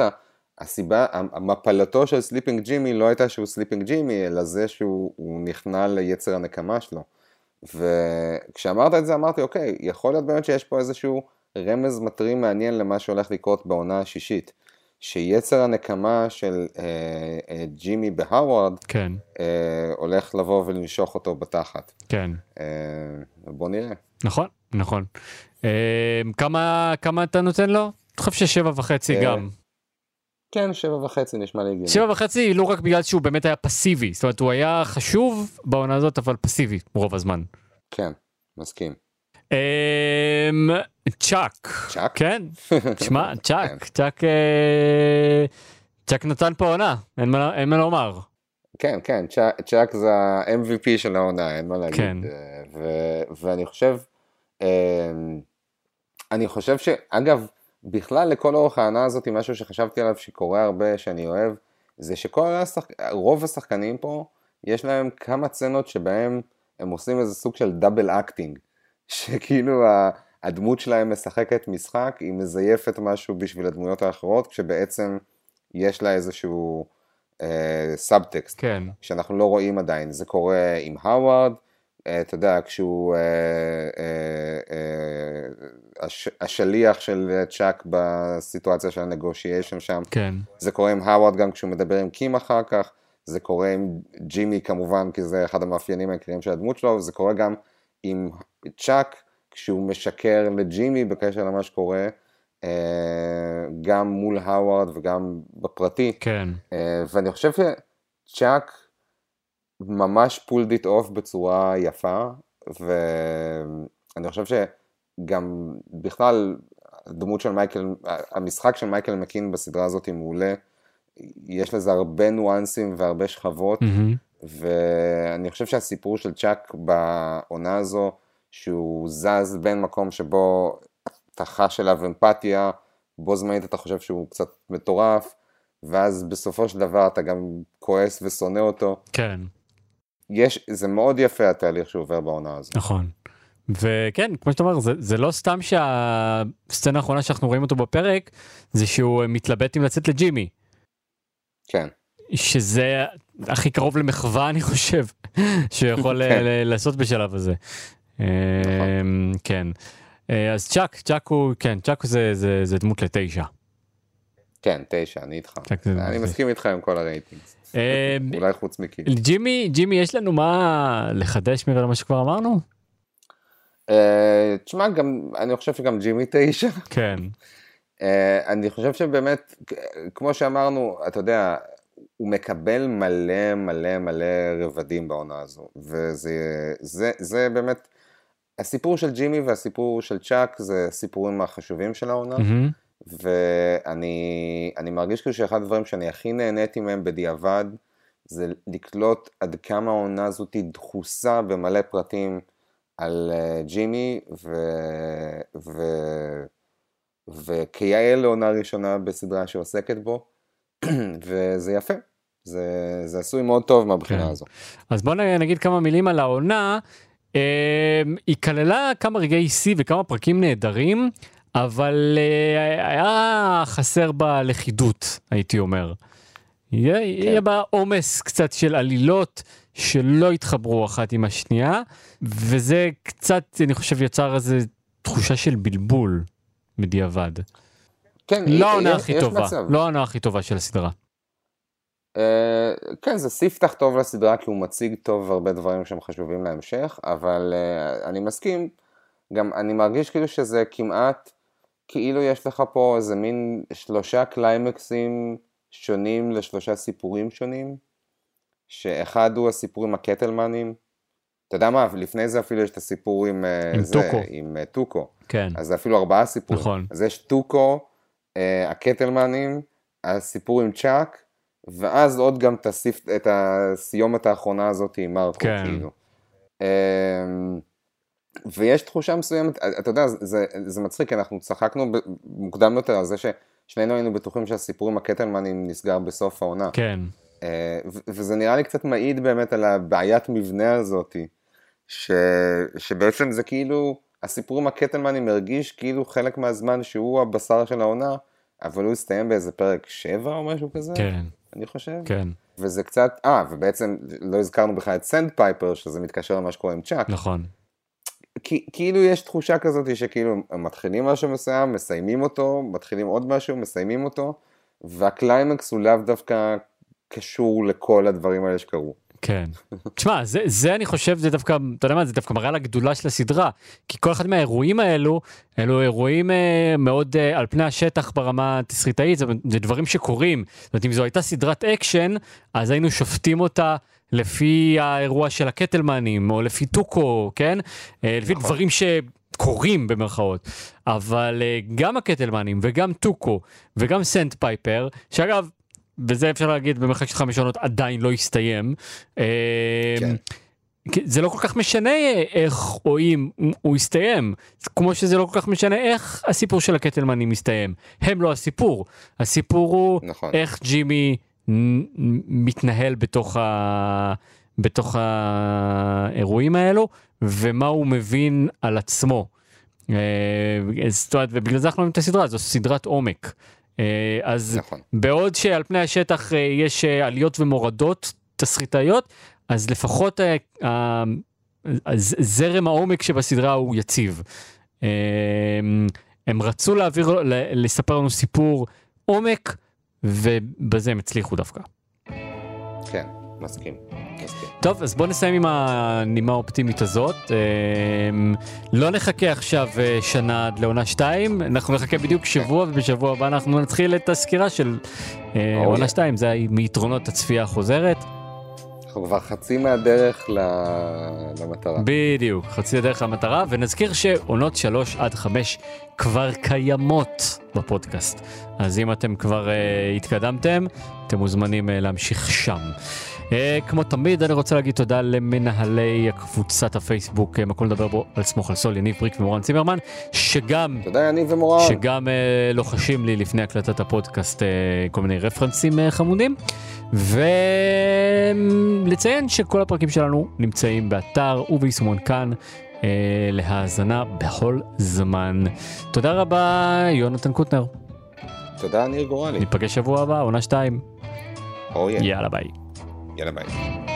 הסיבה, 0.60 1.06
מפלתו 1.42 2.08
של 2.08 2.22
Slippin' 2.22 2.62
Jimmy 2.62 2.94
לא 2.94 3.08
הייתה 3.08 3.30
שהוא 3.30 3.46
Slippin' 3.46 3.84
Jimmy, 3.84 4.28
אלא 4.28 4.44
זה 4.44 4.68
שהוא 4.68 5.14
הוא 5.16 5.42
נכנע 5.42 5.88
ליצר 5.88 6.36
הנקמה 6.36 6.82
שלו. 6.82 7.04
וכשאמרת 7.64 8.94
את 8.94 9.06
זה 9.06 9.14
אמרתי, 9.14 9.42
אוקיי, 9.42 9.78
יכול 9.80 10.14
להיות 10.14 10.26
באמת 10.26 10.46
שיש 10.46 10.64
פה 10.64 10.80
איזשהו 10.80 11.22
רמז 11.58 12.00
מטרים 12.00 12.42
מעניין 12.42 12.78
למה 12.78 13.00
שהולך 13.00 13.32
לקרות 13.32 13.66
בעונה 13.66 14.00
השישית. 14.00 14.54
שיצר 15.00 15.62
הנקמה 15.62 16.26
של 16.30 16.68
אה, 16.80 16.84
אה, 17.50 17.66
ג'ימי 17.66 18.12
בהאווארד 18.12 18.80
כן, 18.88 19.12
אה, 19.40 19.46
הולך 19.98 20.36
לבוא 20.36 20.64
ולנשוך 20.66 21.16
אותו 21.16 21.36
בתחת. 21.36 21.92
כן. 22.10 22.32
אה, 22.60 22.66
בוא 23.48 23.70
נראה. 23.70 23.94
נכון, 24.24 24.48
נכון. 24.74 25.06
אה, 25.66 26.22
כמה, 26.38 26.94
כמה 27.02 27.24
אתה 27.24 27.42
נותן 27.42 27.70
לו? 27.70 27.82
אני 27.84 27.92
חושב 28.24 28.32
ששבע 28.32 28.72
וחצי 28.76 29.16
אה, 29.16 29.24
גם. 29.24 29.50
כן, 30.52 30.74
שבע 30.74 30.96
וחצי 30.96 31.38
נשמע 31.38 31.64
לי 31.64 31.70
הגיוני. 31.70 31.88
שבע 31.88 32.12
וחצי 32.12 32.54
לא 32.54 32.64
רק 32.64 32.80
בגלל 32.80 33.02
שהוא 33.04 33.22
באמת 33.22 33.46
היה 33.46 33.56
פסיבי, 33.56 34.14
זאת 34.14 34.24
אומרת 34.24 34.40
הוא 34.40 34.52
היה 34.52 34.82
חשוב 34.86 35.60
בעונה 35.66 35.96
הזאת 35.96 36.18
אבל 36.18 36.36
פסיבי 36.42 36.80
רוב 36.96 37.16
הזמן. 37.16 37.42
כן, 37.92 38.12
מסכים. 38.58 38.94
אמ, 39.52 40.70
צ'אק. 41.20 41.68
צ'אק? 41.90 42.12
כן. 42.16 42.44
שמע, 43.06 43.34
צ'אק, 43.44 43.84
צ'אק, 43.84 44.24
אה, 44.24 45.46
צ'אק 46.08 46.26
נתן 46.26 46.54
פה 46.58 46.68
עונה, 46.68 46.96
אין 47.18 47.30
מה- 47.30 47.56
אין 47.56 47.70
מה 47.70 47.78
לומר. 47.78 48.20
כן, 48.80 49.00
כן, 49.04 49.26
צ'אק- 49.66 49.92
זה 49.98 50.14
ה-MVP 50.14 50.98
של 50.98 51.16
העונה, 51.16 51.58
אין 51.58 51.68
מה 51.68 51.78
להגיד. 51.78 51.98
כן. 51.98 52.18
אה, 52.26 53.24
ואני 53.42 53.66
חושב, 53.66 53.98
אה, 54.62 55.12
אני 56.32 56.48
חושב 56.48 56.78
שאגב, 56.78 57.48
בכלל 57.84 58.30
לכל 58.30 58.56
אורך 58.56 58.78
העונה 58.78 59.06
הזאת, 59.06 59.28
משהו 59.28 59.56
שחשבתי 59.56 60.02
עליו 60.02 60.18
שקורה 60.18 60.64
הרבה, 60.64 60.98
שאני 60.98 61.28
אוהב, 61.28 61.54
זה 61.98 62.16
שכל 62.16 62.48
השחק... 62.48 62.94
רוב 63.12 63.44
השחקנים 63.44 63.98
פה, 63.98 64.26
יש 64.64 64.86
להם 64.86 65.10
כמה 65.10 65.48
סצנות 65.48 65.88
שבהם 65.88 66.42
הם 66.80 66.90
עושים 66.90 67.20
איזה 67.20 67.34
סוג 67.34 67.56
של 67.56 67.72
double 67.72 68.10
acting, 68.10 68.60
שכאילו 69.08 69.84
הדמות 70.44 70.80
שלהם 70.80 71.12
משחקת 71.12 71.68
משחק, 71.68 72.18
היא 72.20 72.34
מזייפת 72.34 73.00
משהו 73.00 73.36
בשביל 73.36 73.66
הדמויות 73.66 74.02
האחרות, 74.02 74.48
כשבעצם 74.48 75.18
יש 75.74 76.02
לה 76.02 76.14
איזשהו 76.14 76.86
אה, 77.42 77.94
סאבטקסט. 77.96 78.56
כן, 78.62 78.84
שאנחנו 79.02 79.38
לא 79.38 79.46
רואים 79.46 79.78
עדיין. 79.78 80.12
זה 80.12 80.26
קורה 80.26 80.78
עם 80.82 80.96
האווארד, 81.02 81.54
אה, 82.08 82.22
אתה 82.22 82.36
יודע, 82.36 82.60
כשהוא 82.66 83.16
אה, 83.16 83.20
אה, 83.98 85.48
הש, 86.00 86.30
השליח 86.42 87.00
של 87.00 87.44
צ'אק 87.50 87.84
בסיטואציה 87.86 88.92
של 88.92 89.02
ה 89.02 89.08
negotiation 89.08 89.80
שם. 89.80 90.02
כן, 90.12 90.34
זה 90.58 90.72
קורה 90.72 90.92
עם 90.92 91.02
האווארד 91.02 91.36
גם 91.36 91.52
כשהוא 91.52 91.70
מדבר 91.70 91.96
עם 92.00 92.10
קים 92.10 92.36
אחר 92.36 92.64
כך. 92.64 92.92
זה 93.26 93.40
קורה 93.40 93.70
עם 93.70 94.00
ג'ימי 94.18 94.62
כמובן, 94.62 95.12
כי 95.12 95.24
זה 95.24 95.46
אחד 95.46 95.64
המאפיינים 95.64 96.10
העיקריים 96.10 96.42
של 96.42 96.52
הדמות 96.52 96.78
שלו, 96.78 96.90
וזה 96.90 97.12
קורה 97.12 97.34
גם 97.34 97.56
עם 98.04 98.30
צ'אק 98.78 99.16
כשהוא 99.52 99.90
משקר 99.90 100.50
לג'ימי 100.58 101.06
בקשר 101.06 101.44
למה 101.44 101.64
שקורה, 101.64 102.08
אה, 102.64 103.66
גם 103.82 104.08
מול 104.08 104.38
האווארד 104.38 104.98
וגם 104.98 105.42
בפרטי. 105.54 106.14
כן, 106.20 106.50
אה, 106.74 107.04
ואני 107.14 107.32
חושב 107.32 107.52
שצ'אק 107.52 108.72
ממש 109.80 110.40
pulled 110.40 110.72
it 110.72 110.86
off 110.86 111.10
בצורה 111.10 111.78
יפה, 111.78 112.28
ואני 112.80 114.30
חושב 114.30 114.46
שגם 115.20 115.74
בכלל 115.94 116.56
הדמות 117.06 117.42
של 117.42 117.52
מייקל, 117.52 117.86
המשחק 118.32 118.78
של 118.78 118.90
מייקל 118.90 119.16
מקין 119.16 119.52
בסדרה 119.52 119.86
הזאת 119.86 120.06
היא 120.06 120.14
מעולה, 120.14 120.54
יש 121.46 121.74
לזה 121.74 121.92
הרבה 121.92 122.32
ניואנסים 122.32 122.96
והרבה 122.98 123.28
שכבות, 123.28 123.82
מהמם, 123.82 124.16
ואני 124.44 125.52
חושב 125.52 125.66
שהסיפור 125.66 126.18
של 126.18 126.34
צ'אק 126.34 126.74
בעונה 126.74 127.78
הזו, 127.78 128.12
שהוא 128.52 129.10
זז 129.10 129.58
בין 129.62 129.82
מקום 129.82 130.12
שבו 130.12 130.80
אתה 131.36 131.46
חש 131.46 131.80
אליו 131.80 132.06
אמפתיה, 132.06 132.72
בו 133.18 133.36
זמנית 133.36 133.66
אתה 133.66 133.78
חושב 133.78 134.00
שהוא 134.00 134.30
קצת 134.30 134.48
מטורף, 134.70 135.34
ואז 135.84 136.24
בסופו 136.24 136.70
של 136.70 136.80
דבר 136.80 137.08
אתה 137.08 137.22
גם 137.22 137.62
כועס 137.80 138.22
ושונא 138.22 138.60
אותו. 138.60 139.00
כן, 139.14 139.42
יש, 140.30 140.66
זה 140.70 140.88
מאוד 140.88 141.20
יפה 141.20 141.50
התהליך 141.50 141.90
שהוא 141.90 142.02
עובר 142.02 142.22
בעונה 142.22 142.58
הזו. 142.58 142.72
נכון. 142.76 143.10
וכן, 143.70 144.36
כמו 144.42 144.52
שאתה 144.52 144.64
אומר, 144.64 144.80
זה, 144.80 144.94
זה 145.00 145.18
לא 145.18 145.32
סתם 145.32 145.60
שהסצנה 145.62 147.00
האחרונה 147.00 147.22
שאנחנו 147.22 147.48
רואים 147.48 147.62
אותו 147.62 147.76
בפרק, 147.76 148.32
זה 148.74 148.88
שהוא 148.88 149.26
מתלבט 149.30 149.78
אם 149.78 149.84
לצאת 149.84 150.08
לג'ימי, 150.08 150.50
כן, 151.68 151.88
שזה 152.36 153.06
הכי 153.48 153.70
קרוב 153.70 153.98
למחווה 153.98 154.50
אני 154.50 154.62
חושב, 154.62 155.06
שיכול 155.72 156.22
כן. 156.30 156.42
לעשות 156.66 156.96
בשלב 156.96 157.36
הזה. 157.36 157.54
אה, 158.20 158.26
כן. 159.44 159.68
אה, 160.30 160.54
אז 160.54 160.68
צ'אק, 160.68 160.96
צ'אק 160.96 161.28
הוא, 161.28 161.54
כן, 161.60 161.80
צ'אק 161.80 162.06
זה, 162.06 162.34
זה, 162.34 162.66
זה 162.66 162.78
דמות 162.78 163.02
לתשע. 163.02 163.44
כן, 164.62 164.82
תשע, 164.90 165.24
אני 165.24 165.36
איתך. 165.36 165.54
אני 165.88 166.18
מסכים 166.18 166.50
איתך 166.50 166.66
עם 166.66 166.82
כל 166.82 166.98
הרייטינג. 166.98 167.42
אה, 167.76 168.18
אולי 168.34 168.54
חוץ 168.54 168.80
מקיל. 168.80 169.06
ג'ימי, 169.14 169.70
ג'ימי, 169.72 169.96
יש 169.96 170.16
לנו 170.16 170.32
מה 170.32 171.10
לחדש 171.14 171.68
מעבר 171.68 171.82
למה 171.82 171.96
שכבר 171.96 172.22
אמרנו? 172.22 172.60
אה, 173.90 174.56
תשמע, 174.64 174.90
גם, 174.90 175.22
אני 175.38 175.56
חושב 175.56 175.74
שגם 175.74 176.00
ג'ימי 176.00 176.26
תשע. 176.32 176.70
כן, 176.96 177.16
אה, 178.02 178.48
אני 178.48 178.70
חושב 178.70 178.94
שבאמת, 178.94 179.56
כמו 180.16 180.34
שאמרנו, 180.34 180.98
אתה 181.08 181.20
יודע, 181.20 181.56
הוא 182.18 182.30
מקבל 182.30 182.88
מלא 182.88 183.56
מלא 183.56 183.98
מלא 183.98 184.26
רבדים 184.60 185.08
בעונה 185.08 185.40
הזו, 185.40 185.68
וזה 185.76 186.74
זה, 186.80 187.12
זה 187.18 187.50
באמת, 187.50 187.88
הסיפור 188.60 188.98
של 188.98 189.12
ג'ימי 189.12 189.40
והסיפור 189.40 190.02
של 190.02 190.20
צ'אק 190.20 190.56
זה 190.58 190.86
הסיפורים 190.88 191.42
החשובים 191.42 191.94
של 191.94 192.10
העונה, 192.10 192.38
מהמם, 192.38 192.70
ואני 193.08 194.72
אני 194.78 194.92
מרגיש 194.92 195.22
כאילו 195.22 195.34
שאחד 195.34 195.62
הדברים 195.62 195.86
שאני 195.86 196.08
הכי 196.10 196.34
נהניתי 196.34 196.80
מהם 196.80 197.04
בדיעבד, 197.04 197.66
זה 198.26 198.48
לקלוט 198.68 199.30
עד 199.40 199.56
כמה 199.64 199.92
העונה 199.92 200.26
הזאת 200.26 200.56
דחוסה 200.74 201.42
במלא 201.42 201.82
פרטים 201.82 202.40
על 202.98 203.32
אה, 203.34 203.62
ג'ימי, 203.66 204.20
ו... 204.44 204.54
ו... 205.56 205.72
וכיאה 207.28 208.16
לעונה 208.16 208.50
ראשונה 208.50 208.98
בסדרה 208.98 209.48
שעוסקת 209.48 209.98
בו, 209.98 210.26
וזה 211.26 211.72
יפה. 211.72 211.94
זה, 212.44 213.02
זה 213.06 213.20
עשוי 213.20 213.42
מאוד 213.42 213.64
טוב 213.64 213.88
מהבחינה 213.88 214.24
כן. 214.26 214.32
הזו. 214.32 214.46
אז 214.90 215.02
בוא 215.02 215.16
נ- 215.16 215.40
נגיד 215.40 215.58
כמה 215.58 215.80
מילים 215.80 216.08
על 216.08 216.20
העונה. 216.20 216.80
אה, 217.36 218.02
היא 218.28 218.36
כללה 218.44 218.92
כמה 219.00 219.20
רגעי 219.20 219.50
שיא 219.50 219.76
וכמה 219.78 220.04
פרקים 220.04 220.42
נהדרים, 220.42 221.10
אבל 221.56 222.18
אה, 222.18 222.90
היה 222.90 223.64
חסר 223.66 224.12
בה 224.12 224.44
לכידות, 224.44 225.20
הייתי 225.32 225.60
אומר. 225.60 225.94
יהיה, 226.72 227.02
יהיה 227.02 227.42
בה 227.42 227.62
עומס 227.70 228.22
קצת 228.22 228.54
של 228.54 228.76
עלילות 228.76 229.44
שלא 229.78 230.32
התחברו 230.32 230.86
אחת 230.86 231.14
עם 231.14 231.24
השנייה, 231.24 231.82
וזה 232.22 232.90
קצת, 233.04 233.44
אני 233.64 233.74
חושב, 233.74 234.02
יצר 234.02 234.36
איזה 234.36 234.58
תחושה 235.02 235.36
של 235.36 235.56
בלבול 235.56 236.24
בדיעבד. 236.80 237.32
כן, 238.28 238.44
לא 238.48 238.70
העונה 238.70 238.90
יש- 238.90 238.96
הכי 239.02 239.20
טובה, 239.20 239.42
מצב. 239.42 239.66
לא 239.70 239.82
העונה 239.82 240.04
הכי 240.04 240.20
טובה 240.20 240.42
של 240.42 240.56
הסדרה. 240.56 240.90
אה, 242.18 242.74
כן, 243.02 243.18
זה 243.18 243.30
ספתח 243.30 243.74
טוב 243.74 243.98
לסדרה, 243.98 244.38
כי 244.38 244.46
הוא 244.48 244.62
מציג 244.62 244.96
טוב 245.04 245.32
הרבה 245.32 245.54
דברים 245.54 245.86
שהם 245.86 246.02
חשובים 246.02 246.44
להמשך, 246.44 247.00
אבל 247.04 247.54
אה, 247.56 248.10
אני 248.10 248.20
מסכים, 248.20 248.70
גם 249.34 249.54
אני 249.54 249.74
מרגיש 249.74 250.10
כאילו 250.10 250.28
שזה 250.28 250.64
כמעט, 250.72 251.32
כאילו 251.88 252.22
יש 252.22 252.48
לך 252.48 252.64
פה 252.74 252.94
איזה 252.98 253.16
מין 253.16 253.64
שלושה 253.74 254.26
קליימקסים 254.26 255.38
שונים 255.72 256.32
לשלושה 256.32 256.76
סיפורים 256.76 257.30
שונים, 257.32 257.87
שאחד 258.68 259.38
הוא 259.38 259.50
הסיפור 259.50 259.84
עם 259.84 259.94
הקטלמנים, 259.94 260.74
אתה 261.48 261.56
יודע 261.56 261.70
מה, 261.70 261.88
לפני 261.94 262.28
זה 262.28 262.40
אפילו 262.40 262.62
יש 262.62 262.70
את 262.70 262.78
הסיפור 262.78 263.26
עם, 263.26 263.46
אה, 263.46 263.72
עם 263.74 263.84
זה, 263.84 263.94
טוקו. 263.94 264.22
עם 264.30 264.58
אה, 264.58 264.66
טוקו, 264.66 265.08
כן, 265.28 265.48
אז 265.56 265.68
זה 265.68 265.76
אפילו 265.76 265.98
ארבעה 265.98 266.26
סיפורים. 266.26 266.62
נכון. 266.62 266.88
אז 266.92 267.02
יש 267.02 267.18
טוקו, 267.18 267.80
אה, 268.38 268.70
הקטלמנים, 268.70 269.62
הסיפור 270.04 270.62
עם 270.62 270.72
צ'אק, 270.72 271.18
ואז 271.68 272.20
עוד 272.20 272.40
גם 272.40 272.56
את, 272.56 272.66
הסיפ... 272.66 273.10
את 273.10 273.28
הסיומת 273.30 274.26
האחרונה 274.26 274.68
הזאת 274.68 274.98
עם 274.98 275.14
מרקו, 275.14 275.40
כן. 275.40 275.64
כאילו. 275.66 275.92
אה, 276.62 276.68
ויש 278.46 278.82
תחושה 278.82 279.16
מסוימת, 279.16 279.58
אתה 279.80 279.90
יודע, 279.90 280.08
זה, 280.08 280.46
זה 280.66 280.82
מצחיק, 280.82 281.14
אנחנו 281.14 281.40
צחקנו 281.40 281.92
מוקדם 282.26 282.76
יותר 282.76 282.98
על 282.98 283.06
זה 283.06 283.16
ששנינו 283.18 283.94
היינו 283.94 284.14
בטוחים 284.14 284.48
שהסיפור 284.48 284.90
עם 284.90 284.98
הקטלמנים 284.98 285.68
נסגר 285.68 286.00
בסוף 286.00 286.44
העונה. 286.44 286.70
כן, 286.74 287.00
וזה 288.08 288.36
נראה 288.36 288.56
לי 288.56 288.64
קצת 288.64 288.86
מעיד 288.86 289.24
באמת 289.24 289.54
על 289.54 289.64
הבעיית 289.64 290.30
מבנה 290.30 290.74
הזאתי, 290.74 291.28
ש... 291.88 292.12
שבעצם 292.78 293.32
זה 293.32 293.44
כאילו, 293.44 294.00
הסיפור 294.24 294.58
עם 294.58 294.68
הקטלמנים 294.68 295.28
הרגיש 295.28 295.72
כאילו 295.72 296.06
חלק 296.06 296.38
מהזמן 296.38 296.84
שהוא 296.84 297.22
הבשר 297.22 297.66
של 297.66 297.82
העונה, 297.82 298.16
אבל 298.64 298.84
הוא 298.84 298.92
הסתיים 298.92 299.30
באיזה 299.30 299.52
פרק 299.52 299.86
7 299.90 300.36
או 300.36 300.44
משהו 300.44 300.72
כזה, 300.74 300.94
כן, 300.96 301.22
אני 301.56 301.66
חושב. 301.66 302.00
כן, 302.06 302.28
וזה 302.58 302.84
קצת, 302.84 303.20
אה, 303.26 303.44
ובעצם 303.52 303.98
לא 304.22 304.38
הזכרנו 304.38 304.76
בכלל 304.76 304.96
את 304.96 305.04
Sandpiper, 305.04 305.74
שזה 305.74 306.00
מתקשר 306.00 306.36
למה 306.36 306.52
שקורה 306.52 306.74
עם 306.74 306.82
צ'אק. 306.82 307.10
נכון. 307.10 307.44
כי, 308.44 308.66
כאילו 308.74 308.98
יש 308.98 309.22
תחושה 309.22 309.60
כזאת 309.60 309.96
שכאילו 309.96 310.36
מתחילים 310.54 311.06
משהו 311.06 311.30
מסוים, 311.30 311.74
מסיימים 311.74 312.22
אותו, 312.22 312.62
מתחילים 312.62 313.08
עוד 313.08 313.28
משהו, 313.28 313.56
מסיימים 313.56 314.06
אותו, 314.06 314.34
והקליימקס 314.82 315.72
הוא 315.72 315.80
לאו 315.80 315.98
דווקא 315.98 316.58
קשור 317.08 317.66
לכל 317.66 318.08
הדברים 318.08 318.46
האלה 318.46 318.58
שקרו. 318.58 318.96
כן. 319.22 319.46
תשמע, 319.94 320.26
זה, 320.26 320.40
זה 320.46 320.76
אני 320.76 320.86
חושב, 320.86 321.18
זה 321.18 321.30
דווקא, 321.30 321.58
אתה 321.78 321.86
יודע 321.86 321.96
מה, 321.96 322.06
זה 322.06 322.14
דווקא 322.14 322.34
מראה 322.34 322.50
על 322.50 322.56
הגדולה 322.56 322.96
של 322.96 323.08
הסדרה. 323.08 323.50
כי 323.88 323.98
כל 324.00 324.12
אחד 324.12 324.28
מהאירועים 324.28 324.80
האלו, 324.80 325.22
אלו 325.60 325.82
אירועים 325.82 326.32
אה, 326.32 326.76
מאוד 326.78 327.16
אה, 327.18 327.40
על 327.40 327.48
פני 327.50 327.64
השטח 327.64 328.12
ברמה 328.16 328.60
התסריטאית, 328.60 329.18
זה, 329.18 329.26
זה 329.50 329.60
דברים 329.60 329.86
שקורים. 329.86 330.44
זאת 330.64 330.74
אומרת, 330.74 330.86
אם 330.86 330.92
זו 330.92 331.04
הייתה 331.04 331.22
סדרת 331.22 331.64
אקשן, 331.64 332.14
אז 332.54 332.72
היינו 332.72 332.92
שופטים 332.92 333.40
אותה. 333.40 333.76
לפי 334.12 334.78
האירוע 334.80 335.30
של 335.30 335.48
הקטלמנים, 335.48 336.32
או 336.32 336.42
לפי 336.42 336.66
טוקו, 336.66 337.32
כן? 337.36 337.60
אה, 338.04 338.20
לפי 338.22 338.34
נכון. 338.34 338.46
דברים 338.46 338.68
שקורים 338.70 339.88
במרכאות. 339.88 340.50
אבל 340.88 341.42
אה, 341.42 341.60
גם 341.76 341.98
הקטלמנים 341.98 342.60
וגם 342.64 342.94
טוקו 342.94 343.42
וגם 343.78 344.04
סנט 344.04 344.36
פייפר, 344.40 344.88
שאגב, 345.12 345.50
וזה 346.08 346.30
אפשר 346.30 346.48
להגיד 346.48 346.80
במרחק 346.80 347.08
של 347.08 347.16
חמש 347.16 347.40
עונות 347.40 347.58
עדיין 347.58 348.02
לא 348.02 348.12
הסתיים. 348.12 348.76
אה, 349.18 349.96
כן. 350.00 350.16
זה 351.06 351.22
לא 351.22 351.30
כל 351.30 351.38
כך 351.40 351.56
משנה 351.56 351.96
איך 352.34 352.86
או 352.86 353.00
אם 353.00 353.30
הוא 353.62 353.76
יסתיים, 353.76 354.34
כמו 354.76 354.96
שזה 354.96 355.18
לא 355.18 355.26
כל 355.26 355.42
כך 355.42 355.48
משנה 355.48 355.76
איך 355.76 356.24
הסיפור 356.28 356.62
של 356.62 356.76
הקטלמנים 356.76 357.30
מסתיים. 357.30 357.74
הם 358.02 358.22
לא 358.22 358.32
הסיפור, 358.32 358.86
הסיפור 359.20 359.72
הוא 359.76 360.00
נכון. 360.04 360.30
איך 360.34 360.60
ג'ימי 360.64 361.18
מתנהל 362.28 362.96
בתוך, 362.96 363.38
ה... 363.38 364.14
בתוך 364.58 364.96
האירועים 365.00 366.56
האלו, 366.56 366.88
ומה 367.22 367.66
הוא 367.66 367.88
מבין 367.88 368.50
על 368.62 368.78
עצמו. 368.78 369.28
אה, 369.90 369.96
זאת 370.88 371.14
אומרת, 371.14 371.30
ובגלל 371.32 371.60
זה 371.60 371.68
אנחנו 371.68 371.82
רואים 371.82 371.92
את 371.92 371.98
הסדרה, 371.98 372.28
זו 372.28 372.40
סדרת 372.40 372.86
עומק. 372.86 373.34
אה, 373.80 374.20
אז 374.24 374.58
נכון. 374.58 374.80
בעוד 374.94 375.36
שעל 375.36 375.64
פני 375.64 375.80
השטח 375.80 376.34
אה, 376.34 376.38
יש 376.38 376.86
אה, 376.86 377.08
עליות 377.08 377.40
ומורדות 377.40 378.14
תסריטאיות, 378.36 379.14
אז 379.50 379.70
לפחות 379.70 380.20
זרם 382.20 382.68
העומק 382.68 383.02
שבסדרה 383.02 383.54
הוא 383.54 383.76
יציב. 383.76 384.24
הם 386.28 386.42
רצו 386.42 386.76
להעביר, 386.76 387.22
לספר 387.52 387.98
לנו 387.98 388.10
סיפור 388.10 388.68
עומק, 389.06 389.56
ובזה 390.04 390.92
הם 390.92 391.00
הצליחו 391.00 391.36
דווקא. 391.36 391.62
כן, 392.92 393.08
מסכים. 393.40 393.87
טוב, 394.60 394.84
אז 394.84 394.96
בוא 394.96 395.08
נסיים 395.08 395.34
עם 395.34 395.46
הנימה 395.46 396.32
האופטימית 396.32 396.82
הזאת. 396.82 397.16
אמ, 397.30 398.36
לא 398.74 398.90
נחכה 398.90 399.32
עכשיו 399.32 399.68
אה, 399.78 400.00
שנה 400.02 400.48
עד 400.48 400.60
לעונה 400.60 400.86
2, 400.86 401.42
אנחנו 401.42 401.74
נחכה 401.74 401.98
בדיוק 401.98 402.26
שבוע, 402.26 402.64
ובשבוע 402.64 403.12
הבא 403.12 403.28
אנחנו 403.28 403.60
נתחיל 403.60 403.96
את 403.96 404.10
הסקירה 404.10 404.50
של 404.50 404.78
אה, 405.36 405.64
Oh, 405.64 405.66
עונה 405.66 405.86
yeah. 405.86 405.90
2, 405.90 406.18
זה 406.18 406.34
מיתרונות 406.50 407.08
הצפייה 407.08 407.44
החוזרת. 407.44 407.98
אנחנו 408.86 409.04
כבר 409.04 409.20
חצי 409.20 409.58
מהדרך 409.58 410.30
למטרה. 411.40 411.80
בדיוק, 411.84 412.46
חצי 412.46 412.78
הדרך 412.78 413.02
למטרה, 413.02 413.44
ונזכיר 413.50 413.94
שעונות 413.94 414.56
3 414.56 414.96
עד 415.00 415.14
5 415.14 415.58
כבר 415.98 416.32
קיימות 416.34 417.40
בפודקאסט. 417.56 418.22
אז 418.60 418.80
אם 418.80 418.92
אתם 418.92 419.16
כבר 419.16 419.48
uh, 419.48 419.98
התקדמתם, 419.98 420.66
אתם 421.08 421.18
מוזמנים 421.18 421.70
uh, 421.70 421.72
להמשיך 421.72 422.32
שם. 422.32 422.60
Uh, 423.28 423.34
כמו 423.68 423.84
תמיד, 423.84 424.24
אני 424.24 424.34
רוצה 424.34 424.56
להגיד 424.56 424.76
תודה 424.76 425.02
למנהלי 425.02 426.10
קבוצת 426.18 426.76
הפייסבוק, 426.76 427.40
uh, 427.40 427.46
מקום 427.46 427.68
לדבר 427.68 427.88
בו 427.88 428.06
על 428.16 428.24
סמוך 428.24 428.50
על 428.50 428.56
סול, 428.56 428.78
יניב 428.78 428.96
בריק 429.00 429.20
ומורן 429.20 429.42
צימרמן, 429.42 429.78
שגם 430.12 430.80
תודה, 430.84 431.04
יניב 431.04 431.32
ומורן. 431.32 431.68
שגם 431.68 432.08
uh, 432.08 432.10
לוחשים 432.56 433.06
לי 433.06 433.16
לפני 433.16 433.42
הקלטת 433.42 433.80
הפודקאסט 433.80 434.44
כל 434.92 435.02
מיני 435.02 435.20
רפרנסים 435.20 435.80
חמודים. 435.90 436.36
ולציין 438.84 439.30
שכל 439.30 439.62
הפרקים 439.62 439.90
שלנו 439.90 440.28
נמצאים 440.40 440.90
באתר 440.90 441.44
וביישומון 441.50 442.00
כאן 442.00 442.32
להאזנה 443.32 444.04
בכל 444.06 444.60
זמן. 444.78 445.44
תודה 445.92 446.12
רבה, 446.12 446.88
יונתן 446.92 447.34
קוטנר. 447.34 447.66
תודה, 448.62 448.88
ניר 448.88 449.04
גורלי. 449.04 449.40
ניפגש 449.40 449.76
שבוע 449.76 450.02
הבא, 450.02 450.22
עונה 450.22 450.42
2. 450.42 450.80
אוי, 451.76 451.94
יאללה 451.94 452.30
ביי. 452.30 452.67
gelemeyin. 453.18 453.87